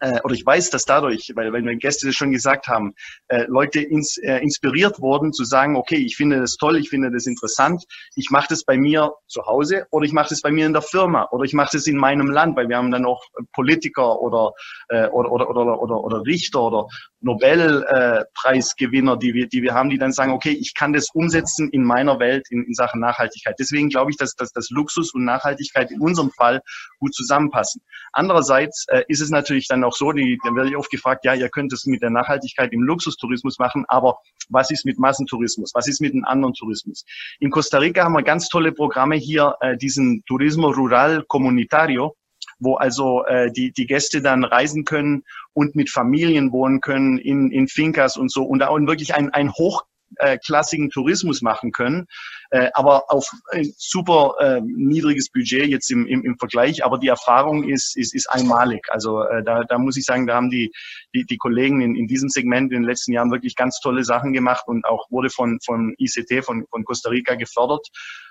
äh, 0.00 0.20
oder 0.22 0.34
ich 0.34 0.44
weiß, 0.44 0.70
dass 0.70 0.84
dadurch, 0.84 1.32
weil, 1.34 1.52
weil 1.52 1.62
meine 1.62 1.78
Gäste 1.78 2.06
das 2.06 2.14
schon 2.14 2.32
gesagt 2.32 2.68
haben, 2.68 2.94
äh, 3.28 3.44
Leute 3.48 3.80
ins, 3.80 4.16
äh, 4.18 4.38
inspiriert 4.38 5.00
wurden 5.00 5.32
zu 5.32 5.44
sagen, 5.44 5.76
okay, 5.76 5.96
ich 5.96 6.16
finde 6.16 6.40
das 6.40 6.56
toll, 6.56 6.76
ich 6.76 6.88
finde 6.88 7.10
das 7.10 7.26
interessant, 7.26 7.84
ich 8.14 8.30
mache 8.30 8.46
das 8.50 8.64
bei 8.64 8.76
mir 8.76 9.12
zu 9.26 9.46
Hause 9.46 9.86
oder 9.90 10.04
ich 10.04 10.12
mache 10.12 10.30
das 10.30 10.40
bei 10.40 10.50
mir 10.50 10.66
in 10.66 10.72
der 10.72 10.82
Firma 10.82 11.28
oder 11.30 11.44
ich 11.44 11.52
mache 11.52 11.70
das 11.72 11.86
in 11.86 11.96
meinem 11.96 12.30
Land, 12.30 12.56
weil 12.56 12.68
wir 12.68 12.76
haben 12.76 12.90
dann 12.90 13.06
auch 13.06 13.22
Politiker 13.52 14.20
oder, 14.20 14.52
äh, 14.88 15.08
oder, 15.08 15.30
oder, 15.32 15.50
oder, 15.50 15.80
oder, 15.80 16.04
oder 16.04 16.22
Richter 16.24 16.62
oder 16.62 16.86
Nobelpreisgewinner, 17.20 19.16
die 19.16 19.34
wir, 19.34 19.48
die 19.48 19.62
wir 19.62 19.74
haben, 19.74 19.90
die 19.90 19.98
dann 19.98 20.12
sagen, 20.12 20.32
okay, 20.32 20.52
ich 20.52 20.74
kann 20.74 20.92
das 20.92 21.08
umsetzen 21.12 21.68
in 21.70 21.82
meiner 21.82 22.20
Welt 22.20 22.46
in, 22.50 22.64
in 22.64 22.74
Sachen 22.74 23.00
Nachhaltigkeit. 23.00 23.56
Deswegen 23.58 23.88
glaube 23.88 24.10
ich, 24.10 24.16
dass, 24.16 24.34
dass, 24.34 24.52
dass 24.52 24.70
Luxus 24.70 25.12
und 25.14 25.24
Nachhaltigkeit 25.24 25.90
in 25.90 26.00
unserem 26.00 26.30
Fall 26.30 26.60
gut 27.00 27.14
zusammenpassen. 27.14 27.82
Andererseits 28.12 28.86
äh, 28.88 29.02
ist 29.08 29.20
es 29.20 29.30
natürlich 29.30 29.66
dann 29.66 29.84
auch 29.84 29.87
so, 29.94 30.12
die, 30.12 30.38
dann 30.44 30.56
werde 30.56 30.70
ich 30.70 30.76
oft 30.76 30.90
gefragt, 30.90 31.24
ja, 31.24 31.34
ihr 31.34 31.48
könnt 31.48 31.72
es 31.72 31.86
mit 31.86 32.02
der 32.02 32.10
Nachhaltigkeit 32.10 32.72
im 32.72 32.82
Luxustourismus 32.82 33.58
machen, 33.58 33.84
aber 33.88 34.18
was 34.48 34.70
ist 34.70 34.84
mit 34.84 34.98
Massentourismus? 34.98 35.72
Was 35.74 35.88
ist 35.88 36.00
mit 36.00 36.12
einem 36.12 36.24
anderen 36.24 36.54
Tourismus? 36.54 37.04
In 37.40 37.50
Costa 37.50 37.78
Rica 37.78 38.04
haben 38.04 38.14
wir 38.14 38.22
ganz 38.22 38.48
tolle 38.48 38.72
Programme 38.72 39.16
hier, 39.16 39.56
äh, 39.60 39.76
diesen 39.76 40.22
Turismo 40.26 40.68
Rural 40.68 41.24
Comunitario, 41.28 42.16
wo 42.58 42.76
also 42.76 43.24
äh, 43.26 43.50
die, 43.50 43.72
die 43.72 43.86
Gäste 43.86 44.22
dann 44.22 44.44
reisen 44.44 44.84
können 44.84 45.24
und 45.52 45.76
mit 45.76 45.90
Familien 45.90 46.52
wohnen 46.52 46.80
können 46.80 47.18
in, 47.18 47.50
in 47.50 47.68
Fincas 47.68 48.16
und 48.16 48.32
so 48.32 48.44
und 48.44 48.62
auch 48.62 48.78
wirklich 48.78 49.14
ein, 49.14 49.30
ein 49.30 49.52
hoch 49.52 49.84
äh, 50.16 50.38
klassigen 50.38 50.90
Tourismus 50.90 51.42
machen 51.42 51.72
können, 51.72 52.06
äh, 52.50 52.70
aber 52.74 53.10
auf 53.10 53.30
ein 53.52 53.72
super 53.76 54.34
äh, 54.40 54.60
niedriges 54.62 55.30
Budget 55.30 55.68
jetzt 55.68 55.90
im, 55.90 56.06
im, 56.06 56.24
im 56.24 56.38
Vergleich. 56.38 56.84
Aber 56.84 56.98
die 56.98 57.08
Erfahrung 57.08 57.64
ist, 57.64 57.96
ist, 57.96 58.14
ist 58.14 58.28
einmalig. 58.30 58.86
Also 58.90 59.22
äh, 59.22 59.42
da, 59.44 59.62
da 59.64 59.78
muss 59.78 59.96
ich 59.96 60.04
sagen, 60.04 60.26
da 60.26 60.36
haben 60.36 60.50
die, 60.50 60.72
die, 61.14 61.24
die 61.24 61.36
Kollegen 61.36 61.80
in, 61.80 61.94
in 61.94 62.06
diesem 62.06 62.28
Segment 62.28 62.72
in 62.72 62.82
den 62.82 62.88
letzten 62.88 63.12
Jahren 63.12 63.30
wirklich 63.30 63.54
ganz 63.54 63.80
tolle 63.80 64.04
Sachen 64.04 64.32
gemacht 64.32 64.64
und 64.66 64.84
auch 64.84 65.10
wurde 65.10 65.30
von, 65.30 65.58
von 65.64 65.94
ICT, 65.98 66.44
von, 66.44 66.64
von 66.70 66.84
Costa 66.84 67.10
Rica 67.10 67.34
gefördert. 67.34 67.86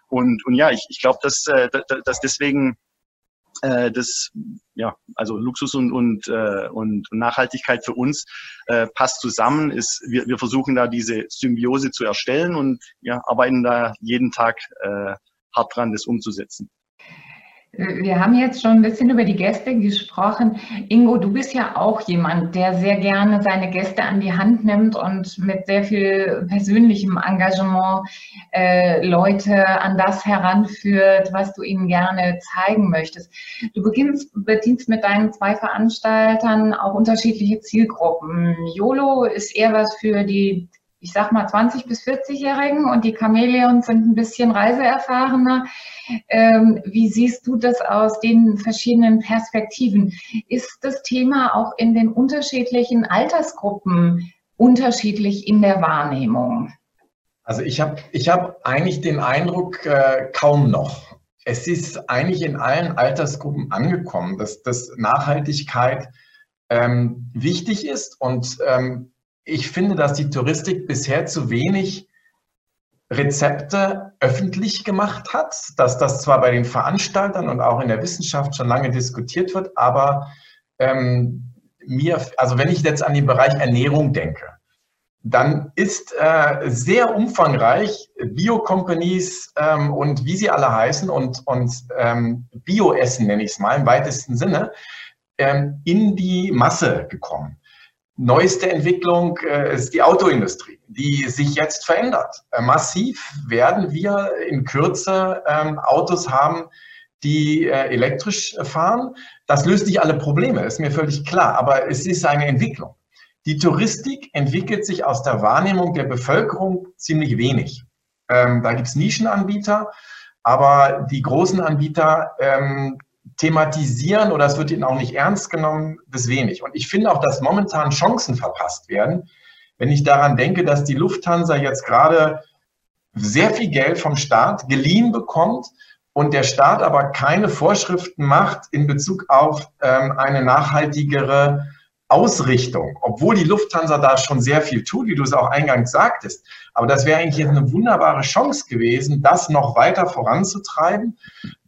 Und, 0.07 0.45
und 0.45 0.55
ja, 0.55 0.71
ich, 0.71 0.86
ich 0.89 1.01
glaube, 1.01 1.19
dass, 1.21 1.45
äh, 1.47 1.69
dass 2.05 2.19
deswegen 2.19 2.78
äh, 3.62 3.91
das, 3.91 4.32
ja, 4.76 4.95
also 5.16 5.38
Luxus 5.38 5.74
und, 5.74 5.91
und, 5.91 6.28
äh, 6.28 6.68
und 6.70 7.08
Nachhaltigkeit 7.12 7.84
für 7.86 7.93
uns 7.93 8.26
äh, 8.68 8.88
passt 8.95 9.22
zusammen. 9.22 9.72
Ist, 9.72 10.03
wir, 10.08 10.26
wir 10.28 10.38
versuchen 10.38 10.76
da 10.76 10.88
diese 10.88 11.26
Symbiose 11.30 11.91
zu 11.91 12.05
erstellen 12.05 12.55
und 12.55 12.84
ja, 13.01 13.22
arbeiten 13.26 13.64
da 13.64 13.93
jeden 13.99 14.32
Tag 14.32 14.58
äh, 14.82 15.16
hart 15.55 15.76
dran, 15.76 15.91
das 15.91 16.05
umzusetzen. 16.05 16.70
Wir 17.78 18.19
haben 18.19 18.34
jetzt 18.34 18.61
schon 18.61 18.71
ein 18.71 18.82
bisschen 18.82 19.11
über 19.11 19.23
die 19.23 19.36
Gäste 19.36 19.75
gesprochen. 19.75 20.59
Ingo, 20.89 21.17
du 21.17 21.32
bist 21.32 21.53
ja 21.53 21.75
auch 21.75 22.01
jemand, 22.01 22.55
der 22.55 22.73
sehr 22.73 22.97
gerne 22.97 23.43
seine 23.43 23.69
Gäste 23.69 24.01
an 24.03 24.19
die 24.19 24.34
Hand 24.34 24.65
nimmt 24.65 24.95
und 24.95 25.38
mit 25.38 25.67
sehr 25.67 25.84
viel 25.84 26.47
persönlichem 26.49 27.19
Engagement 27.23 28.07
äh, 28.51 29.05
Leute 29.05 29.67
an 29.67 29.95
das 29.95 30.25
heranführt, 30.25 31.30
was 31.34 31.53
du 31.53 31.61
ihnen 31.61 31.88
gerne 31.88 32.39
zeigen 32.55 32.89
möchtest. 32.89 33.32
Du 33.75 33.84
beginnst, 33.84 34.32
bedienst 34.34 34.89
mit 34.89 35.03
deinen 35.03 35.32
zwei 35.32 35.55
Veranstaltern 35.55 36.73
auch 36.73 36.95
unterschiedliche 36.95 37.59
Zielgruppen. 37.59 38.55
YOLO 38.75 39.25
ist 39.25 39.55
eher 39.55 39.73
was 39.73 39.95
für 39.97 40.23
die 40.23 40.67
ich 40.99 41.11
sag 41.13 41.31
mal 41.31 41.47
20 41.47 41.85
bis 41.85 42.01
40-Jährigen 42.01 42.89
und 42.89 43.05
die 43.05 43.15
Chamäleons 43.15 43.85
sind 43.85 44.07
ein 44.07 44.15
bisschen 44.15 44.51
reiseerfahrener. 44.51 45.65
Ähm, 46.27 46.81
wie 46.85 47.09
siehst 47.09 47.45
du 47.45 47.55
das 47.55 47.81
aus 47.81 48.19
den 48.19 48.57
verschiedenen 48.57 49.19
Perspektiven? 49.19 50.13
Ist 50.47 50.79
das 50.81 51.03
Thema 51.03 51.55
auch 51.55 51.73
in 51.77 51.93
den 51.93 52.09
unterschiedlichen 52.09 53.05
Altersgruppen 53.05 54.31
unterschiedlich 54.55 55.47
in 55.47 55.61
der 55.61 55.81
Wahrnehmung? 55.81 56.73
Also 57.43 57.61
ich 57.61 57.79
habe 57.79 57.97
ich 58.11 58.27
hab 58.27 58.65
eigentlich 58.67 59.01
den 59.01 59.19
Eindruck, 59.19 59.85
äh, 59.85 60.29
kaum 60.33 60.69
noch. 60.71 61.17
Es 61.45 61.67
ist 61.67 62.09
eigentlich 62.09 62.41
in 62.41 62.57
allen 62.57 62.97
Altersgruppen 62.97 63.71
angekommen, 63.71 64.37
dass, 64.37 64.63
dass 64.63 64.91
Nachhaltigkeit 64.97 66.09
ähm, 66.69 67.31
wichtig 67.33 67.87
ist 67.87 68.19
und 68.19 68.57
ähm, 68.67 69.13
ich 69.47 69.71
finde, 69.71 69.95
dass 69.95 70.13
die 70.13 70.29
Touristik 70.29 70.87
bisher 70.87 71.25
zu 71.25 71.49
wenig 71.49 72.07
Rezepte 73.09 74.13
öffentlich 74.19 74.83
gemacht 74.83 75.33
hat, 75.33 75.55
dass 75.77 75.97
das 75.97 76.21
zwar 76.21 76.41
bei 76.41 76.51
den 76.51 76.65
Veranstaltern 76.65 77.47
und 77.47 77.61
auch 77.61 77.79
in 77.79 77.87
der 77.87 78.01
Wissenschaft 78.01 78.55
schon 78.55 78.67
lange 78.67 78.91
diskutiert 78.91 79.55
wird, 79.55 79.77
aber 79.77 80.27
ähm, 80.79 81.53
mir, 81.85 82.19
also 82.35 82.57
wenn 82.57 82.67
ich 82.67 82.81
jetzt 82.81 83.01
an 83.01 83.13
den 83.13 83.25
Bereich 83.25 83.53
Ernährung 83.53 84.11
denke, 84.11 84.45
dann 85.23 85.71
ist 85.75 86.13
äh, 86.19 86.69
sehr 86.69 87.15
umfangreich 87.15 88.09
Bio-Companies 88.21 89.53
ähm, 89.57 89.93
und 89.93 90.25
wie 90.25 90.35
sie 90.35 90.49
alle 90.49 90.71
heißen 90.71 91.09
und, 91.09 91.41
und 91.45 91.71
ähm, 91.97 92.47
Bio-Essen 92.53 93.27
nenne 93.27 93.43
ich 93.43 93.51
es 93.51 93.59
mal 93.59 93.75
im 93.75 93.85
weitesten 93.85 94.35
Sinne, 94.35 94.71
ähm, 95.37 95.81
in 95.85 96.17
die 96.17 96.51
Masse 96.51 97.07
gekommen. 97.09 97.57
Neueste 98.20 98.72
Entwicklung 98.72 99.38
äh, 99.47 99.76
ist 99.76 99.93
die 99.93 100.01
Autoindustrie, 100.01 100.80
die 100.88 101.30
sich 101.30 101.53
jetzt 101.53 101.86
verändert. 101.86 102.43
Äh, 102.51 102.63
massiv 102.63 103.24
werden 103.47 103.91
wir 103.91 104.32
in 104.49 104.65
Kürze 104.65 105.43
ähm, 105.47 105.78
Autos 105.78 106.28
haben, 106.28 106.65
die 107.24 107.68
äh, 107.68 107.89
elektrisch 107.89 108.55
fahren. 108.63 109.13
Das 109.45 109.65
löst 109.65 109.86
nicht 109.86 110.01
alle 110.01 110.15
Probleme, 110.15 110.61
ist 110.61 110.80
mir 110.80 110.89
völlig 110.89 111.26
klar, 111.26 111.59
aber 111.59 111.89
es 111.91 112.07
ist 112.07 112.26
eine 112.26 112.47
Entwicklung. 112.47 112.95
Die 113.45 113.57
Touristik 113.57 114.32
entwickelt 114.34 114.86
sich 114.86 115.05
aus 115.05 115.22
der 115.22 115.43
Wahrnehmung 115.43 115.93
der 115.93 116.05
Bevölkerung 116.05 116.88
ziemlich 116.97 117.38
wenig. 117.38 117.84
Ähm, 118.30 118.63
da 118.63 118.74
gibt 118.74 118.88
es 118.88 118.95
Nischenanbieter, 118.95 119.91
aber 120.41 121.07
die 121.11 121.22
großen 121.22 121.61
Anbieter 121.61 122.32
ähm, 122.39 122.97
thematisieren 123.38 124.31
oder 124.31 124.45
es 124.45 124.57
wird 124.57 124.71
ihnen 124.71 124.83
auch 124.83 124.97
nicht 124.97 125.13
ernst 125.13 125.49
genommen, 125.49 125.99
das 126.07 126.27
wenig. 126.27 126.63
Und 126.63 126.71
ich 126.73 126.88
finde 126.88 127.11
auch, 127.11 127.21
dass 127.21 127.41
momentan 127.41 127.91
Chancen 127.91 128.35
verpasst 128.35 128.89
werden, 128.89 129.29
wenn 129.77 129.89
ich 129.89 130.03
daran 130.03 130.38
denke, 130.38 130.63
dass 130.63 130.83
die 130.83 130.95
Lufthansa 130.95 131.55
jetzt 131.55 131.85
gerade 131.85 132.41
sehr 133.13 133.51
viel 133.51 133.69
Geld 133.69 133.99
vom 133.99 134.15
Staat 134.15 134.67
geliehen 134.67 135.11
bekommt 135.11 135.67
und 136.13 136.33
der 136.33 136.43
Staat 136.43 136.81
aber 136.81 137.11
keine 137.11 137.47
Vorschriften 137.47 138.25
macht 138.25 138.65
in 138.71 138.88
Bezug 138.88 139.25
auf 139.27 139.69
ähm, 139.81 140.17
eine 140.17 140.43
nachhaltigere 140.43 141.67
Ausrichtung, 142.09 142.97
obwohl 143.01 143.35
die 143.35 143.43
Lufthansa 143.43 143.97
da 143.97 144.17
schon 144.17 144.41
sehr 144.41 144.61
viel 144.61 144.83
tut, 144.83 145.07
wie 145.07 145.15
du 145.15 145.23
es 145.23 145.33
auch 145.33 145.49
eingangs 145.49 145.91
sagtest. 145.91 146.45
Aber 146.78 146.86
das 146.86 147.07
wäre 147.07 147.19
eigentlich 147.19 147.47
eine 147.47 147.71
wunderbare 147.71 148.21
Chance 148.21 148.65
gewesen, 148.69 149.23
das 149.23 149.49
noch 149.49 149.75
weiter 149.75 150.05
voranzutreiben 150.05 151.17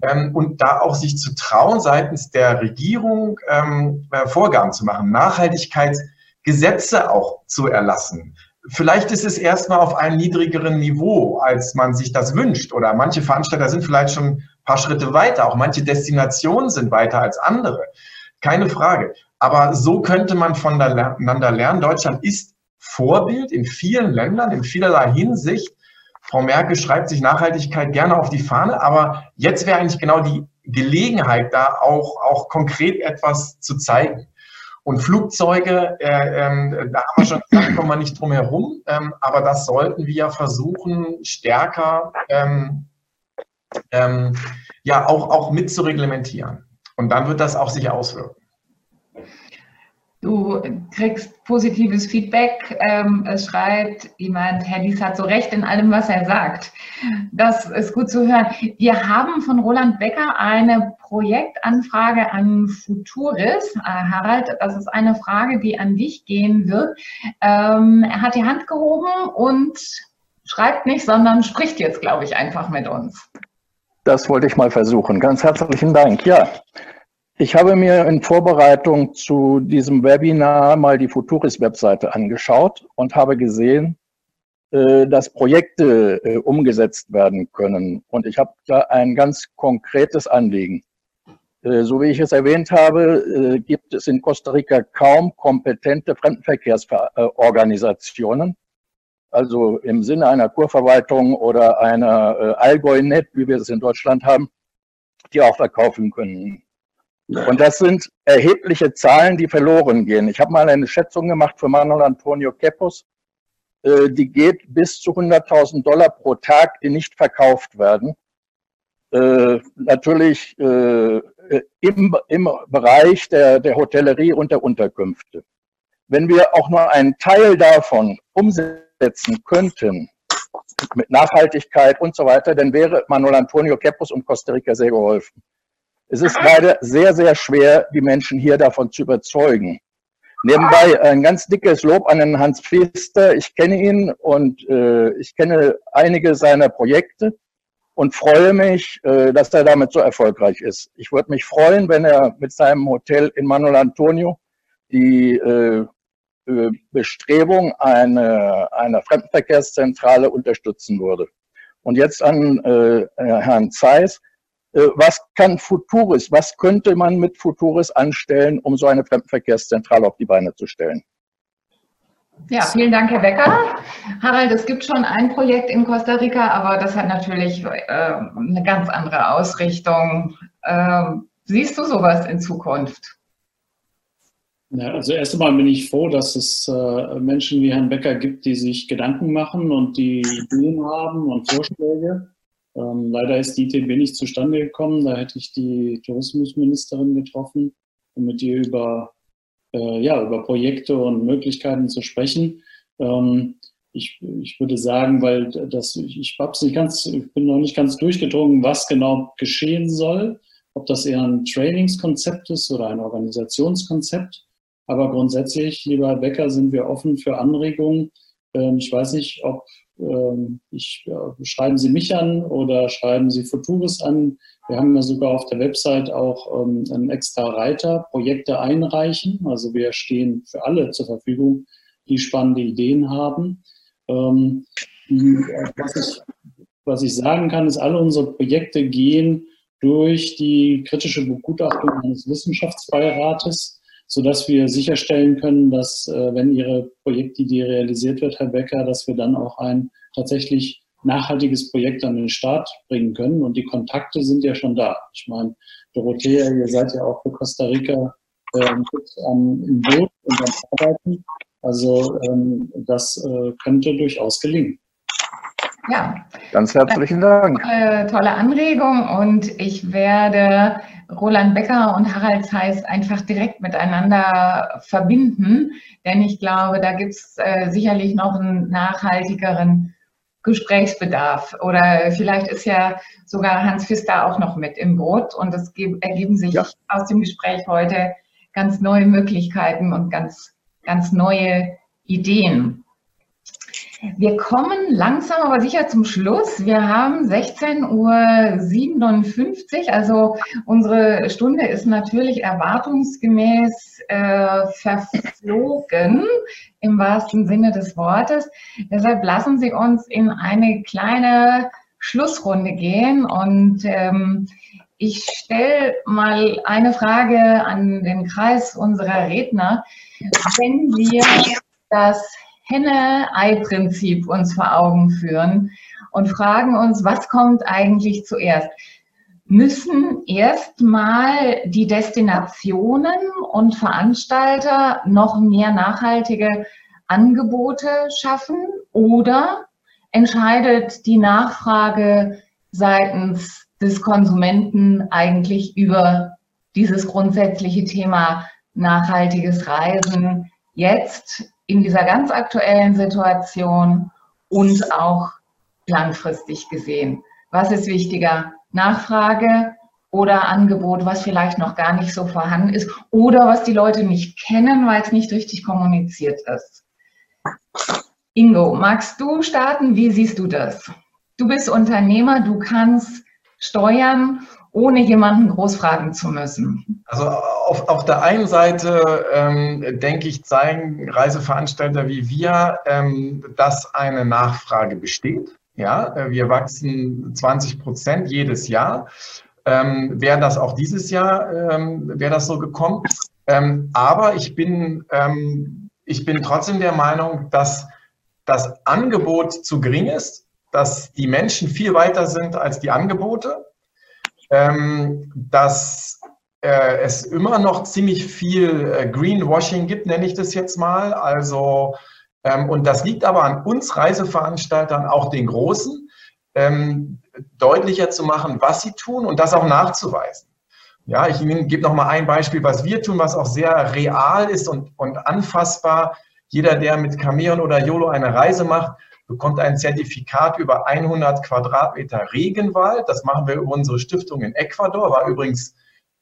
ähm, 0.03 0.35
und 0.35 0.61
da 0.61 0.81
auch 0.81 0.93
sich 0.93 1.17
zu 1.17 1.33
trauen, 1.33 1.79
seitens 1.79 2.29
der 2.29 2.61
Regierung 2.61 3.39
ähm, 3.49 4.07
äh, 4.11 4.27
Vorgaben 4.27 4.71
zu 4.71 4.85
machen, 4.85 5.09
Nachhaltigkeitsgesetze 5.09 7.09
auch 7.09 7.39
zu 7.47 7.65
erlassen. 7.65 8.35
Vielleicht 8.67 9.09
ist 9.09 9.25
es 9.25 9.39
erstmal 9.39 9.79
auf 9.79 9.95
einem 9.95 10.17
niedrigeren 10.17 10.77
Niveau, 10.77 11.39
als 11.39 11.73
man 11.73 11.95
sich 11.95 12.11
das 12.11 12.35
wünscht. 12.35 12.71
Oder 12.71 12.93
manche 12.93 13.23
Veranstalter 13.23 13.67
sind 13.67 13.83
vielleicht 13.83 14.13
schon 14.13 14.25
ein 14.25 14.43
paar 14.63 14.77
Schritte 14.77 15.11
weiter. 15.11 15.47
Auch 15.47 15.55
manche 15.55 15.83
Destinationen 15.83 16.69
sind 16.69 16.91
weiter 16.91 17.19
als 17.19 17.39
andere. 17.39 17.81
Keine 18.41 18.69
Frage. 18.69 19.15
Aber 19.39 19.73
so 19.73 20.01
könnte 20.01 20.35
man 20.35 20.53
voneinander 20.53 21.49
lernen. 21.49 21.81
Deutschland 21.81 22.23
ist 22.23 22.53
Vorbild 22.79 23.51
in 23.51 23.65
vielen 23.65 24.11
Ländern, 24.11 24.51
in 24.51 24.63
vielerlei 24.63 25.11
Hinsicht. 25.11 25.69
Frau 26.21 26.41
Merkel 26.41 26.75
schreibt 26.75 27.09
sich 27.09 27.21
Nachhaltigkeit 27.21 27.91
gerne 27.91 28.17
auf 28.17 28.29
die 28.29 28.39
Fahne, 28.39 28.81
aber 28.81 29.25
jetzt 29.35 29.65
wäre 29.65 29.79
eigentlich 29.79 29.99
genau 29.99 30.21
die 30.21 30.45
Gelegenheit, 30.63 31.53
da 31.53 31.77
auch, 31.81 32.17
auch 32.21 32.49
konkret 32.49 33.01
etwas 33.01 33.59
zu 33.59 33.77
zeigen. 33.77 34.27
Und 34.83 35.01
Flugzeuge, 35.01 35.97
äh, 35.99 36.47
ähm, 36.47 36.91
da 36.93 36.99
haben 36.99 37.17
wir 37.17 37.25
schon 37.25 37.41
gesagt, 37.49 37.75
kommen 37.75 37.89
wir 37.89 37.95
nicht 37.95 38.19
drum 38.19 38.31
herum, 38.31 38.81
ähm, 38.87 39.13
aber 39.21 39.41
das 39.41 39.65
sollten 39.65 40.05
wir 40.07 40.29
versuchen, 40.29 41.23
stärker 41.23 42.13
ähm, 42.29 42.87
ähm, 43.91 44.35
ja 44.83 45.07
auch, 45.07 45.29
auch 45.29 45.51
mit 45.51 45.71
zu 45.71 45.81
reglementieren. 45.81 46.65
Und 46.95 47.09
dann 47.09 47.27
wird 47.27 47.39
das 47.39 47.55
auch 47.55 47.69
sich 47.69 47.89
auswirken. 47.89 48.38
Du 50.21 50.61
kriegst 50.93 51.41
positives 51.45 52.05
Feedback. 52.07 52.77
Ähm, 52.81 53.25
es 53.25 53.45
schreibt 53.45 54.09
jemand, 54.17 54.63
Herr 54.67 54.81
Dies 54.81 55.01
hat 55.01 55.15
so 55.15 55.23
recht 55.23 55.53
in 55.53 55.63
allem, 55.63 55.91
was 55.91 56.09
er 56.09 56.25
sagt. 56.25 56.73
Das 57.31 57.69
ist 57.69 57.93
gut 57.93 58.09
zu 58.09 58.27
hören. 58.27 58.47
Wir 58.77 59.07
haben 59.07 59.41
von 59.41 59.59
Roland 59.59 59.97
Becker 59.99 60.37
eine 60.37 60.93
Projektanfrage 60.99 62.33
an 62.33 62.67
Futuris. 62.67 63.73
Äh, 63.77 63.81
Harald, 63.83 64.49
das 64.59 64.75
ist 64.75 64.87
eine 64.87 65.15
Frage, 65.15 65.61
die 65.61 65.79
an 65.79 65.95
dich 65.95 66.25
gehen 66.25 66.69
wird. 66.69 66.99
Ähm, 67.39 68.03
er 68.03 68.21
hat 68.21 68.35
die 68.35 68.43
Hand 68.43 68.67
gehoben 68.67 69.29
und 69.33 69.79
schreibt 70.43 70.85
nicht, 70.85 71.05
sondern 71.05 71.43
spricht 71.43 71.79
jetzt, 71.79 72.01
glaube 72.01 72.25
ich, 72.25 72.35
einfach 72.35 72.67
mit 72.67 72.89
uns. 72.89 73.29
Das 74.03 74.27
wollte 74.27 74.47
ich 74.47 74.57
mal 74.57 74.71
versuchen. 74.71 75.21
Ganz 75.21 75.43
herzlichen 75.43 75.93
Dank. 75.93 76.25
Ja, 76.25 76.49
ich 77.41 77.55
habe 77.55 77.77
mir 77.77 78.05
in 78.05 78.21
Vorbereitung 78.21 79.13
zu 79.13 79.61
diesem 79.61 80.03
Webinar 80.03 80.75
mal 80.75 80.97
die 80.97 81.07
Futuris-Webseite 81.07 82.13
angeschaut 82.13 82.85
und 82.95 83.15
habe 83.15 83.37
gesehen, 83.37 83.97
äh, 84.71 85.07
dass 85.07 85.29
Projekte 85.29 86.21
äh, 86.25 86.35
umgesetzt 86.37 87.13
werden 87.13 87.49
können. 87.53 88.03
Und 88.09 88.25
ich 88.25 88.37
habe 88.37 88.51
da 88.67 88.79
ein 88.89 89.15
ganz 89.15 89.45
konkretes 89.55 90.27
Anliegen. 90.27 90.83
Äh, 91.61 91.83
so 91.83 92.01
wie 92.01 92.09
ich 92.09 92.19
es 92.19 92.33
erwähnt 92.33 92.71
habe, 92.71 93.61
gibt 93.65 93.93
es 93.93 94.07
in 94.07 94.21
Costa 94.21 94.51
Rica 94.51 94.81
kaum 94.81 95.33
kompetente 95.37 96.17
Fremdenverkehrsorganisationen. 96.17 98.57
Also 99.31 99.77
im 99.77 100.03
Sinne 100.03 100.27
einer 100.27 100.49
Kurverwaltung 100.49 101.35
oder 101.35 101.79
einer 101.79 102.59
Allgäu-Net, 102.59 103.29
wie 103.33 103.47
wir 103.47 103.57
es 103.57 103.69
in 103.69 103.79
Deutschland 103.79 104.25
haben, 104.25 104.49
die 105.31 105.41
auch 105.41 105.55
verkaufen 105.55 106.11
können. 106.11 106.63
Und 107.29 107.59
das 107.59 107.77
sind 107.77 108.09
erhebliche 108.25 108.91
Zahlen, 108.93 109.37
die 109.37 109.47
verloren 109.47 110.05
gehen. 110.05 110.27
Ich 110.29 110.39
habe 110.39 110.51
mal 110.51 110.67
eine 110.67 110.87
Schätzung 110.87 111.27
gemacht 111.27 111.59
für 111.59 111.67
Manuel 111.67 112.01
Antonio 112.01 112.51
Kepos. 112.51 113.05
Äh, 113.83 114.09
die 114.09 114.31
geht 114.31 114.63
bis 114.67 114.99
zu 114.99 115.11
100.000 115.11 115.83
Dollar 115.83 116.09
pro 116.09 116.33
Tag, 116.35 116.81
die 116.81 116.89
nicht 116.89 117.15
verkauft 117.15 117.77
werden. 117.77 118.15
Äh, 119.11 119.59
natürlich 119.75 120.57
äh, 120.57 121.21
im, 121.81 122.15
im 122.27 122.49
Bereich 122.67 123.29
der, 123.29 123.59
der 123.59 123.75
Hotellerie 123.75 124.33
und 124.33 124.51
der 124.51 124.63
Unterkünfte. 124.63 125.43
Wenn 126.07 126.27
wir 126.27 126.55
auch 126.55 126.69
nur 126.69 126.89
einen 126.91 127.15
Teil 127.19 127.57
davon 127.57 128.17
umsetzen 128.33 129.43
könnten, 129.45 130.09
mit 130.95 131.11
Nachhaltigkeit 131.11 132.01
und 132.01 132.15
so 132.15 132.25
weiter, 132.25 132.55
dann 132.55 132.73
wäre 132.73 133.03
Manuel 133.07 133.35
Antonio 133.35 133.77
Kepos 133.77 134.11
und 134.11 134.25
Costa 134.25 134.53
Rica 134.53 134.73
sehr 134.73 134.89
geholfen. 134.89 135.43
Es 136.11 136.23
ist 136.23 136.37
leider 136.43 136.77
sehr, 136.81 137.13
sehr 137.13 137.35
schwer, 137.35 137.87
die 137.93 138.01
Menschen 138.01 138.39
hier 138.39 138.57
davon 138.57 138.91
zu 138.91 139.03
überzeugen. 139.03 139.79
Nebenbei 140.43 140.99
ein 141.01 141.21
ganz 141.21 141.45
dickes 141.45 141.83
Lob 141.83 142.09
an 142.09 142.19
den 142.19 142.39
Hans 142.39 142.61
Pfister. 142.61 143.35
Ich 143.35 143.53
kenne 143.55 143.77
ihn 143.77 144.11
und 144.19 144.67
äh, 144.69 145.11
ich 145.19 145.35
kenne 145.35 145.77
einige 145.91 146.33
seiner 146.33 146.69
Projekte 146.69 147.37
und 147.93 148.15
freue 148.15 148.53
mich, 148.53 148.99
äh, 149.03 149.33
dass 149.33 149.53
er 149.53 149.63
damit 149.65 149.91
so 149.91 149.99
erfolgreich 149.99 150.61
ist. 150.61 150.89
Ich 150.95 151.11
würde 151.11 151.29
mich 151.29 151.45
freuen, 151.45 151.89
wenn 151.89 152.05
er 152.05 152.35
mit 152.39 152.53
seinem 152.53 152.87
Hotel 152.89 153.31
in 153.35 153.45
Manuel 153.45 153.75
Antonio 153.75 154.39
die 154.91 155.35
äh, 155.35 155.85
äh 156.47 156.71
Bestrebung 156.91 157.73
einer, 157.77 158.69
einer 158.71 159.03
Fremdenverkehrszentrale 159.03 160.29
unterstützen 160.29 160.99
würde. 160.99 161.27
Und 161.83 161.97
jetzt 161.97 162.23
an 162.23 162.59
äh, 162.63 163.05
Herrn 163.17 163.69
Zeiss. 163.69 164.21
Äh, 164.73 164.87
was 164.95 165.19
kann 165.35 165.57
Futuris, 165.57 166.31
was 166.31 166.55
könnte 166.57 166.95
man 166.95 167.17
mit 167.17 167.37
Futuris 167.37 167.91
anstellen, 167.91 168.59
um 168.59 168.77
so 168.77 168.87
eine 168.87 169.03
Fremdenverkehrszentrale 169.03 170.07
auf 170.07 170.17
die 170.17 170.25
Beine 170.25 170.53
zu 170.55 170.67
stellen? 170.67 171.03
Ja, 172.49 172.61
vielen 172.61 172.91
Dank, 172.91 173.11
Herr 173.11 173.19
Becker. 173.19 173.75
Harald, 174.21 174.51
es 174.51 174.65
gibt 174.65 174.85
schon 174.85 175.03
ein 175.03 175.33
Projekt 175.33 175.69
in 175.69 175.85
Costa 175.85 176.15
Rica, 176.15 176.47
aber 176.49 176.81
das 176.81 176.95
hat 176.95 177.07
natürlich 177.07 177.63
äh, 177.63 177.69
eine 177.87 178.63
ganz 178.63 178.87
andere 178.89 179.33
Ausrichtung. 179.33 180.35
Äh, 180.61 181.03
siehst 181.45 181.77
du 181.77 181.83
sowas 181.83 182.25
in 182.27 182.39
Zukunft? 182.39 183.17
Ja, 184.71 184.93
also 184.93 185.13
erst 185.13 185.33
einmal 185.33 185.53
bin 185.53 185.67
ich 185.67 185.89
froh, 185.89 186.09
dass 186.09 186.35
es 186.35 186.67
äh, 186.67 187.19
Menschen 187.19 187.61
wie 187.61 187.73
Herrn 187.73 187.89
Becker 187.89 188.15
gibt, 188.15 188.45
die 188.45 188.55
sich 188.55 188.87
Gedanken 188.87 189.33
machen 189.33 189.71
und 189.71 189.97
die 189.97 190.21
Ideen 190.21 190.83
haben 190.85 191.31
und 191.31 191.51
Vorschläge. 191.51 192.29
Ähm, 192.75 193.11
leider 193.11 193.37
ist 193.39 193.55
die 193.55 193.65
ITB 193.65 193.97
nicht 193.97 194.15
zustande 194.15 194.59
gekommen. 194.59 195.05
Da 195.05 195.17
hätte 195.17 195.39
ich 195.39 195.51
die 195.51 196.01
Tourismusministerin 196.05 197.15
getroffen, 197.15 197.73
um 198.15 198.25
mit 198.25 198.41
ihr 198.41 198.65
über, 198.65 199.13
äh, 199.73 200.01
ja, 200.01 200.21
über 200.21 200.43
Projekte 200.43 200.97
und 200.97 201.25
Möglichkeiten 201.25 201.89
zu 201.89 202.01
sprechen. 202.01 202.63
Ähm, 202.99 203.55
ich, 203.91 204.19
ich 204.21 204.59
würde 204.59 204.77
sagen, 204.77 205.21
weil 205.21 205.49
das, 205.69 205.95
ich, 205.95 206.15
nicht 206.17 206.37
ganz, 206.75 207.05
ich 207.05 207.33
bin 207.33 207.45
noch 207.45 207.57
nicht 207.57 207.75
ganz 207.75 207.97
durchgedrungen, 207.97 208.61
was 208.63 208.87
genau 208.87 209.33
geschehen 209.37 209.89
soll, 209.89 210.39
ob 210.75 210.85
das 210.85 211.05
eher 211.05 211.23
ein 211.23 211.45
Trainingskonzept 211.45 212.49
ist 212.51 212.69
oder 212.71 212.87
ein 212.87 212.99
Organisationskonzept. 212.99 214.45
Aber 214.85 215.11
grundsätzlich, 215.11 215.85
lieber 215.85 216.07
Herr 216.07 216.17
Becker, 216.17 216.49
sind 216.49 216.71
wir 216.71 216.87
offen 216.87 217.17
für 217.17 217.37
Anregungen. 217.37 218.11
Ähm, 218.53 218.77
ich 218.77 218.91
weiß 218.91 219.13
nicht, 219.13 219.43
ob 219.43 219.63
ich, 220.71 221.03
ja, 221.05 221.35
schreiben 221.43 221.77
Sie 221.77 221.89
mich 221.89 222.15
an 222.15 222.43
oder 222.43 222.87
schreiben 222.89 223.29
Sie 223.29 223.43
Futuris 223.43 224.01
an. 224.01 224.37
Wir 224.69 224.77
haben 224.77 224.95
ja 224.95 225.01
sogar 225.01 225.31
auf 225.31 225.45
der 225.47 225.59
Website 225.59 226.09
auch 226.09 226.63
ähm, 226.63 226.85
einen 226.93 227.09
extra 227.09 227.49
Reiter, 227.49 228.07
Projekte 228.11 228.59
einreichen. 228.59 229.39
Also 229.45 229.73
wir 229.73 229.91
stehen 229.91 230.43
für 230.45 230.63
alle 230.65 230.91
zur 230.91 231.05
Verfügung, 231.05 231.65
die 232.07 232.17
spannende 232.17 232.61
Ideen 232.61 233.09
haben. 233.09 233.63
Ähm, 234.07 234.65
was, 235.09 235.95
ich, 235.95 236.21
was 236.85 237.03
ich 237.03 237.15
sagen 237.15 237.49
kann, 237.49 237.67
ist, 237.67 237.77
alle 237.77 237.99
unsere 237.99 238.33
Projekte 238.33 238.87
gehen 238.87 239.47
durch 239.81 240.37
die 240.37 240.83
kritische 240.87 241.25
Begutachtung 241.25 241.89
eines 242.03 242.27
Wissenschaftsbeirates 242.27 243.78
sodass 244.09 244.47
wir 244.49 244.67
sicherstellen 244.67 245.39
können, 245.39 245.71
dass, 245.71 246.07
äh, 246.07 246.33
wenn 246.33 246.53
Ihre 246.53 246.91
Projektidee 247.03 247.63
realisiert 247.63 248.21
wird, 248.21 248.39
Herr 248.39 248.47
Becker, 248.47 248.83
dass 248.83 249.07
wir 249.07 249.15
dann 249.15 249.35
auch 249.35 249.57
ein 249.59 249.91
tatsächlich 250.15 250.81
nachhaltiges 251.03 251.71
Projekt 251.71 252.03
an 252.03 252.15
den 252.15 252.27
Start 252.27 252.67
bringen 252.89 253.13
können. 253.13 253.43
Und 253.43 253.55
die 253.55 253.63
Kontakte 253.63 254.21
sind 254.21 254.43
ja 254.43 254.55
schon 254.55 254.75
da. 254.75 254.97
Ich 255.13 255.27
meine, 255.27 255.55
Dorothea, 255.93 256.51
ihr 256.51 256.67
seid 256.67 256.93
ja 256.93 257.03
auch 257.03 257.21
für 257.21 257.31
Costa 257.31 257.65
Rica 257.67 258.13
ähm, 258.55 258.83
am, 259.25 259.63
im 259.63 259.81
Boot 259.81 260.09
und 260.23 260.41
am 260.41 260.53
Arbeiten. 260.71 261.23
Also 261.61 262.19
ähm, 262.23 262.71
das 262.75 263.23
äh, 263.23 263.51
könnte 263.63 263.95
durchaus 263.95 264.39
gelingen. 264.39 264.79
Ja. 265.89 266.25
Ganz 266.51 266.75
herzlichen 266.75 267.21
Dank. 267.21 267.61
Tolle, 267.61 268.07
tolle 268.07 268.31
Anregung 268.31 269.07
und 269.09 269.59
ich 269.59 269.91
werde 269.91 270.81
Roland 271.11 271.55
Becker 271.55 271.95
und 271.95 272.13
Harald 272.15 272.45
Zeiss 272.45 272.83
einfach 272.83 273.21
direkt 273.21 273.61
miteinander 273.61 274.81
verbinden, 274.85 275.71
denn 276.05 276.21
ich 276.21 276.39
glaube, 276.39 276.79
da 276.79 276.93
gibt 276.93 277.13
es 277.13 277.35
äh, 277.37 277.71
sicherlich 277.71 278.13
noch 278.13 278.35
einen 278.35 278.69
nachhaltigeren 278.69 279.95
Gesprächsbedarf 280.43 281.55
oder 281.61 282.11
vielleicht 282.11 282.47
ist 282.47 282.65
ja 282.65 282.95
sogar 283.25 283.63
Hans 283.63 283.85
Pfister 283.85 284.27
auch 284.27 284.39
noch 284.39 284.55
mit 284.55 284.77
im 284.77 284.95
Boot 284.97 285.33
und 285.35 285.53
es 285.53 285.73
ergeben 286.01 286.37
sich 286.37 286.53
ja. 286.53 286.65
aus 286.87 287.07
dem 287.07 287.21
Gespräch 287.21 287.67
heute 287.67 288.13
ganz 288.53 288.79
neue 288.79 289.05
Möglichkeiten 289.05 289.91
und 289.93 290.09
ganz, 290.09 290.55
ganz 290.83 291.11
neue 291.11 291.77
Ideen. 292.05 292.78
Wir 294.17 294.37
kommen 294.37 294.91
langsam 294.91 295.41
aber 295.41 295.59
sicher 295.59 295.89
zum 295.89 296.05
Schluss. 296.05 296.65
Wir 296.65 296.87
haben 296.87 297.27
16.57 297.27 299.87
Uhr, 299.87 299.93
also 299.93 300.37
unsere 300.65 301.29
Stunde 301.29 301.67
ist 301.67 301.85
natürlich 301.85 302.41
erwartungsgemäß 302.43 303.99
äh, 304.07 304.67
verflogen 304.67 306.25
im 306.79 306.97
wahrsten 306.97 307.45
Sinne 307.45 307.73
des 307.73 307.97
Wortes. 307.97 308.49
Deshalb 308.89 309.21
lassen 309.23 309.59
Sie 309.59 309.73
uns 309.73 310.07
in 310.07 310.29
eine 310.29 310.81
kleine 310.83 311.69
Schlussrunde 311.97 312.71
gehen 312.73 313.25
und 313.25 313.81
ähm, 313.83 314.47
ich 314.97 315.25
stelle 315.25 315.95
mal 316.05 316.61
eine 316.63 316.93
Frage 316.93 317.65
an 317.65 318.01
den 318.03 318.27
Kreis 318.27 318.77
unserer 318.77 319.27
Redner. 319.27 319.83
Wenn 320.57 320.95
wir 320.95 321.25
das 321.89 322.23
Henne-Ei-Prinzip 322.69 324.27
uns 324.27 324.53
vor 324.53 324.77
Augen 324.77 325.09
führen 325.09 325.71
und 326.11 326.27
fragen 326.27 326.77
uns, 326.77 327.03
was 327.03 327.27
kommt 327.29 327.63
eigentlich 327.65 328.25
zuerst? 328.25 328.69
müssen 329.49 330.21
erstmal 330.27 331.61
die 331.65 331.87
Destinationen 331.87 333.17
und 333.51 333.75
Veranstalter 333.75 335.01
noch 335.05 335.39
mehr 335.39 335.71
nachhaltige 335.71 336.67
Angebote 337.07 337.89
schaffen 338.21 338.67
oder 338.91 339.65
entscheidet 340.11 341.05
die 341.07 341.17
Nachfrage 341.17 342.43
seitens 342.71 343.65
des 343.81 344.01
Konsumenten 344.01 345.07
eigentlich 345.09 345.75
über 345.75 346.35
dieses 346.75 347.07
grundsätzliche 347.07 347.85
Thema 347.85 348.47
nachhaltiges 348.75 349.67
Reisen 349.67 350.51
jetzt 350.75 351.51
in 351.69 351.83
dieser 351.83 352.03
ganz 352.03 352.31
aktuellen 352.31 352.95
Situation 352.95 354.09
und 354.49 354.91
auch 354.91 355.29
langfristig 355.85 356.67
gesehen. 356.69 357.23
Was 357.51 357.71
ist 357.71 357.85
wichtiger? 357.85 358.53
Nachfrage 358.71 359.75
oder 360.09 360.47
Angebot, 360.47 361.05
was 361.05 361.21
vielleicht 361.21 361.59
noch 361.59 361.75
gar 361.75 361.93
nicht 361.93 362.11
so 362.11 362.25
vorhanden 362.25 362.73
ist 362.73 362.89
oder 363.11 363.45
was 363.45 363.63
die 363.63 363.73
Leute 363.73 364.03
nicht 364.03 364.39
kennen, 364.43 364.87
weil 364.87 365.03
es 365.03 365.11
nicht 365.11 365.31
richtig 365.31 365.63
kommuniziert 365.63 366.39
ist. 366.55 366.83
Ingo, 368.33 368.73
magst 368.73 369.21
du 369.21 369.43
starten? 369.43 369.95
Wie 369.95 370.09
siehst 370.09 370.39
du 370.39 370.47
das? 370.47 370.91
Du 371.37 371.47
bist 371.47 371.69
Unternehmer, 371.69 372.41
du 372.41 372.57
kannst 372.57 373.23
steuern, 373.59 374.47
ohne 374.71 375.01
jemanden 375.01 375.49
groß 375.49 375.75
fragen 375.75 376.13
zu 376.13 376.29
müssen. 376.29 377.03
Also 377.05 377.27
auf, 377.27 377.87
auf 377.89 378.05
der 378.05 378.21
einen 378.21 378.47
Seite 378.47 379.25
ähm, 379.33 379.99
denke 379.99 380.27
ich, 380.27 380.43
zeigen 380.43 381.09
Reiseveranstalter 381.09 382.07
wie 382.07 382.29
wir, 382.29 382.79
ähm, 382.85 383.43
dass 383.55 383.93
eine 383.93 384.25
Nachfrage 384.25 384.95
besteht. 384.95 385.49
Ja, 385.75 386.15
äh, 386.15 386.29
wir 386.29 386.49
wachsen 386.49 387.33
20 387.35 387.79
Prozent 387.79 388.29
jedes 388.29 388.67
Jahr. 388.67 389.07
Ähm, 389.65 390.21
wäre 390.21 390.39
das 390.39 390.57
auch 390.57 390.73
dieses 390.73 391.09
Jahr, 391.09 391.71
ähm, 391.71 392.11
wäre 392.19 392.31
das 392.31 392.47
so 392.47 392.59
gekommen. 392.59 393.03
Ähm, 393.47 393.89
aber 393.93 394.35
ich 394.35 394.55
bin, 394.55 395.05
ähm, 395.11 395.89
ich 396.05 396.25
bin 396.25 396.41
trotzdem 396.41 396.79
der 396.79 396.91
Meinung, 396.91 397.49
dass 397.49 397.87
das 398.45 398.85
Angebot 398.85 399.65
zu 399.65 399.79
gering 399.79 400.07
ist, 400.07 400.45
dass 400.71 401.11
die 401.13 401.27
Menschen 401.27 401.67
viel 401.67 401.93
weiter 401.93 402.27
sind 402.27 402.55
als 402.55 402.79
die 402.79 402.91
Angebote, 402.91 403.65
ähm, 404.49 405.31
dass 405.35 406.19
äh, 406.61 406.97
es 406.99 407.23
immer 407.23 407.59
noch 407.59 407.83
ziemlich 407.83 408.25
viel 408.25 408.91
äh, 408.91 409.07
Greenwashing 409.07 409.87
gibt, 409.87 410.05
nenne 410.05 410.25
ich 410.25 410.33
das 410.33 410.53
jetzt 410.53 410.77
mal. 410.77 411.13
Also 411.13 411.95
ähm, 412.43 412.69
und 412.69 412.85
das 412.85 413.03
liegt 413.03 413.23
aber 413.23 413.43
an 413.43 413.63
uns 413.63 413.95
Reiseveranstaltern, 413.95 415.05
auch 415.05 415.29
den 415.29 415.47
Großen, 415.47 416.09
ähm, 416.55 417.19
deutlicher 417.57 418.09
zu 418.09 418.23
machen, 418.23 418.57
was 418.59 418.81
sie 418.81 418.91
tun 418.93 419.25
und 419.25 419.39
das 419.39 419.53
auch 419.53 419.65
nachzuweisen. 419.65 420.49
Ja, 421.05 421.27
ich 421.27 421.39
gebe 421.39 421.81
noch 421.81 421.93
mal 421.93 422.07
ein 422.07 422.27
Beispiel, 422.27 422.61
was 422.63 422.83
wir 422.83 423.01
tun, 423.01 423.17
was 423.17 423.35
auch 423.35 423.45
sehr 423.45 423.95
real 423.95 424.49
ist 424.49 424.67
und, 424.67 424.91
und 424.97 425.17
anfassbar. 425.17 426.17
Jeder, 426.49 426.75
der 426.75 426.97
mit 426.97 427.19
Cameron 427.19 427.61
oder 427.61 427.83
YOLO 427.83 428.09
eine 428.09 428.33
Reise 428.33 428.63
macht, 428.63 428.97
bekommt 429.29 429.59
ein 429.59 429.77
Zertifikat 429.77 430.57
über 430.57 430.87
100 430.87 431.43
Quadratmeter 431.45 432.27
Regenwald. 432.33 433.07
Das 433.07 433.23
machen 433.23 433.47
wir 433.47 433.55
über 433.55 433.73
unsere 433.73 433.99
Stiftung 433.99 434.41
in 434.41 434.53
Ecuador, 434.55 435.11
war 435.11 435.27
übrigens 435.27 435.75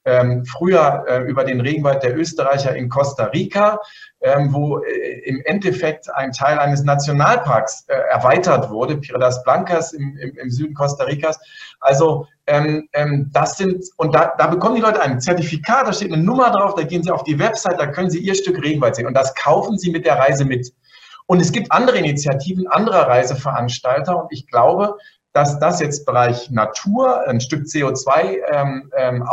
ähm, 0.07 0.45
früher 0.45 1.05
äh, 1.07 1.21
über 1.23 1.43
den 1.43 1.59
Regenwald 1.59 2.03
der 2.03 2.17
Österreicher 2.17 2.75
in 2.75 2.87
Costa 2.89 3.25
Rica, 3.25 3.79
ähm, 4.21 4.53
wo 4.53 4.79
äh, 4.79 5.19
im 5.25 5.41
Endeffekt 5.45 6.13
ein 6.15 6.31
Teil 6.31 6.59
eines 6.59 6.83
Nationalparks 6.83 7.85
äh, 7.87 7.93
erweitert 7.93 8.69
wurde, 8.69 8.97
Piradas 8.97 9.43
Blancas 9.43 9.93
im, 9.93 10.17
im, 10.17 10.37
im 10.37 10.49
Süden 10.49 10.73
Costa 10.73 11.03
Ricas. 11.03 11.37
Also 11.81 12.25
ähm, 12.45 12.87
ähm, 12.93 13.29
das 13.33 13.57
sind, 13.57 13.83
und 13.97 14.15
da, 14.15 14.33
da 14.37 14.47
bekommen 14.47 14.75
die 14.75 14.81
Leute 14.81 15.01
ein 15.01 15.19
Zertifikat, 15.19 15.87
da 15.87 15.93
steht 15.93 16.11
eine 16.11 16.23
Nummer 16.23 16.51
drauf, 16.51 16.75
da 16.75 16.83
gehen 16.83 17.03
sie 17.03 17.11
auf 17.11 17.23
die 17.23 17.39
Website, 17.39 17.79
da 17.79 17.87
können 17.87 18.09
sie 18.09 18.19
ihr 18.19 18.35
Stück 18.35 18.61
Regenwald 18.63 18.95
sehen 18.95 19.07
und 19.07 19.13
das 19.13 19.35
kaufen 19.35 19.77
sie 19.77 19.91
mit 19.91 20.05
der 20.05 20.17
Reise 20.17 20.45
mit. 20.45 20.71
Und 21.27 21.41
es 21.41 21.51
gibt 21.51 21.71
andere 21.71 21.97
Initiativen 21.97 22.67
anderer 22.67 23.07
Reiseveranstalter 23.07 24.23
und 24.23 24.31
ich 24.31 24.47
glaube, 24.47 24.97
dass 25.33 25.59
das 25.59 25.79
jetzt 25.79 26.05
Bereich 26.05 26.49
Natur, 26.49 27.27
ein 27.27 27.41
Stück 27.41 27.65
CO2-Ausgleich, 27.65 28.39
ähm, 28.51 28.91
ähm, 28.97 29.23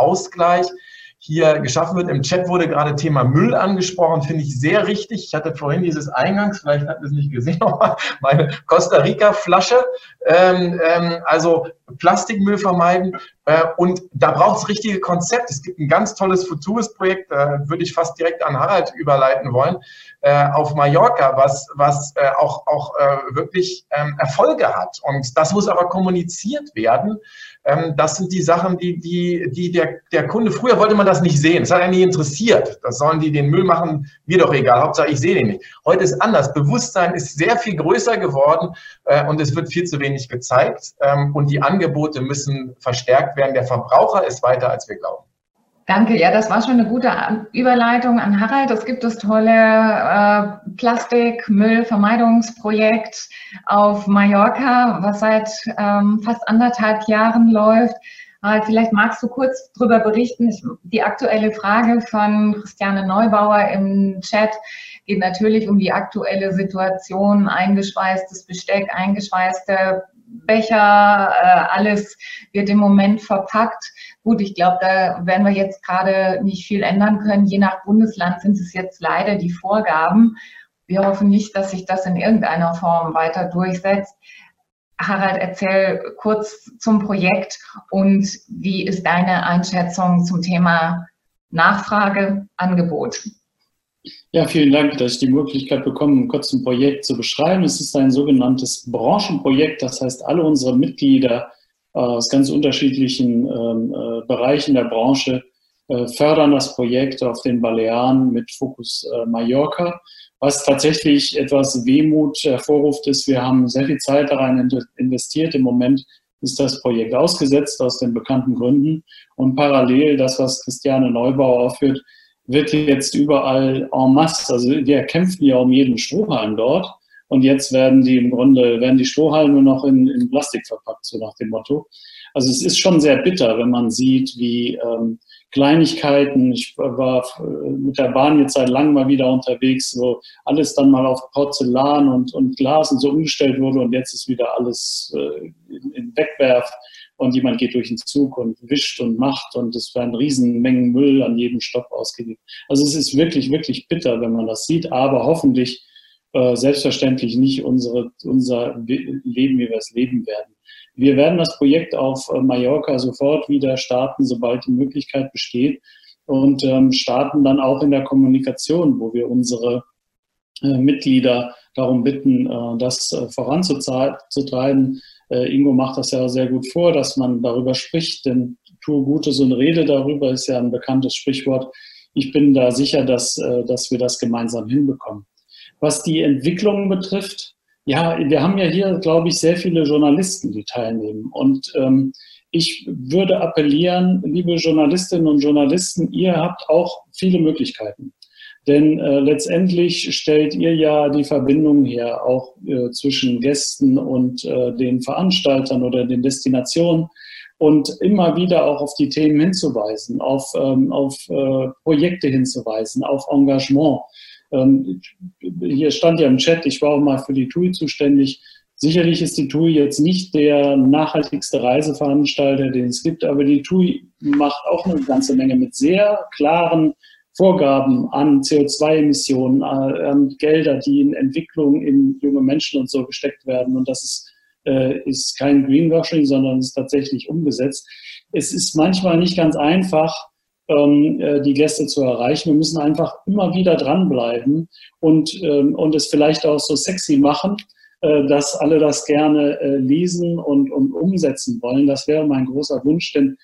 hier 1.27 1.59
geschaffen 1.61 1.97
wird. 1.97 2.11
Im 2.11 2.21
Chat 2.21 2.49
wurde 2.49 2.69
gerade 2.69 2.97
Thema 2.97 3.25
Müll 3.25 3.55
angesprochen, 3.55 4.21
finde 4.21 4.43
ich 4.43 4.61
sehr 4.61 4.87
richtig. 4.87 5.25
Ich 5.25 5.35
hatte 5.35 5.55
vorhin 5.57 5.83
dieses 5.83 6.07
Eingangs, 6.11 6.61
vielleicht 6.61 6.87
habt 6.87 7.01
ihr 7.01 7.07
es 7.07 7.13
nicht 7.13 7.33
gesehen, 7.33 7.61
meine 8.21 8.51
Costa 8.67 8.99
Rica-Flasche. 8.99 9.83
Ähm, 10.27 10.79
ähm, 10.85 11.23
also 11.25 11.67
Plastikmüll 11.99 12.59
vermeiden. 12.59 13.17
Äh, 13.47 13.63
und 13.77 14.03
da 14.13 14.33
braucht 14.33 14.59
es 14.59 14.69
richtige 14.69 15.01
Konzepte. 15.01 15.53
Es 15.53 15.63
gibt 15.63 15.79
ein 15.79 15.89
ganz 15.89 16.15
tolles 16.15 16.47
Futures-Projekt, 16.47 17.31
da 17.31 17.61
würde 17.67 17.83
ich 17.83 17.93
fast 17.93 18.19
direkt 18.19 18.43
an 18.43 18.59
Harald 18.59 18.93
überleiten 18.95 19.53
wollen, 19.53 19.79
äh, 20.23 20.47
auf 20.53 20.75
Mallorca, 20.75 21.37
was, 21.37 21.67
was 21.75 22.13
äh, 22.17 22.31
auch, 22.39 22.67
auch 22.67 22.95
äh, 22.99 23.35
wirklich 23.35 23.87
ähm, 23.91 24.17
Erfolge 24.19 24.67
hat. 24.75 24.99
Und 25.03 25.37
das 25.37 25.53
muss 25.53 25.69
aber 25.69 25.89
kommuniziert 25.89 26.75
werden. 26.75 27.19
Ähm, 27.65 27.95
das 27.97 28.17
sind 28.17 28.33
die 28.33 28.43
Sachen, 28.43 28.77
die, 28.79 28.99
die, 28.99 29.51
die 29.51 29.73
der, 29.73 30.01
der 30.13 30.27
Kunde, 30.27 30.51
früher 30.51 30.79
wollte 30.79 30.95
man 30.95 31.07
das 31.07 31.23
nicht 31.23 31.41
sehen. 31.41 31.61
Das 31.61 31.71
hat 31.71 31.81
er 31.81 31.89
nie 31.89 32.03
interessiert. 32.03 32.79
Das 32.83 32.99
sollen 32.99 33.21
die 33.21 33.33
den 33.33 33.51
Müll 33.51 33.65
machen, 33.65 34.07
mir 34.27 34.39
doch 34.39 34.53
egal. 34.53 34.83
Hauptsache, 34.83 35.09
ich 35.09 35.21
sehe 35.21 35.35
den 35.35 35.49
nicht. 35.49 35.65
Heute 35.85 36.05
ist 36.05 36.21
anders. 36.21 36.53
Bewusstsein 36.53 37.15
ist 37.15 37.37
sehr 37.39 37.57
viel 37.57 37.77
größer 37.77 38.19
geworden 38.19 38.75
äh, 39.05 39.27
und 39.27 39.41
es 39.41 39.55
wird 39.57 39.73
viel 39.73 39.85
zu 39.85 39.99
wenig 40.01 40.29
gezeigt. 40.29 40.95
Ähm, 41.01 41.35
und 41.35 41.51
die 41.51 41.63
Angebote 41.63 42.21
müssen 42.21 42.77
verstärkt 42.81 43.37
werden. 43.37 43.55
Der 43.55 43.65
Verbraucher 43.65 44.27
ist 44.27 44.43
weiter, 44.43 44.71
als 44.71 44.89
wir 44.89 44.97
glauben. 44.97 45.25
Danke, 45.87 46.19
ja, 46.19 46.31
das 46.31 46.49
war 46.49 46.63
schon 46.63 46.81
eine 46.81 46.89
gute 46.89 47.11
Überleitung 47.53 48.19
an 48.19 48.41
Harald. 48.41 48.71
Es 48.71 48.87
gibt 48.87 49.05
das 49.05 49.19
tolle 49.19 49.51
äh, 49.51 50.45
Plastikmüllvermeidungsprojekt 50.79 53.29
auf 53.67 54.07
Mallorca, 54.07 55.01
was 55.03 55.21
seit 55.21 55.51
ähm, 55.77 56.23
fast 56.25 56.49
anderthalb 56.49 57.07
Jahren 57.07 57.51
läuft. 57.51 57.97
Harald, 58.43 58.65
vielleicht 58.65 58.95
magst 58.95 59.23
du 59.23 59.29
kurz 59.29 59.71
darüber 59.75 60.01
berichten. 60.01 60.51
Die 60.85 61.03
aktuelle 61.03 61.53
Frage 61.53 62.01
von 62.01 62.55
Christiane 62.61 63.07
Neubauer 63.07 63.69
im 63.69 64.23
Chat 64.23 64.53
geht 65.05 65.19
natürlich 65.19 65.69
um 65.69 65.79
die 65.79 65.93
aktuelle 65.93 66.53
Situation, 66.53 67.47
eingeschweißtes 67.47 68.47
Besteck, 68.47 68.89
eingeschweißte 68.95 70.03
Becher, 70.47 71.33
äh, 71.43 71.65
alles 71.71 72.17
wird 72.53 72.69
im 72.69 72.79
Moment 72.79 73.23
verpackt. 73.23 73.93
Gut, 74.23 74.41
ich 74.41 74.55
glaube, 74.55 74.79
da 74.81 75.25
werden 75.25 75.45
wir 75.45 75.53
jetzt 75.53 75.85
gerade 75.85 76.43
nicht 76.43 76.67
viel 76.67 76.83
ändern 76.83 77.21
können. 77.21 77.47
Je 77.47 77.59
nach 77.59 77.85
Bundesland 77.85 78.41
sind 78.41 78.59
es 78.59 78.73
jetzt 78.73 79.01
leider 79.01 79.37
die 79.37 79.51
Vorgaben. 79.51 80.37
Wir 80.87 81.07
hoffen 81.07 81.29
nicht, 81.29 81.57
dass 81.57 81.71
sich 81.71 81.87
das 81.87 82.07
in 82.07 82.17
irgendeiner 82.17 82.75
Form 82.75 83.15
weiter 83.15 83.49
durchsetzt. 83.49 84.15
Harald, 85.01 85.41
erzähl 85.41 86.15
kurz 86.19 86.71
zum 86.79 87.01
Projekt 87.01 87.59
und 87.91 88.29
wie 88.49 88.87
ist 88.87 89.05
deine 89.05 89.45
Einschätzung 89.47 90.25
zum 90.25 90.41
Thema 90.41 91.07
Nachfrage, 91.51 92.47
Angebot? 92.57 93.23
Ja, 94.33 94.47
vielen 94.47 94.73
Dank, 94.73 94.99
dass 94.99 95.15
ich 95.15 95.19
die 95.21 95.29
Möglichkeit 95.29 95.85
bekomme, 95.85 96.27
kurz 96.29 96.53
ein 96.53 96.63
Projekt 96.63 97.07
zu 97.07 97.17
beschreiben. 97.17 97.65
Es 97.65 97.81
ist 97.81 97.97
ein 97.97 98.11
sogenanntes 98.11 98.91
Branchenprojekt, 98.91 99.83
das 99.83 100.01
heißt, 100.01 100.25
alle 100.27 100.43
unsere 100.43 100.77
Mitglieder 100.77 101.51
äh, 101.95 101.99
aus 101.99 102.29
ganz 102.29 102.51
unterschiedlichen 102.51 103.47
ähm, 103.47 103.95
äh, 103.95 104.27
Bereichen 104.27 104.75
der 104.75 104.85
Branche 104.85 105.43
äh, 105.89 106.07
fördern 106.09 106.53
das 106.53 106.75
Projekt 106.77 107.23
auf 107.23 107.41
den 107.43 107.63
Balearen 107.63 108.31
mit 108.31 108.51
Fokus 108.51 109.09
äh, 109.15 109.25
Mallorca. 109.27 110.01
Was 110.41 110.65
tatsächlich 110.65 111.39
etwas 111.39 111.87
Wehmut 111.87 112.37
hervorruft, 112.43 113.07
ist, 113.07 113.27
wir 113.27 113.41
haben 113.41 113.69
sehr 113.69 113.87
viel 113.87 113.99
Zeit 113.99 114.31
daran 114.31 114.69
investiert. 114.97 115.55
Im 115.55 115.63
Moment 115.63 116.05
ist 116.43 116.61
das 116.61 116.83
Projekt 116.83 117.15
ausgesetzt 117.15 117.81
aus 117.81 117.99
den 117.99 118.13
bekannten 118.13 118.55
Gründen. 118.55 119.03
Und 119.37 119.57
parallel, 119.57 120.19
das, 120.19 120.39
was 120.39 120.63
Christiane 120.63 121.11
Neubauer 121.11 121.61
aufführt, 121.61 122.03
wird 122.47 122.73
jetzt 122.73 123.15
überall 123.15 123.89
en 123.93 124.15
masse, 124.15 124.53
also 124.53 124.71
wir 124.71 125.03
kämpfen 125.05 125.45
ja 125.45 125.57
um 125.57 125.73
jeden 125.73 125.99
Strohhalm 125.99 126.57
dort 126.57 126.87
und 127.29 127.43
jetzt 127.43 127.73
werden 127.73 128.03
die 128.03 128.19
im 128.19 128.31
Grunde, 128.31 128.81
werden 128.81 128.99
die 128.99 129.05
Strohhalme 129.05 129.63
noch 129.63 129.85
in, 129.85 130.09
in 130.09 130.31
Plastik 130.31 130.67
verpackt, 130.67 131.07
so 131.07 131.19
nach 131.19 131.35
dem 131.35 131.49
Motto. 131.49 131.87
Also 132.35 132.51
es 132.51 132.65
ist 132.65 132.79
schon 132.79 133.01
sehr 133.01 133.19
bitter, 133.19 133.59
wenn 133.59 133.71
man 133.71 133.91
sieht, 133.91 134.37
wie 134.37 134.75
ähm, 134.75 135.19
Kleinigkeiten, 135.53 136.53
ich 136.53 136.75
war 136.77 137.25
mit 137.79 137.97
der 137.97 138.09
Bahn 138.09 138.41
jetzt 138.41 138.55
seit 138.55 138.69
langem 138.69 138.95
mal 138.95 139.07
wieder 139.07 139.33
unterwegs, 139.33 139.97
wo 139.97 140.21
alles 140.45 140.75
dann 140.75 140.91
mal 140.91 141.07
auf 141.07 141.31
Porzellan 141.31 142.09
und, 142.09 142.35
und 142.35 142.57
Glas 142.57 142.91
und 142.91 142.99
so 142.99 143.11
umgestellt 143.11 143.61
wurde 143.61 143.81
und 143.81 143.93
jetzt 143.93 144.13
ist 144.15 144.29
wieder 144.29 144.49
alles 144.59 145.15
äh, 145.17 145.53
in, 145.73 145.93
in 145.93 146.17
Wegwerf 146.17 146.69
und 147.17 147.35
jemand 147.35 147.59
geht 147.59 147.75
durch 147.75 147.89
den 147.89 147.97
Zug 147.97 148.37
und 148.39 148.59
wischt 148.63 149.01
und 149.01 149.19
macht 149.19 149.55
und 149.55 149.75
es 149.77 149.95
werden 149.95 150.15
Riesenmengen 150.15 150.93
Müll 150.93 151.23
an 151.23 151.39
jedem 151.39 151.61
Stopp 151.61 151.91
ausgegeben. 151.91 152.39
Also 152.69 152.85
es 152.85 152.95
ist 152.95 153.17
wirklich, 153.17 153.51
wirklich 153.51 153.89
bitter, 153.89 154.21
wenn 154.21 154.33
man 154.33 154.47
das 154.47 154.67
sieht, 154.67 154.91
aber 154.91 155.25
hoffentlich 155.25 155.85
äh, 156.33 156.57
selbstverständlich 156.57 157.37
nicht 157.37 157.65
unsere, 157.65 158.11
unser 158.25 158.77
Leben, 158.85 159.59
wie 159.59 159.69
wir 159.69 159.77
es 159.77 159.93
leben 159.93 160.27
werden. 160.27 160.55
Wir 160.97 161.17
werden 161.17 161.39
das 161.39 161.57
Projekt 161.59 161.95
auf 161.95 162.29
äh, 162.33 162.41
Mallorca 162.41 162.99
sofort 162.99 163.49
wieder 163.49 163.77
starten, 163.77 164.25
sobald 164.25 164.67
die 164.67 164.73
Möglichkeit 164.73 165.31
besteht 165.33 165.81
und 166.27 166.65
ähm, 166.65 166.93
starten 166.93 167.45
dann 167.45 167.61
auch 167.61 167.83
in 167.83 167.91
der 167.91 168.05
Kommunikation, 168.05 168.99
wo 168.99 169.13
wir 169.13 169.31
unsere 169.31 169.85
äh, 170.63 170.79
Mitglieder 170.79 171.55
darum 171.75 172.05
bitten, 172.05 172.47
äh, 172.47 172.79
das 172.79 173.13
äh, 173.13 173.29
voranzutreiben. 173.29 175.01
Äh, 175.31 175.55
Ingo 175.55 175.73
macht 175.73 175.99
das 175.99 176.11
ja 176.11 176.29
sehr 176.29 176.47
gut 176.49 176.67
vor, 176.73 176.93
dass 176.93 177.17
man 177.17 177.43
darüber 177.43 177.75
spricht, 177.75 178.27
denn 178.27 178.59
tue 178.85 179.05
Gutes 179.05 179.41
und 179.41 179.53
rede 179.53 179.85
darüber 179.85 180.31
ist 180.31 180.47
ja 180.47 180.59
ein 180.59 180.71
bekanntes 180.71 181.15
Sprichwort. 181.15 181.75
Ich 182.15 182.33
bin 182.33 182.55
da 182.55 182.71
sicher, 182.71 183.05
dass, 183.05 183.39
äh, 183.39 183.65
dass 183.65 183.91
wir 183.91 183.99
das 183.99 184.19
gemeinsam 184.19 184.69
hinbekommen. 184.69 185.27
Was 185.81 186.03
die 186.03 186.23
Entwicklung 186.23 186.89
betrifft, 186.89 187.55
ja, 187.87 188.19
wir 188.19 188.43
haben 188.43 188.57
ja 188.57 188.67
hier, 188.67 188.99
glaube 189.01 189.29
ich, 189.29 189.39
sehr 189.39 189.57
viele 189.57 189.83
Journalisten, 189.83 190.53
die 190.53 190.65
teilnehmen. 190.65 191.29
Und 191.33 191.71
ähm, 191.77 192.13
ich 192.51 192.89
würde 192.89 193.41
appellieren, 193.41 194.23
liebe 194.25 194.55
Journalistinnen 194.55 195.27
und 195.27 195.41
Journalisten, 195.41 196.11
ihr 196.13 196.37
habt 196.37 196.69
auch 196.69 197.03
viele 197.13 197.41
Möglichkeiten. 197.41 198.13
Denn 198.67 198.99
äh, 198.99 199.21
letztendlich 199.21 200.17
stellt 200.17 200.55
ihr 200.55 200.75
ja 200.75 201.11
die 201.11 201.25
Verbindung 201.25 201.85
her, 201.85 202.25
auch 202.25 202.55
äh, 202.67 202.91
zwischen 202.91 203.41
Gästen 203.41 203.99
und 203.99 204.45
äh, 204.45 204.73
den 204.73 205.03
Veranstaltern 205.03 205.83
oder 205.83 206.05
den 206.07 206.23
Destinationen 206.23 207.09
und 207.59 207.91
immer 208.01 208.37
wieder 208.37 208.65
auch 208.65 208.81
auf 208.81 208.95
die 208.95 209.11
Themen 209.11 209.39
hinzuweisen, 209.39 210.21
auf, 210.21 210.51
ähm, 210.57 210.93
auf 210.93 211.17
äh, 211.29 211.69
Projekte 211.83 212.29
hinzuweisen, 212.29 213.05
auf 213.05 213.25
Engagement. 213.31 214.01
Ähm, 214.51 215.01
hier 215.61 215.91
stand 215.91 216.21
ja 216.21 216.27
im 216.27 216.39
Chat, 216.39 216.65
ich 216.65 216.81
war 216.81 216.91
auch 216.91 217.01
mal 217.01 217.19
für 217.19 217.33
die 217.35 217.49
TUI 217.49 217.73
zuständig. 217.73 218.43
Sicherlich 218.77 219.23
ist 219.23 219.37
die 219.39 219.49
TUI 219.49 219.73
jetzt 219.73 220.01
nicht 220.01 220.35
der 220.35 220.77
nachhaltigste 220.77 221.63
Reiseveranstalter, 221.63 222.71
den 222.71 222.87
es 222.87 223.03
gibt, 223.03 223.25
aber 223.25 223.45
die 223.45 223.63
TUI 223.63 224.05
macht 224.21 224.67
auch 224.67 224.87
eine 224.87 225.01
ganze 225.03 225.37
Menge 225.37 225.55
mit 225.55 225.75
sehr 225.75 226.27
klaren 226.35 226.95
Vorgaben 227.37 228.09
an 228.13 228.43
CO2-Emissionen, 228.43 229.63
äh, 229.63 230.07
an 230.07 230.37
Gelder, 230.39 230.79
die 230.79 231.01
in 231.01 231.15
Entwicklung 231.15 231.83
in 231.83 232.19
junge 232.23 232.41
Menschen 232.41 232.81
und 232.81 232.91
so 232.91 233.05
gesteckt 233.05 233.45
werden. 233.47 233.77
Und 233.77 233.89
das 233.89 234.05
ist, 234.05 234.33
äh, 234.67 235.01
ist 235.01 235.37
kein 235.37 235.67
Greenwashing, 235.67 236.25
sondern 236.27 236.61
ist 236.61 236.75
tatsächlich 236.75 237.29
umgesetzt. 237.29 237.89
Es 238.33 238.53
ist 238.53 238.77
manchmal 238.77 239.19
nicht 239.19 239.37
ganz 239.37 239.57
einfach, 239.57 240.15
ähm, 240.69 241.21
äh, 241.21 241.43
die 241.43 241.55
Gäste 241.55 241.87
zu 241.87 242.03
erreichen. 242.03 242.51
Wir 242.51 242.57
müssen 242.57 242.81
einfach 242.81 243.13
immer 243.27 243.53
wieder 243.53 243.77
dranbleiben 243.77 244.69
und, 245.01 245.35
ähm, 245.43 245.75
und 245.75 245.95
es 245.95 246.07
vielleicht 246.07 246.47
auch 246.47 246.61
so 246.61 246.77
sexy 246.77 247.17
machen, 247.17 247.57
äh, 248.01 248.27
dass 248.27 248.55
alle 248.55 248.79
das 248.79 249.05
gerne 249.07 249.59
lesen 249.79 250.39
und, 250.39 250.71
und 250.71 250.93
umsetzen 250.93 251.61
wollen. 251.61 251.87
Das 251.87 252.07
wäre 252.07 252.27
mein 252.27 252.47
großer 252.47 252.81
Wunsch, 252.85 253.13
denn 253.13 253.37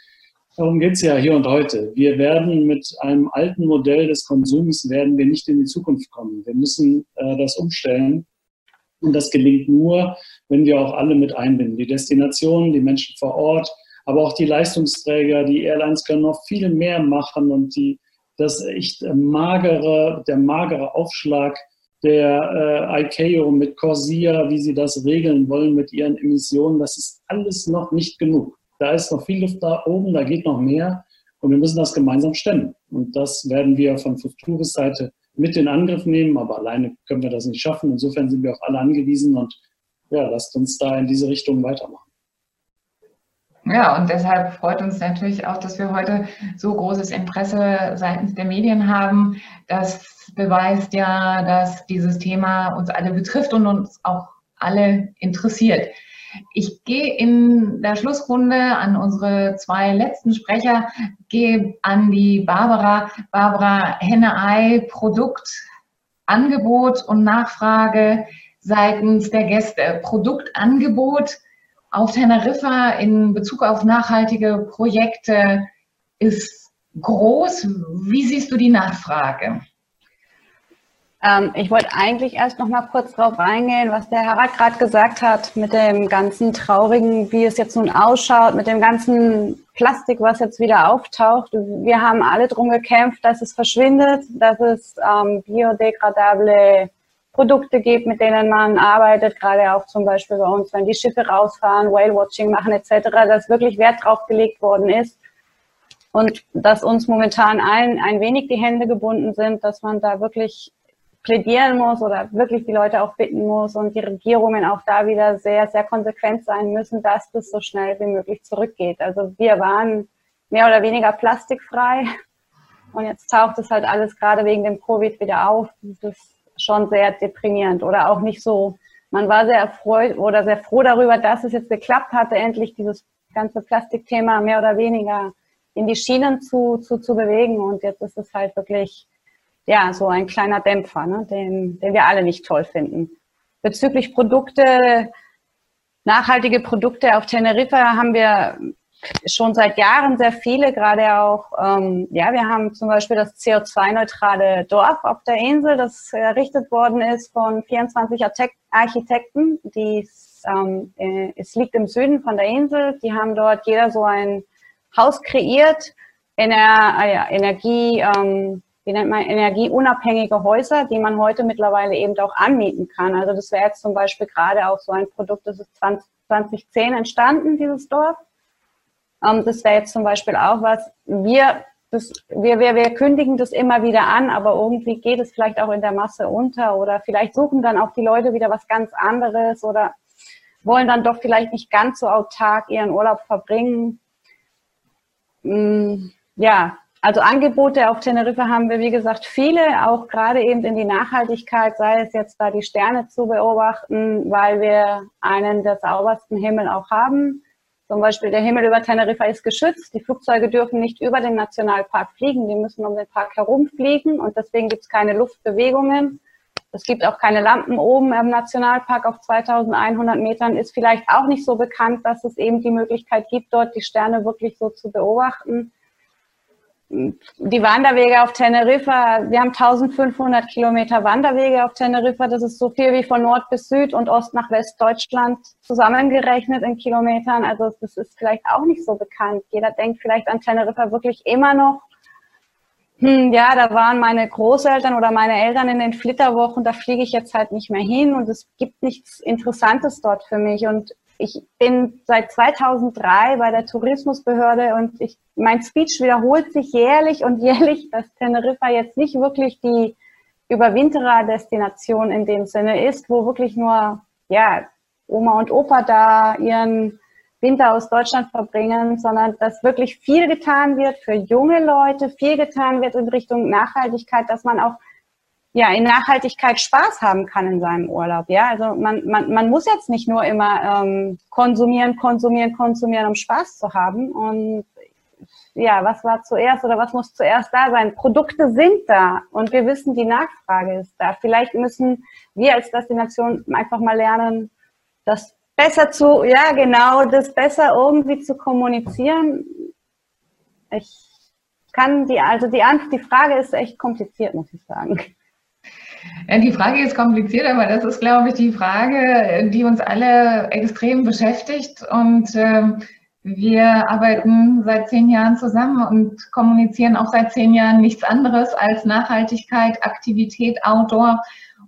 Darum 0.61 0.78
geht 0.78 0.92
es 0.92 1.00
ja 1.00 1.16
hier 1.16 1.34
und 1.34 1.46
heute. 1.46 1.90
Wir 1.94 2.18
werden 2.18 2.66
mit 2.66 2.86
einem 3.00 3.30
alten 3.32 3.64
Modell 3.64 4.08
des 4.08 4.26
Konsums 4.26 4.90
werden 4.90 5.16
wir 5.16 5.24
nicht 5.24 5.48
in 5.48 5.61
die 5.61 5.64
Zukunft 5.64 6.11
kommen. 6.11 6.44
Wir 6.44 6.54
müssen 6.54 7.06
äh, 7.14 7.38
das 7.38 7.56
umstellen. 7.56 8.26
Und 9.00 9.14
das 9.14 9.30
gelingt 9.30 9.70
nur, 9.70 10.18
wenn 10.50 10.66
wir 10.66 10.78
auch 10.78 10.92
alle 10.92 11.14
mit 11.14 11.34
einbinden. 11.34 11.78
Die 11.78 11.86
Destinationen, 11.86 12.74
die 12.74 12.80
Menschen 12.80 13.16
vor 13.18 13.36
Ort, 13.36 13.70
aber 14.04 14.22
auch 14.22 14.34
die 14.34 14.44
Leistungsträger, 14.44 15.44
die 15.44 15.62
Airlines 15.62 16.04
können 16.04 16.20
noch 16.20 16.44
viel 16.46 16.68
mehr 16.68 17.02
machen 17.02 17.50
und 17.50 17.74
die, 17.74 17.98
das 18.36 18.62
echt 18.62 19.02
magere, 19.14 20.22
der 20.28 20.36
magere 20.36 20.94
Aufschlag 20.94 21.56
der 22.02 22.92
äh, 22.92 23.00
ICAO 23.00 23.50
mit 23.50 23.78
Corsia, 23.78 24.50
wie 24.50 24.58
sie 24.58 24.74
das 24.74 25.06
regeln 25.06 25.48
wollen 25.48 25.74
mit 25.74 25.90
ihren 25.94 26.18
Emissionen, 26.18 26.78
das 26.78 26.98
ist 26.98 27.22
alles 27.28 27.66
noch 27.66 27.92
nicht 27.92 28.18
genug. 28.18 28.59
Da 28.80 28.92
ist 28.92 29.12
noch 29.12 29.24
viel 29.26 29.42
Luft 29.42 29.62
da 29.62 29.82
oben, 29.84 30.14
da 30.14 30.24
geht 30.24 30.46
noch 30.46 30.58
mehr 30.58 31.04
und 31.40 31.50
wir 31.50 31.58
müssen 31.58 31.76
das 31.76 31.92
gemeinsam 31.92 32.32
stemmen. 32.32 32.74
Und 32.90 33.14
das 33.14 33.46
werden 33.48 33.76
wir 33.76 33.98
von 33.98 34.16
Futuris 34.16 34.72
Seite 34.72 35.12
mit 35.34 35.56
in 35.56 35.68
Angriff 35.68 36.06
nehmen, 36.06 36.36
aber 36.38 36.58
alleine 36.58 36.96
können 37.06 37.22
wir 37.22 37.30
das 37.30 37.44
nicht 37.44 37.60
schaffen. 37.60 37.92
Insofern 37.92 38.30
sind 38.30 38.42
wir 38.42 38.52
auf 38.52 38.62
alle 38.62 38.78
angewiesen 38.78 39.36
und 39.36 39.54
ja, 40.08 40.28
lasst 40.28 40.56
uns 40.56 40.78
da 40.78 40.98
in 40.98 41.06
diese 41.06 41.28
Richtung 41.28 41.62
weitermachen. 41.62 42.10
Ja, 43.66 44.00
und 44.00 44.08
deshalb 44.08 44.54
freut 44.54 44.80
uns 44.80 44.98
natürlich 44.98 45.46
auch, 45.46 45.58
dass 45.58 45.78
wir 45.78 45.92
heute 45.92 46.26
so 46.56 46.74
großes 46.74 47.10
Interesse 47.10 47.92
seitens 47.96 48.34
der 48.34 48.46
Medien 48.46 48.88
haben. 48.88 49.36
Das 49.68 50.32
beweist 50.34 50.94
ja, 50.94 51.42
dass 51.42 51.86
dieses 51.86 52.18
Thema 52.18 52.74
uns 52.76 52.88
alle 52.88 53.12
betrifft 53.12 53.52
und 53.52 53.66
uns 53.66 54.00
auch 54.02 54.26
alle 54.56 55.12
interessiert. 55.18 55.88
Ich 56.54 56.84
gehe 56.84 57.16
in 57.16 57.82
der 57.82 57.96
Schlussrunde 57.96 58.76
an 58.76 58.96
unsere 58.96 59.56
zwei 59.56 59.92
letzten 59.92 60.34
Sprecher, 60.34 60.88
gehe 61.28 61.78
an 61.82 62.10
die 62.10 62.40
Barbara. 62.40 63.10
Barbara, 63.30 63.98
Henne-Ei, 64.00 64.86
Produkt, 64.90 65.48
Angebot 66.26 67.02
und 67.02 67.24
Nachfrage 67.24 68.26
seitens 68.60 69.30
der 69.30 69.44
Gäste. 69.44 70.00
Produktangebot 70.02 71.38
auf 71.90 72.12
Teneriffa 72.12 72.90
in 72.90 73.34
Bezug 73.34 73.62
auf 73.62 73.84
nachhaltige 73.84 74.68
Projekte 74.70 75.66
ist 76.18 76.70
groß. 77.00 77.66
Wie 78.04 78.24
siehst 78.24 78.52
du 78.52 78.56
die 78.56 78.68
Nachfrage? 78.68 79.60
Ähm, 81.22 81.52
ich 81.54 81.70
wollte 81.70 81.88
eigentlich 81.92 82.34
erst 82.34 82.58
noch 82.58 82.68
mal 82.68 82.88
kurz 82.90 83.12
drauf 83.12 83.38
eingehen, 83.38 83.90
was 83.90 84.08
der 84.08 84.24
Harald 84.24 84.54
gerade 84.54 84.78
gesagt 84.78 85.20
hat 85.20 85.54
mit 85.54 85.72
dem 85.72 86.08
ganzen 86.08 86.52
Traurigen, 86.52 87.30
wie 87.30 87.44
es 87.44 87.58
jetzt 87.58 87.76
nun 87.76 87.90
ausschaut, 87.90 88.54
mit 88.54 88.66
dem 88.66 88.80
ganzen 88.80 89.66
Plastik, 89.74 90.20
was 90.20 90.40
jetzt 90.40 90.60
wieder 90.60 90.90
auftaucht. 90.92 91.50
Wir 91.52 92.00
haben 92.00 92.22
alle 92.22 92.48
drum 92.48 92.70
gekämpft, 92.70 93.22
dass 93.24 93.42
es 93.42 93.52
verschwindet, 93.52 94.24
dass 94.30 94.58
es 94.60 94.94
ähm, 94.98 95.42
biodegradable 95.42 96.90
Produkte 97.32 97.80
gibt, 97.80 98.06
mit 98.06 98.20
denen 98.20 98.48
man 98.48 98.78
arbeitet, 98.78 99.38
gerade 99.38 99.74
auch 99.74 99.86
zum 99.86 100.04
Beispiel 100.04 100.38
bei 100.38 100.48
uns, 100.48 100.72
wenn 100.72 100.86
die 100.86 100.94
Schiffe 100.94 101.26
rausfahren, 101.26 101.92
Whale-Watching 101.92 102.50
machen 102.50 102.72
etc., 102.72 103.10
dass 103.10 103.48
wirklich 103.48 103.78
Wert 103.78 104.02
drauf 104.02 104.26
gelegt 104.26 104.60
worden 104.62 104.88
ist 104.88 105.18
und 106.12 106.44
dass 106.54 106.82
uns 106.82 107.06
momentan 107.06 107.60
allen 107.60 108.00
ein 108.00 108.20
wenig 108.20 108.48
die 108.48 108.56
Hände 108.56 108.86
gebunden 108.86 109.34
sind, 109.34 109.62
dass 109.62 109.82
man 109.82 110.00
da 110.00 110.20
wirklich 110.20 110.72
plädieren 111.22 111.76
muss 111.76 112.00
oder 112.02 112.28
wirklich 112.32 112.64
die 112.64 112.72
Leute 112.72 113.02
auch 113.02 113.14
bitten 113.16 113.46
muss 113.46 113.76
und 113.76 113.94
die 113.94 114.00
Regierungen 114.00 114.64
auch 114.64 114.80
da 114.86 115.06
wieder 115.06 115.38
sehr, 115.38 115.68
sehr 115.68 115.84
konsequent 115.84 116.44
sein 116.44 116.72
müssen, 116.72 117.02
dass 117.02 117.30
das 117.30 117.50
so 117.50 117.60
schnell 117.60 117.98
wie 118.00 118.06
möglich 118.06 118.42
zurückgeht. 118.42 119.00
Also 119.00 119.34
wir 119.36 119.58
waren 119.58 120.08
mehr 120.48 120.66
oder 120.66 120.82
weniger 120.82 121.12
plastikfrei 121.12 122.04
und 122.92 123.04
jetzt 123.04 123.28
taucht 123.28 123.58
es 123.58 123.70
halt 123.70 123.84
alles 123.84 124.16
gerade 124.16 124.44
wegen 124.44 124.64
dem 124.64 124.80
Covid 124.80 125.20
wieder 125.20 125.50
auf. 125.50 125.68
Das 125.82 126.12
ist 126.12 126.36
schon 126.56 126.88
sehr 126.88 127.12
deprimierend 127.12 127.82
oder 127.82 128.10
auch 128.10 128.20
nicht 128.20 128.42
so. 128.42 128.76
Man 129.10 129.28
war 129.28 129.44
sehr 129.46 129.58
erfreut 129.58 130.16
oder 130.16 130.44
sehr 130.44 130.58
froh 130.58 130.82
darüber, 130.82 131.18
dass 131.18 131.44
es 131.44 131.52
jetzt 131.52 131.68
geklappt 131.68 132.12
hatte, 132.12 132.36
endlich 132.36 132.74
dieses 132.74 133.04
ganze 133.34 133.60
Plastikthema 133.60 134.40
mehr 134.40 134.58
oder 134.58 134.76
weniger 134.76 135.32
in 135.74 135.86
die 135.86 135.96
Schienen 135.96 136.40
zu, 136.40 136.78
zu, 136.78 136.98
zu 136.98 137.14
bewegen 137.14 137.60
und 137.60 137.82
jetzt 137.82 138.02
ist 138.02 138.18
es 138.18 138.32
halt 138.34 138.56
wirklich 138.56 139.06
ja, 139.70 139.92
so 139.92 140.08
ein 140.08 140.26
kleiner 140.26 140.58
Dämpfer, 140.58 141.06
ne, 141.06 141.26
den, 141.30 141.78
den 141.78 141.94
wir 141.94 142.04
alle 142.04 142.24
nicht 142.24 142.44
toll 142.44 142.64
finden. 142.64 143.08
Bezüglich 143.62 144.12
Produkte, 144.12 145.12
nachhaltige 146.02 146.58
Produkte 146.58 147.16
auf 147.16 147.26
Teneriffa 147.26 147.96
haben 147.96 148.12
wir 148.12 148.58
schon 149.26 149.54
seit 149.54 149.78
Jahren 149.78 150.18
sehr 150.18 150.32
viele, 150.32 150.72
gerade 150.72 151.20
auch, 151.20 151.52
ähm, 151.56 152.08
ja, 152.10 152.32
wir 152.32 152.48
haben 152.48 152.74
zum 152.74 152.88
Beispiel 152.88 153.14
das 153.14 153.36
CO2-neutrale 153.36 154.64
Dorf 154.64 155.04
auf 155.04 155.22
der 155.22 155.36
Insel, 155.36 155.76
das 155.76 156.12
errichtet 156.12 156.68
worden 156.72 157.00
ist 157.00 157.32
von 157.32 157.62
24 157.62 158.24
Architekten. 158.72 159.60
Die, 159.62 160.08
ähm, 160.46 160.92
äh, 160.96 161.32
es 161.36 161.54
liegt 161.54 161.76
im 161.76 161.86
Süden 161.86 162.22
von 162.22 162.36
der 162.36 162.46
Insel. 162.46 162.98
Die 163.04 163.12
haben 163.12 163.36
dort 163.36 163.68
jeder 163.68 163.92
so 163.92 164.02
ein 164.02 164.42
Haus 164.96 165.22
kreiert, 165.22 165.94
Ener 166.34 166.96
äh, 167.00 167.36
Energie, 167.36 168.00
ähm, 168.00 168.64
wie 168.84 168.92
nennt 168.92 169.10
man, 169.10 169.22
energieunabhängige 169.22 170.42
Häuser, 170.42 170.84
die 170.84 170.98
man 170.98 171.18
heute 171.18 171.44
mittlerweile 171.44 171.94
eben 171.94 172.18
auch 172.18 172.34
anmieten 172.34 172.88
kann. 172.88 173.14
Also 173.14 173.34
das 173.34 173.52
wäre 173.52 173.66
jetzt 173.66 173.82
zum 173.82 173.94
Beispiel 173.94 174.26
gerade 174.26 174.68
auch 174.68 174.78
so 174.78 174.92
ein 174.92 175.10
Produkt, 175.10 175.46
das 175.46 175.60
ist 175.60 175.74
20, 175.76 176.06
2010 176.26 176.94
entstanden, 176.94 177.56
dieses 177.58 177.88
Dorf. 177.88 178.16
Ähm, 179.24 179.44
das 179.44 179.64
wäre 179.64 179.76
jetzt 179.76 179.92
zum 179.92 180.04
Beispiel 180.04 180.36
auch 180.36 180.62
was, 180.62 180.90
wir, 181.04 181.64
das, 181.90 182.12
wir, 182.28 182.58
wir, 182.58 182.74
wir 182.74 182.94
kündigen 182.94 183.36
das 183.36 183.52
immer 183.52 183.82
wieder 183.82 184.06
an, 184.06 184.30
aber 184.30 184.54
irgendwie 184.54 185.00
geht 185.00 185.20
es 185.20 185.32
vielleicht 185.32 185.60
auch 185.60 185.70
in 185.70 185.82
der 185.82 185.92
Masse 185.92 186.28
unter 186.28 186.76
oder 186.76 187.00
vielleicht 187.00 187.34
suchen 187.34 187.62
dann 187.62 187.78
auch 187.78 187.92
die 187.92 188.04
Leute 188.04 188.32
wieder 188.32 188.48
was 188.48 188.66
ganz 188.66 188.92
anderes 188.94 189.62
oder 189.62 189.94
wollen 190.62 190.88
dann 190.88 191.04
doch 191.04 191.20
vielleicht 191.20 191.52
nicht 191.52 191.70
ganz 191.70 192.00
so 192.00 192.08
autark 192.08 192.70
ihren 192.70 192.90
Urlaub 192.90 193.20
verbringen. 193.26 194.00
Mm, 195.42 196.10
ja, 196.36 196.76
also 197.03 197.20
Angebote 197.20 197.88
auf 197.88 198.01
Teneriffa 198.01 198.48
haben 198.48 198.68
wir, 198.68 198.78
wie 198.78 198.90
gesagt, 198.90 199.24
viele, 199.24 199.88
auch 199.88 200.07
gerade 200.07 200.42
eben 200.42 200.64
in 200.64 200.76
die 200.76 200.84
Nachhaltigkeit, 200.84 201.78
sei 201.78 202.03
es 202.03 202.12
jetzt 202.12 202.38
da 202.38 202.51
die 202.51 202.62
Sterne 202.62 203.09
zu 203.09 203.26
beobachten, 203.26 204.30
weil 204.30 204.61
wir 204.61 205.07
einen 205.22 205.62
der 205.62 205.78
saubersten 205.78 206.36
Himmel 206.36 206.68
auch 206.68 206.90
haben. 206.90 207.42
Zum 207.88 208.03
Beispiel 208.03 208.30
der 208.30 208.42
Himmel 208.42 208.66
über 208.66 208.82
Teneriffa 208.82 209.24
ist 209.24 209.42
geschützt. 209.42 209.94
Die 209.94 210.01
Flugzeuge 210.01 210.51
dürfen 210.51 210.78
nicht 210.78 211.01
über 211.01 211.20
den 211.20 211.34
Nationalpark 211.34 212.12
fliegen. 212.12 212.48
Die 212.48 212.55
müssen 212.55 212.84
um 212.84 212.94
den 212.94 213.07
Park 213.07 213.34
herumfliegen 213.34 214.20
und 214.20 214.36
deswegen 214.36 214.68
gibt 214.68 214.82
es 214.82 214.88
keine 214.88 215.14
Luftbewegungen. 215.14 216.20
Es 216.70 216.84
gibt 216.84 217.05
auch 217.05 217.18
keine 217.18 217.40
Lampen 217.40 217.78
oben 217.78 218.12
im 218.12 218.28
Nationalpark 218.28 219.07
auf 219.07 219.20
2100 219.22 220.18
Metern. 220.18 220.57
Ist 220.57 220.74
vielleicht 220.74 221.05
auch 221.09 221.26
nicht 221.26 221.46
so 221.46 221.57
bekannt, 221.57 222.05
dass 222.05 222.22
es 222.24 222.36
eben 222.36 222.61
die 222.61 222.70
Möglichkeit 222.70 223.26
gibt, 223.30 223.53
dort 223.55 223.74
die 223.74 223.82
Sterne 223.82 224.24
wirklich 224.24 224.59
so 224.59 224.68
zu 224.68 224.92
beobachten 224.92 225.72
die 226.91 227.62
Wanderwege 227.62 228.20
auf 228.20 228.32
Teneriffa, 228.32 229.30
wir 229.30 229.38
haben 229.41 229.51
1500 229.51 230.49
Kilometer 230.49 231.05
Wanderwege 231.05 231.64
auf 231.64 231.74
Teneriffa. 231.74 232.26
Das 232.26 232.43
ist 232.43 232.59
so 232.59 232.70
viel 232.70 232.93
wie 232.93 233.05
von 233.05 233.22
Nord 233.22 233.49
bis 233.49 233.68
Süd 233.68 233.95
und 233.95 234.09
Ost 234.09 234.34
nach 234.34 234.51
Westdeutschland 234.51 235.38
zusammengerechnet 235.61 236.64
in 236.64 236.76
Kilometern. 236.78 237.45
Also 237.45 237.70
das 237.80 237.97
ist 237.97 238.18
vielleicht 238.18 238.43
auch 238.53 238.64
nicht 238.64 238.84
so 238.84 238.97
bekannt. 238.97 239.45
Jeder 239.51 239.70
denkt 239.70 240.01
vielleicht 240.03 240.26
an 240.26 240.41
Teneriffa 240.41 240.91
wirklich 240.91 241.22
immer 241.26 241.55
noch. 241.55 241.80
Hm, 242.99 243.32
ja, 243.32 243.55
da 243.55 243.72
waren 243.72 244.01
meine 244.01 244.28
Großeltern 244.28 244.95
oder 244.95 245.12
meine 245.12 245.41
Eltern 245.45 245.68
in 245.68 245.78
den 245.78 245.93
Flitterwochen, 245.95 246.64
da 246.64 246.74
fliege 246.74 247.03
ich 247.03 247.12
jetzt 247.12 247.32
halt 247.32 247.51
nicht 247.51 247.70
mehr 247.70 247.80
hin 247.80 248.12
und 248.12 248.28
es 248.28 248.47
gibt 248.59 248.82
nichts 248.82 249.20
Interessantes 249.20 250.03
dort 250.03 250.24
für 250.24 250.36
mich. 250.36 250.66
Und 250.66 250.91
ich 251.20 251.42
bin 251.58 252.00
seit 252.06 252.32
2003 252.32 253.36
bei 253.36 253.50
der 253.50 253.66
Tourismusbehörde 253.66 254.74
und 254.74 255.00
ich, 255.00 255.18
mein 255.36 255.62
Speech 255.62 255.98
wiederholt 256.00 256.52
sich 256.52 256.72
jährlich 256.72 257.24
und 257.24 257.38
jährlich, 257.42 257.90
dass 257.90 258.12
Teneriffa 258.14 258.70
jetzt 258.70 258.96
nicht 258.96 259.14
wirklich 259.14 259.60
die 259.60 259.96
Überwinterer-Destination 260.48 262.10
in 262.10 262.26
dem 262.26 262.46
Sinne 262.46 262.86
ist, 262.86 263.08
wo 263.08 263.26
wirklich 263.26 263.56
nur 263.56 264.00
ja, 264.28 264.66
Oma 265.06 265.38
und 265.38 265.50
Opa 265.50 265.82
da 265.82 266.36
ihren 266.36 266.98
Winter 267.40 267.74
aus 267.74 267.88
Deutschland 267.88 268.30
verbringen, 268.30 268.98
sondern 268.98 269.36
dass 269.38 269.62
wirklich 269.62 269.98
viel 269.98 270.28
getan 270.28 270.76
wird 270.76 270.98
für 270.98 271.14
junge 271.14 271.64
Leute, 271.64 272.10
viel 272.10 272.36
getan 272.36 272.80
wird 272.80 272.94
in 272.94 273.08
Richtung 273.08 273.48
Nachhaltigkeit, 273.48 274.26
dass 274.28 274.44
man 274.44 274.60
auch 274.60 274.74
ja, 275.53 275.72
in 275.72 275.82
Nachhaltigkeit 275.82 276.61
Spaß 276.61 277.01
haben 277.01 277.26
kann 277.26 277.46
in 277.48 277.61
seinem 277.61 277.90
Urlaub. 277.90 278.26
Ja, 278.28 278.51
also 278.51 278.80
man, 278.80 279.05
man, 279.07 279.32
man 279.32 279.51
muss 279.51 279.66
jetzt 279.66 279.88
nicht 279.88 280.09
nur 280.09 280.24
immer 280.24 280.82
ähm, 280.82 281.18
konsumieren, 281.30 281.96
konsumieren, 281.96 282.57
konsumieren, 282.57 283.07
um 283.07 283.14
Spaß 283.16 283.59
zu 283.59 283.72
haben. 283.74 284.12
Und 284.12 284.64
ja, 285.55 285.84
was 285.84 286.05
war 286.05 286.22
zuerst 286.22 286.64
oder 286.64 286.78
was 286.78 286.92
muss 286.92 287.14
zuerst 287.14 287.53
da 287.53 287.70
sein? 287.70 287.96
Produkte 287.96 288.53
sind 288.53 288.88
da 288.88 289.22
und 289.32 289.53
wir 289.53 289.66
wissen, 289.66 289.94
die 289.94 290.05
Nachfrage 290.05 290.80
ist 290.80 290.94
da. 290.98 291.16
Vielleicht 291.20 291.55
müssen 291.55 292.05
wir 292.34 292.55
als 292.55 292.70
Destination 292.70 293.44
einfach 293.53 293.80
mal 293.80 293.96
lernen, 293.96 294.51
das 295.05 295.34
besser 295.57 295.90
zu, 295.90 296.22
ja, 296.22 296.53
genau, 296.53 297.07
das 297.07 297.34
besser 297.34 297.74
irgendwie 297.74 298.20
zu 298.20 298.36
kommunizieren. 298.36 299.44
Ich 300.70 301.09
kann 301.72 302.07
die, 302.07 302.20
also 302.20 302.46
die, 302.46 302.62
die 302.92 302.98
Frage 303.01 303.34
ist 303.34 303.53
echt 303.53 303.78
kompliziert, 303.78 304.34
muss 304.34 304.53
ich 304.53 304.64
sagen. 304.64 305.01
Ja, 306.28 306.38
die 306.38 306.53
Frage 306.53 306.82
ist 306.82 306.94
kompliziert, 306.94 307.46
aber 307.46 307.66
das 307.66 307.84
ist, 307.84 308.01
glaube 308.01 308.28
ich, 308.28 308.34
die 308.34 308.53
Frage, 308.53 309.51
die 309.51 309.64
uns 309.64 309.80
alle 309.80 310.51
extrem 310.51 311.05
beschäftigt. 311.05 311.82
Und 311.90 312.34
äh, 312.34 312.62
wir 313.22 313.90
arbeiten 313.90 314.62
seit 314.64 314.88
zehn 314.88 315.11
Jahren 315.11 315.36
zusammen 315.36 315.86
und 315.86 316.32
kommunizieren 316.32 316.96
auch 316.96 317.12
seit 317.12 317.32
zehn 317.32 317.53
Jahren 317.53 317.80
nichts 317.80 318.03
anderes 318.03 318.55
als 318.55 318.84
Nachhaltigkeit, 318.84 319.82
Aktivität, 319.84 320.59
Outdoor. 320.64 321.20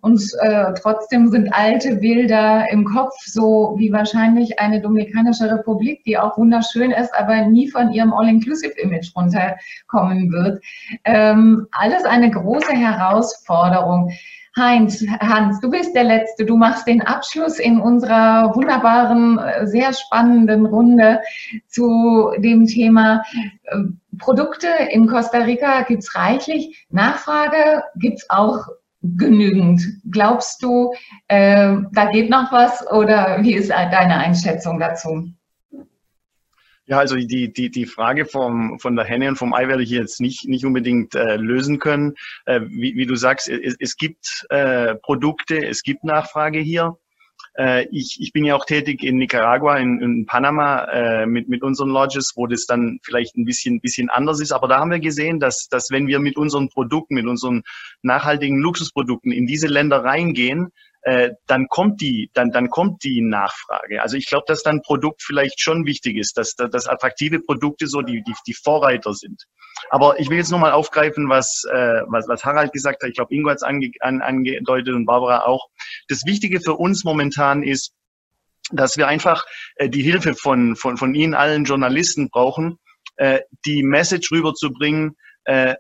Und 0.02 0.20
äh, 0.40 0.74
trotzdem 0.82 1.28
sind 1.28 1.54
alte 1.54 1.94
Bilder 1.94 2.66
im 2.72 2.84
Kopf, 2.84 3.14
so 3.24 3.76
wie 3.78 3.92
wahrscheinlich 3.92 4.58
eine 4.58 4.80
Dominikanische 4.80 5.48
Republik, 5.48 6.02
die 6.02 6.18
auch 6.18 6.36
wunderschön 6.36 6.90
ist, 6.90 7.14
aber 7.14 7.46
nie 7.46 7.68
von 7.68 7.92
ihrem 7.92 8.12
All-Inclusive-Image 8.12 9.12
runterkommen 9.14 10.32
wird. 10.32 10.60
Ähm, 11.04 11.68
alles 11.70 12.04
eine 12.04 12.32
große 12.32 12.72
Herausforderung. 12.72 14.10
Heinz, 14.58 15.04
Hans, 15.20 15.60
du 15.60 15.70
bist 15.70 15.94
der 15.94 16.04
Letzte. 16.04 16.44
Du 16.46 16.56
machst 16.56 16.88
den 16.88 17.00
Abschluss 17.02 17.60
in 17.60 17.80
unserer 17.80 18.54
wunderbaren, 18.56 19.40
sehr 19.68 19.92
spannenden 19.92 20.66
Runde 20.66 21.20
zu 21.68 22.32
dem 22.38 22.66
Thema 22.66 23.22
äh, 23.62 23.76
Produkte 24.18 24.68
in 24.90 25.06
Costa 25.06 25.38
Rica 25.38 25.82
gibt's 25.82 26.16
reichlich. 26.16 26.86
Nachfrage 26.90 27.84
gibt's 27.96 28.28
auch 28.28 28.66
genügend. 29.02 29.82
Glaubst 30.10 30.62
du, 30.62 30.92
äh, 31.28 31.76
da 31.92 32.10
geht 32.10 32.30
noch 32.30 32.52
was 32.52 32.86
oder 32.90 33.38
wie 33.42 33.54
ist 33.54 33.70
deine 33.70 34.16
Einschätzung 34.18 34.78
dazu? 34.78 35.32
Ja, 36.86 36.98
also 36.98 37.16
die, 37.16 37.52
die, 37.52 37.70
die 37.70 37.86
Frage 37.86 38.26
vom, 38.26 38.78
von 38.80 38.96
der 38.96 39.04
Henne 39.04 39.28
und 39.28 39.36
vom 39.36 39.54
Ei 39.54 39.68
werde 39.68 39.84
ich 39.84 39.90
jetzt 39.90 40.20
nicht, 40.20 40.48
nicht 40.48 40.66
unbedingt 40.66 41.14
äh, 41.14 41.36
lösen 41.36 41.78
können. 41.78 42.14
Äh, 42.44 42.60
wie, 42.66 42.96
wie 42.96 43.06
du 43.06 43.14
sagst, 43.14 43.48
es, 43.48 43.76
es 43.78 43.96
gibt 43.96 44.44
äh, 44.50 44.96
Produkte, 44.96 45.64
es 45.64 45.82
gibt 45.84 46.02
Nachfrage 46.02 46.58
hier. 46.58 46.98
Äh, 47.58 47.86
ich, 47.90 48.18
ich 48.20 48.32
bin 48.32 48.44
ja 48.44 48.56
auch 48.56 48.64
tätig 48.64 49.02
in 49.02 49.16
Nicaragua, 49.16 49.76
in, 49.76 50.00
in 50.00 50.26
Panama 50.26 50.84
äh, 50.84 51.26
mit, 51.26 51.48
mit 51.48 51.62
unseren 51.62 51.90
Lodges, 51.90 52.32
wo 52.36 52.46
das 52.46 52.66
dann 52.66 52.98
vielleicht 53.02 53.36
ein 53.36 53.44
bisschen, 53.44 53.80
bisschen 53.80 54.08
anders 54.08 54.40
ist. 54.40 54.52
Aber 54.52 54.68
da 54.68 54.78
haben 54.78 54.90
wir 54.90 55.00
gesehen, 55.00 55.38
dass, 55.38 55.68
dass 55.68 55.90
wenn 55.90 56.06
wir 56.06 56.18
mit 56.18 56.36
unseren 56.36 56.68
Produkten, 56.68 57.14
mit 57.14 57.26
unseren 57.26 57.62
nachhaltigen 58.02 58.58
Luxusprodukten 58.58 59.32
in 59.32 59.46
diese 59.46 59.66
Länder 59.66 60.04
reingehen, 60.04 60.72
äh, 61.02 61.30
dann 61.46 61.68
kommt 61.68 62.00
die, 62.00 62.30
dann, 62.32 62.50
dann 62.50 62.70
kommt 62.70 63.02
die 63.02 63.20
Nachfrage. 63.22 64.02
Also 64.02 64.16
ich 64.16 64.28
glaube, 64.28 64.44
dass 64.46 64.62
dann 64.62 64.82
Produkt 64.82 65.22
vielleicht 65.22 65.60
schon 65.60 65.84
wichtig 65.84 66.16
ist, 66.16 66.38
dass, 66.38 66.54
dass 66.54 66.86
attraktive 66.86 67.40
Produkte 67.40 67.88
so 67.88 68.02
die, 68.02 68.22
die, 68.22 68.34
die 68.46 68.54
Vorreiter 68.54 69.12
sind. 69.12 69.44
Aber 69.90 70.20
ich 70.20 70.30
will 70.30 70.38
jetzt 70.38 70.52
nochmal 70.52 70.72
aufgreifen, 70.72 71.28
was, 71.28 71.64
äh, 71.72 72.02
was, 72.06 72.28
was 72.28 72.44
Harald 72.44 72.72
gesagt 72.72 73.02
hat. 73.02 73.08
Ich 73.08 73.16
glaube, 73.16 73.34
Ingo 73.34 73.50
hat 73.50 73.56
es 73.56 73.62
ange, 73.62 73.90
an, 74.00 74.22
angedeutet 74.22 74.94
und 74.94 75.06
Barbara 75.06 75.44
auch. 75.44 75.68
Das 76.08 76.24
Wichtige 76.24 76.60
für 76.60 76.74
uns 76.74 77.04
momentan 77.04 77.62
ist, 77.62 77.92
dass 78.70 78.96
wir 78.96 79.08
einfach 79.08 79.44
äh, 79.76 79.88
die 79.88 80.02
Hilfe 80.02 80.34
von, 80.34 80.76
von, 80.76 80.96
von 80.96 81.14
Ihnen 81.14 81.34
allen 81.34 81.64
Journalisten 81.64 82.30
brauchen, 82.30 82.78
äh, 83.16 83.40
die 83.66 83.82
Message 83.82 84.30
rüberzubringen, 84.30 85.16
äh, 85.44 85.74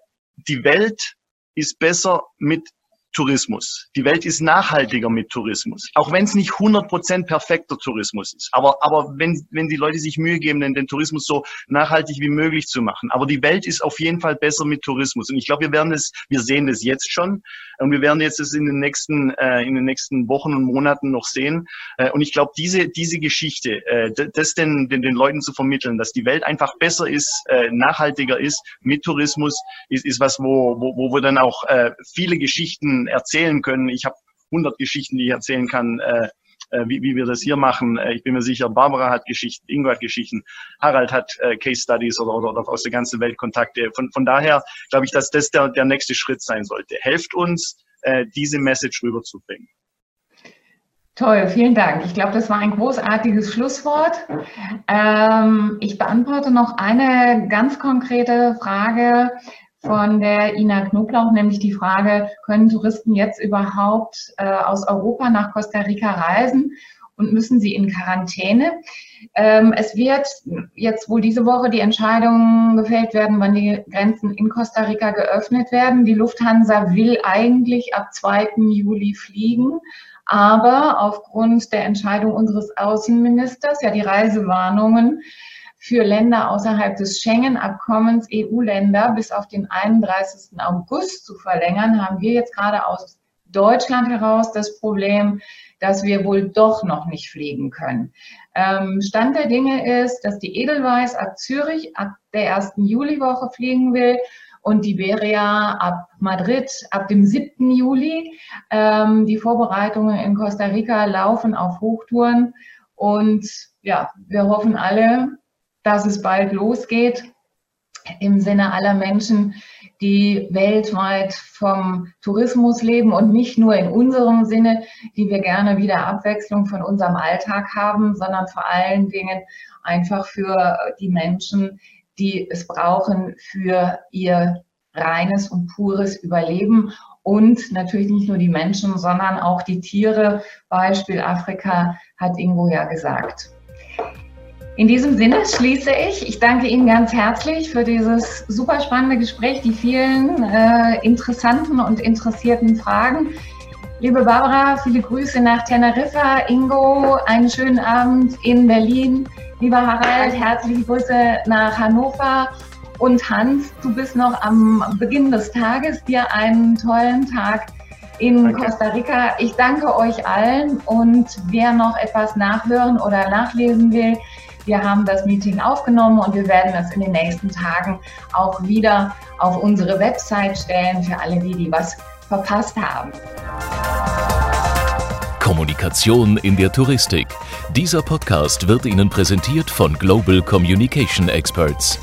die 0.48 0.64
Welt 0.64 1.14
ist 1.54 1.78
besser 1.78 2.24
mit 2.38 2.68
Tourismus. 3.12 3.88
Die 3.96 4.04
Welt 4.04 4.24
ist 4.24 4.40
nachhaltiger 4.40 5.10
mit 5.10 5.28
Tourismus. 5.30 5.90
Auch 5.94 6.12
wenn 6.12 6.24
es 6.24 6.34
nicht 6.34 6.50
100% 6.50 7.26
perfekter 7.26 7.76
Tourismus 7.76 8.34
ist. 8.34 8.48
Aber, 8.52 8.76
aber 8.80 9.14
wenn, 9.16 9.46
wenn 9.50 9.68
die 9.68 9.76
Leute 9.76 9.98
sich 9.98 10.18
Mühe 10.18 10.38
geben, 10.38 10.60
den, 10.60 10.74
den 10.74 10.86
Tourismus 10.86 11.24
so 11.24 11.44
nachhaltig 11.68 12.18
wie 12.20 12.28
möglich 12.28 12.66
zu 12.66 12.82
machen. 12.82 13.10
Aber 13.12 13.26
die 13.26 13.42
Welt 13.42 13.66
ist 13.66 13.82
auf 13.82 14.00
jeden 14.00 14.20
Fall 14.20 14.36
besser 14.36 14.64
mit 14.64 14.82
Tourismus. 14.82 15.30
Und 15.30 15.36
ich 15.36 15.46
glaube, 15.46 15.66
wir 15.66 15.72
werden 15.72 15.92
es, 15.92 16.12
wir 16.28 16.40
sehen 16.40 16.66
das 16.66 16.82
jetzt 16.82 17.10
schon. 17.10 17.42
Und 17.78 17.90
wir 17.90 18.00
werden 18.00 18.20
jetzt 18.20 18.40
es 18.40 18.54
in 18.54 18.66
den 18.66 18.78
nächsten, 18.78 19.30
äh, 19.30 19.62
in 19.62 19.74
den 19.74 19.84
nächsten 19.84 20.28
Wochen 20.28 20.54
und 20.54 20.64
Monaten 20.64 21.10
noch 21.10 21.24
sehen. 21.24 21.66
Äh, 21.98 22.10
und 22.10 22.20
ich 22.20 22.32
glaube, 22.32 22.52
diese, 22.56 22.88
diese 22.88 23.18
Geschichte, 23.18 23.84
äh, 23.86 24.12
das 24.34 24.54
den, 24.54 24.88
den, 24.88 25.02
den 25.02 25.14
Leuten 25.14 25.40
zu 25.40 25.52
vermitteln, 25.52 25.98
dass 25.98 26.12
die 26.12 26.24
Welt 26.24 26.44
einfach 26.44 26.78
besser 26.78 27.08
ist, 27.08 27.44
äh, 27.48 27.70
nachhaltiger 27.70 28.38
ist 28.38 28.62
mit 28.80 29.02
Tourismus, 29.02 29.60
ist, 29.88 30.04
ist 30.04 30.20
was, 30.20 30.38
wo, 30.38 30.80
wo, 30.80 30.96
wo 30.96 31.14
wir 31.14 31.20
dann 31.20 31.38
auch 31.38 31.64
äh, 31.64 31.90
viele 32.14 32.38
Geschichten 32.38 33.01
erzählen 33.06 33.62
können. 33.62 33.88
Ich 33.88 34.04
habe 34.04 34.16
100 34.50 34.78
Geschichten, 34.78 35.16
die 35.16 35.26
ich 35.26 35.30
erzählen 35.30 35.68
kann, 35.68 35.98
äh, 36.00 36.28
äh, 36.70 36.88
wie, 36.88 37.02
wie 37.02 37.14
wir 37.16 37.26
das 37.26 37.40
hier 37.40 37.56
machen. 37.56 37.98
Äh, 37.98 38.14
ich 38.14 38.22
bin 38.22 38.34
mir 38.34 38.42
sicher, 38.42 38.68
Barbara 38.68 39.10
hat 39.10 39.24
Geschichten, 39.26 39.64
Ingo 39.68 39.90
hat 39.90 40.00
Geschichten, 40.00 40.42
Harald 40.80 41.12
hat 41.12 41.30
äh, 41.40 41.56
Case 41.56 41.82
Studies 41.82 42.18
oder, 42.18 42.34
oder, 42.34 42.50
oder 42.50 42.68
aus 42.68 42.82
der 42.82 42.92
ganzen 42.92 43.20
Welt 43.20 43.36
Kontakte. 43.36 43.90
Von, 43.94 44.10
von 44.12 44.24
daher 44.24 44.62
glaube 44.90 45.04
ich, 45.04 45.12
dass 45.12 45.30
das 45.30 45.50
der, 45.50 45.68
der 45.68 45.84
nächste 45.84 46.14
Schritt 46.14 46.42
sein 46.42 46.64
sollte. 46.64 46.96
Helft 47.00 47.34
uns, 47.34 47.76
äh, 48.02 48.26
diese 48.34 48.58
Message 48.58 49.02
rüberzubringen. 49.02 49.68
Toll, 51.14 51.46
vielen 51.48 51.74
Dank. 51.74 52.06
Ich 52.06 52.14
glaube, 52.14 52.32
das 52.32 52.48
war 52.48 52.56
ein 52.58 52.70
großartiges 52.70 53.52
Schlusswort. 53.52 54.16
Ähm, 54.88 55.76
ich 55.80 55.98
beantworte 55.98 56.50
noch 56.50 56.78
eine 56.78 57.48
ganz 57.48 57.78
konkrete 57.78 58.56
Frage 58.62 59.30
von 59.84 60.20
der 60.20 60.54
Ina 60.54 60.88
Knoblauch, 60.88 61.32
nämlich 61.32 61.58
die 61.58 61.72
Frage, 61.72 62.30
können 62.44 62.68
Touristen 62.68 63.14
jetzt 63.14 63.40
überhaupt 63.40 64.32
äh, 64.38 64.48
aus 64.48 64.86
Europa 64.86 65.28
nach 65.28 65.52
Costa 65.52 65.80
Rica 65.80 66.10
reisen 66.10 66.72
und 67.16 67.32
müssen 67.32 67.60
sie 67.60 67.74
in 67.74 67.88
Quarantäne? 67.90 68.72
Ähm, 69.34 69.72
es 69.76 69.96
wird 69.96 70.26
jetzt 70.74 71.08
wohl 71.08 71.20
diese 71.20 71.44
Woche 71.44 71.68
die 71.70 71.80
Entscheidung 71.80 72.76
gefällt 72.76 73.12
werden, 73.12 73.40
wann 73.40 73.54
die 73.54 73.82
Grenzen 73.90 74.34
in 74.34 74.48
Costa 74.48 74.82
Rica 74.82 75.10
geöffnet 75.10 75.72
werden. 75.72 76.04
Die 76.04 76.14
Lufthansa 76.14 76.94
will 76.94 77.18
eigentlich 77.24 77.94
ab 77.94 78.12
2. 78.12 78.50
Juli 78.56 79.14
fliegen. 79.14 79.80
Aber 80.24 81.00
aufgrund 81.00 81.72
der 81.72 81.84
Entscheidung 81.84 82.32
unseres 82.32 82.76
Außenministers, 82.76 83.82
ja 83.82 83.90
die 83.90 84.00
Reisewarnungen, 84.00 85.20
für 85.82 86.04
Länder 86.04 86.48
außerhalb 86.48 86.96
des 86.96 87.20
Schengen-Abkommens, 87.20 88.28
EU-Länder, 88.32 89.14
bis 89.16 89.32
auf 89.32 89.48
den 89.48 89.68
31. 89.68 90.60
August 90.60 91.26
zu 91.26 91.34
verlängern, 91.34 92.00
haben 92.00 92.20
wir 92.20 92.30
jetzt 92.30 92.54
gerade 92.54 92.86
aus 92.86 93.18
Deutschland 93.46 94.08
heraus 94.08 94.52
das 94.52 94.78
Problem, 94.78 95.40
dass 95.80 96.04
wir 96.04 96.24
wohl 96.24 96.50
doch 96.50 96.84
noch 96.84 97.06
nicht 97.06 97.30
fliegen 97.30 97.70
können. 97.70 98.12
Ähm, 98.54 99.00
Stand 99.02 99.34
der 99.34 99.48
Dinge 99.48 100.04
ist, 100.04 100.20
dass 100.20 100.38
die 100.38 100.56
Edelweiss 100.56 101.16
ab 101.16 101.36
Zürich 101.36 101.96
ab 101.96 102.12
der 102.32 102.46
ersten 102.46 102.84
Juliwoche 102.84 103.50
fliegen 103.50 103.92
will 103.92 104.18
und 104.60 104.84
die 104.84 104.94
Beria 104.94 105.72
ab 105.80 106.06
Madrid 106.20 106.70
ab 106.92 107.08
dem 107.08 107.26
7. 107.26 107.72
Juli. 107.72 108.38
Ähm, 108.70 109.26
die 109.26 109.36
Vorbereitungen 109.36 110.20
in 110.20 110.36
Costa 110.36 110.66
Rica 110.66 111.06
laufen 111.06 111.56
auf 111.56 111.80
Hochtouren 111.80 112.54
und 112.94 113.44
ja, 113.80 114.12
wir 114.28 114.46
hoffen 114.46 114.76
alle, 114.76 115.41
dass 115.82 116.06
es 116.06 116.22
bald 116.22 116.52
losgeht 116.52 117.24
im 118.20 118.40
Sinne 118.40 118.72
aller 118.72 118.94
Menschen, 118.94 119.54
die 120.00 120.48
weltweit 120.50 121.32
vom 121.34 122.12
Tourismus 122.20 122.82
leben 122.82 123.12
und 123.12 123.32
nicht 123.32 123.58
nur 123.58 123.76
in 123.76 123.88
unserem 123.88 124.44
Sinne, 124.44 124.82
die 125.16 125.28
wir 125.28 125.40
gerne 125.40 125.76
wieder 125.76 126.06
Abwechslung 126.06 126.66
von 126.66 126.82
unserem 126.82 127.16
Alltag 127.16 127.68
haben, 127.74 128.14
sondern 128.16 128.48
vor 128.48 128.66
allen 128.66 129.08
Dingen 129.08 129.42
einfach 129.84 130.26
für 130.26 130.76
die 130.98 131.08
Menschen, 131.08 131.78
die 132.18 132.48
es 132.50 132.66
brauchen 132.66 133.34
für 133.38 134.00
ihr 134.10 134.64
reines 134.94 135.48
und 135.48 135.68
pures 135.68 136.16
Überleben 136.16 136.92
und 137.22 137.72
natürlich 137.72 138.10
nicht 138.10 138.28
nur 138.28 138.38
die 138.38 138.48
Menschen, 138.48 138.98
sondern 138.98 139.38
auch 139.38 139.62
die 139.62 139.80
Tiere. 139.80 140.42
Beispiel 140.68 141.20
Afrika 141.20 141.96
hat 142.18 142.38
Ingo 142.38 142.68
ja 142.68 142.84
gesagt. 142.84 143.50
In 144.76 144.88
diesem 144.88 145.18
Sinne 145.18 145.44
schließe 145.44 145.90
ich. 145.90 146.26
Ich 146.26 146.40
danke 146.40 146.66
Ihnen 146.66 146.86
ganz 146.86 147.12
herzlich 147.12 147.70
für 147.70 147.84
dieses 147.84 148.46
super 148.48 148.80
spannende 148.80 149.18
Gespräch, 149.18 149.60
die 149.60 149.72
vielen 149.72 150.42
äh, 150.44 150.98
interessanten 151.02 151.78
und 151.78 152.00
interessierten 152.00 152.76
Fragen. 152.76 153.34
Liebe 154.00 154.24
Barbara, 154.24 154.78
viele 154.78 155.02
Grüße 155.02 155.40
nach 155.40 155.64
Teneriffa. 155.64 156.46
Ingo, 156.48 157.18
einen 157.26 157.50
schönen 157.50 157.78
Abend 157.78 158.34
in 158.44 158.66
Berlin. 158.66 159.28
Lieber 159.60 159.86
Harald, 159.86 160.34
herzliche 160.34 160.82
Grüße 160.84 161.36
nach 161.46 161.78
Hannover. 161.78 162.48
Und 162.98 163.22
Hans, 163.28 163.74
du 163.82 163.94
bist 163.94 164.16
noch 164.16 164.40
am 164.40 164.82
Beginn 164.98 165.30
des 165.30 165.52
Tages. 165.52 166.02
Dir 166.04 166.32
einen 166.32 166.76
tollen 166.76 167.30
Tag 167.30 167.66
in 168.20 168.44
danke. 168.44 168.64
Costa 168.64 168.88
Rica. 168.88 169.34
Ich 169.38 169.52
danke 169.52 169.94
euch 169.94 170.26
allen 170.26 170.78
und 170.86 171.26
wer 171.48 171.72
noch 171.72 171.96
etwas 171.98 172.36
nachhören 172.36 172.98
oder 172.98 173.28
nachlesen 173.28 173.92
will, 173.92 174.16
wir 174.64 174.82
haben 174.82 175.04
das 175.04 175.24
Meeting 175.24 175.60
aufgenommen 175.60 176.18
und 176.18 176.34
wir 176.34 176.46
werden 176.46 176.72
es 176.74 176.92
in 176.94 177.00
den 177.00 177.12
nächsten 177.12 177.48
Tagen 177.48 177.98
auch 178.32 178.62
wieder 178.62 179.14
auf 179.38 179.56
unsere 179.56 179.98
Website 179.98 180.56
stellen 180.56 181.02
für 181.02 181.18
alle 181.18 181.38
die, 181.38 181.54
die 181.54 181.72
was 181.72 181.96
verpasst 182.28 182.76
haben. 182.76 183.12
Kommunikation 185.40 186.36
in 186.38 186.56
der 186.56 186.70
Touristik. 186.70 187.26
Dieser 187.74 188.00
Podcast 188.02 188.68
wird 188.68 188.86
Ihnen 188.86 189.10
präsentiert 189.10 189.70
von 189.70 189.94
Global 189.94 190.40
Communication 190.40 191.28
Experts. 191.28 191.98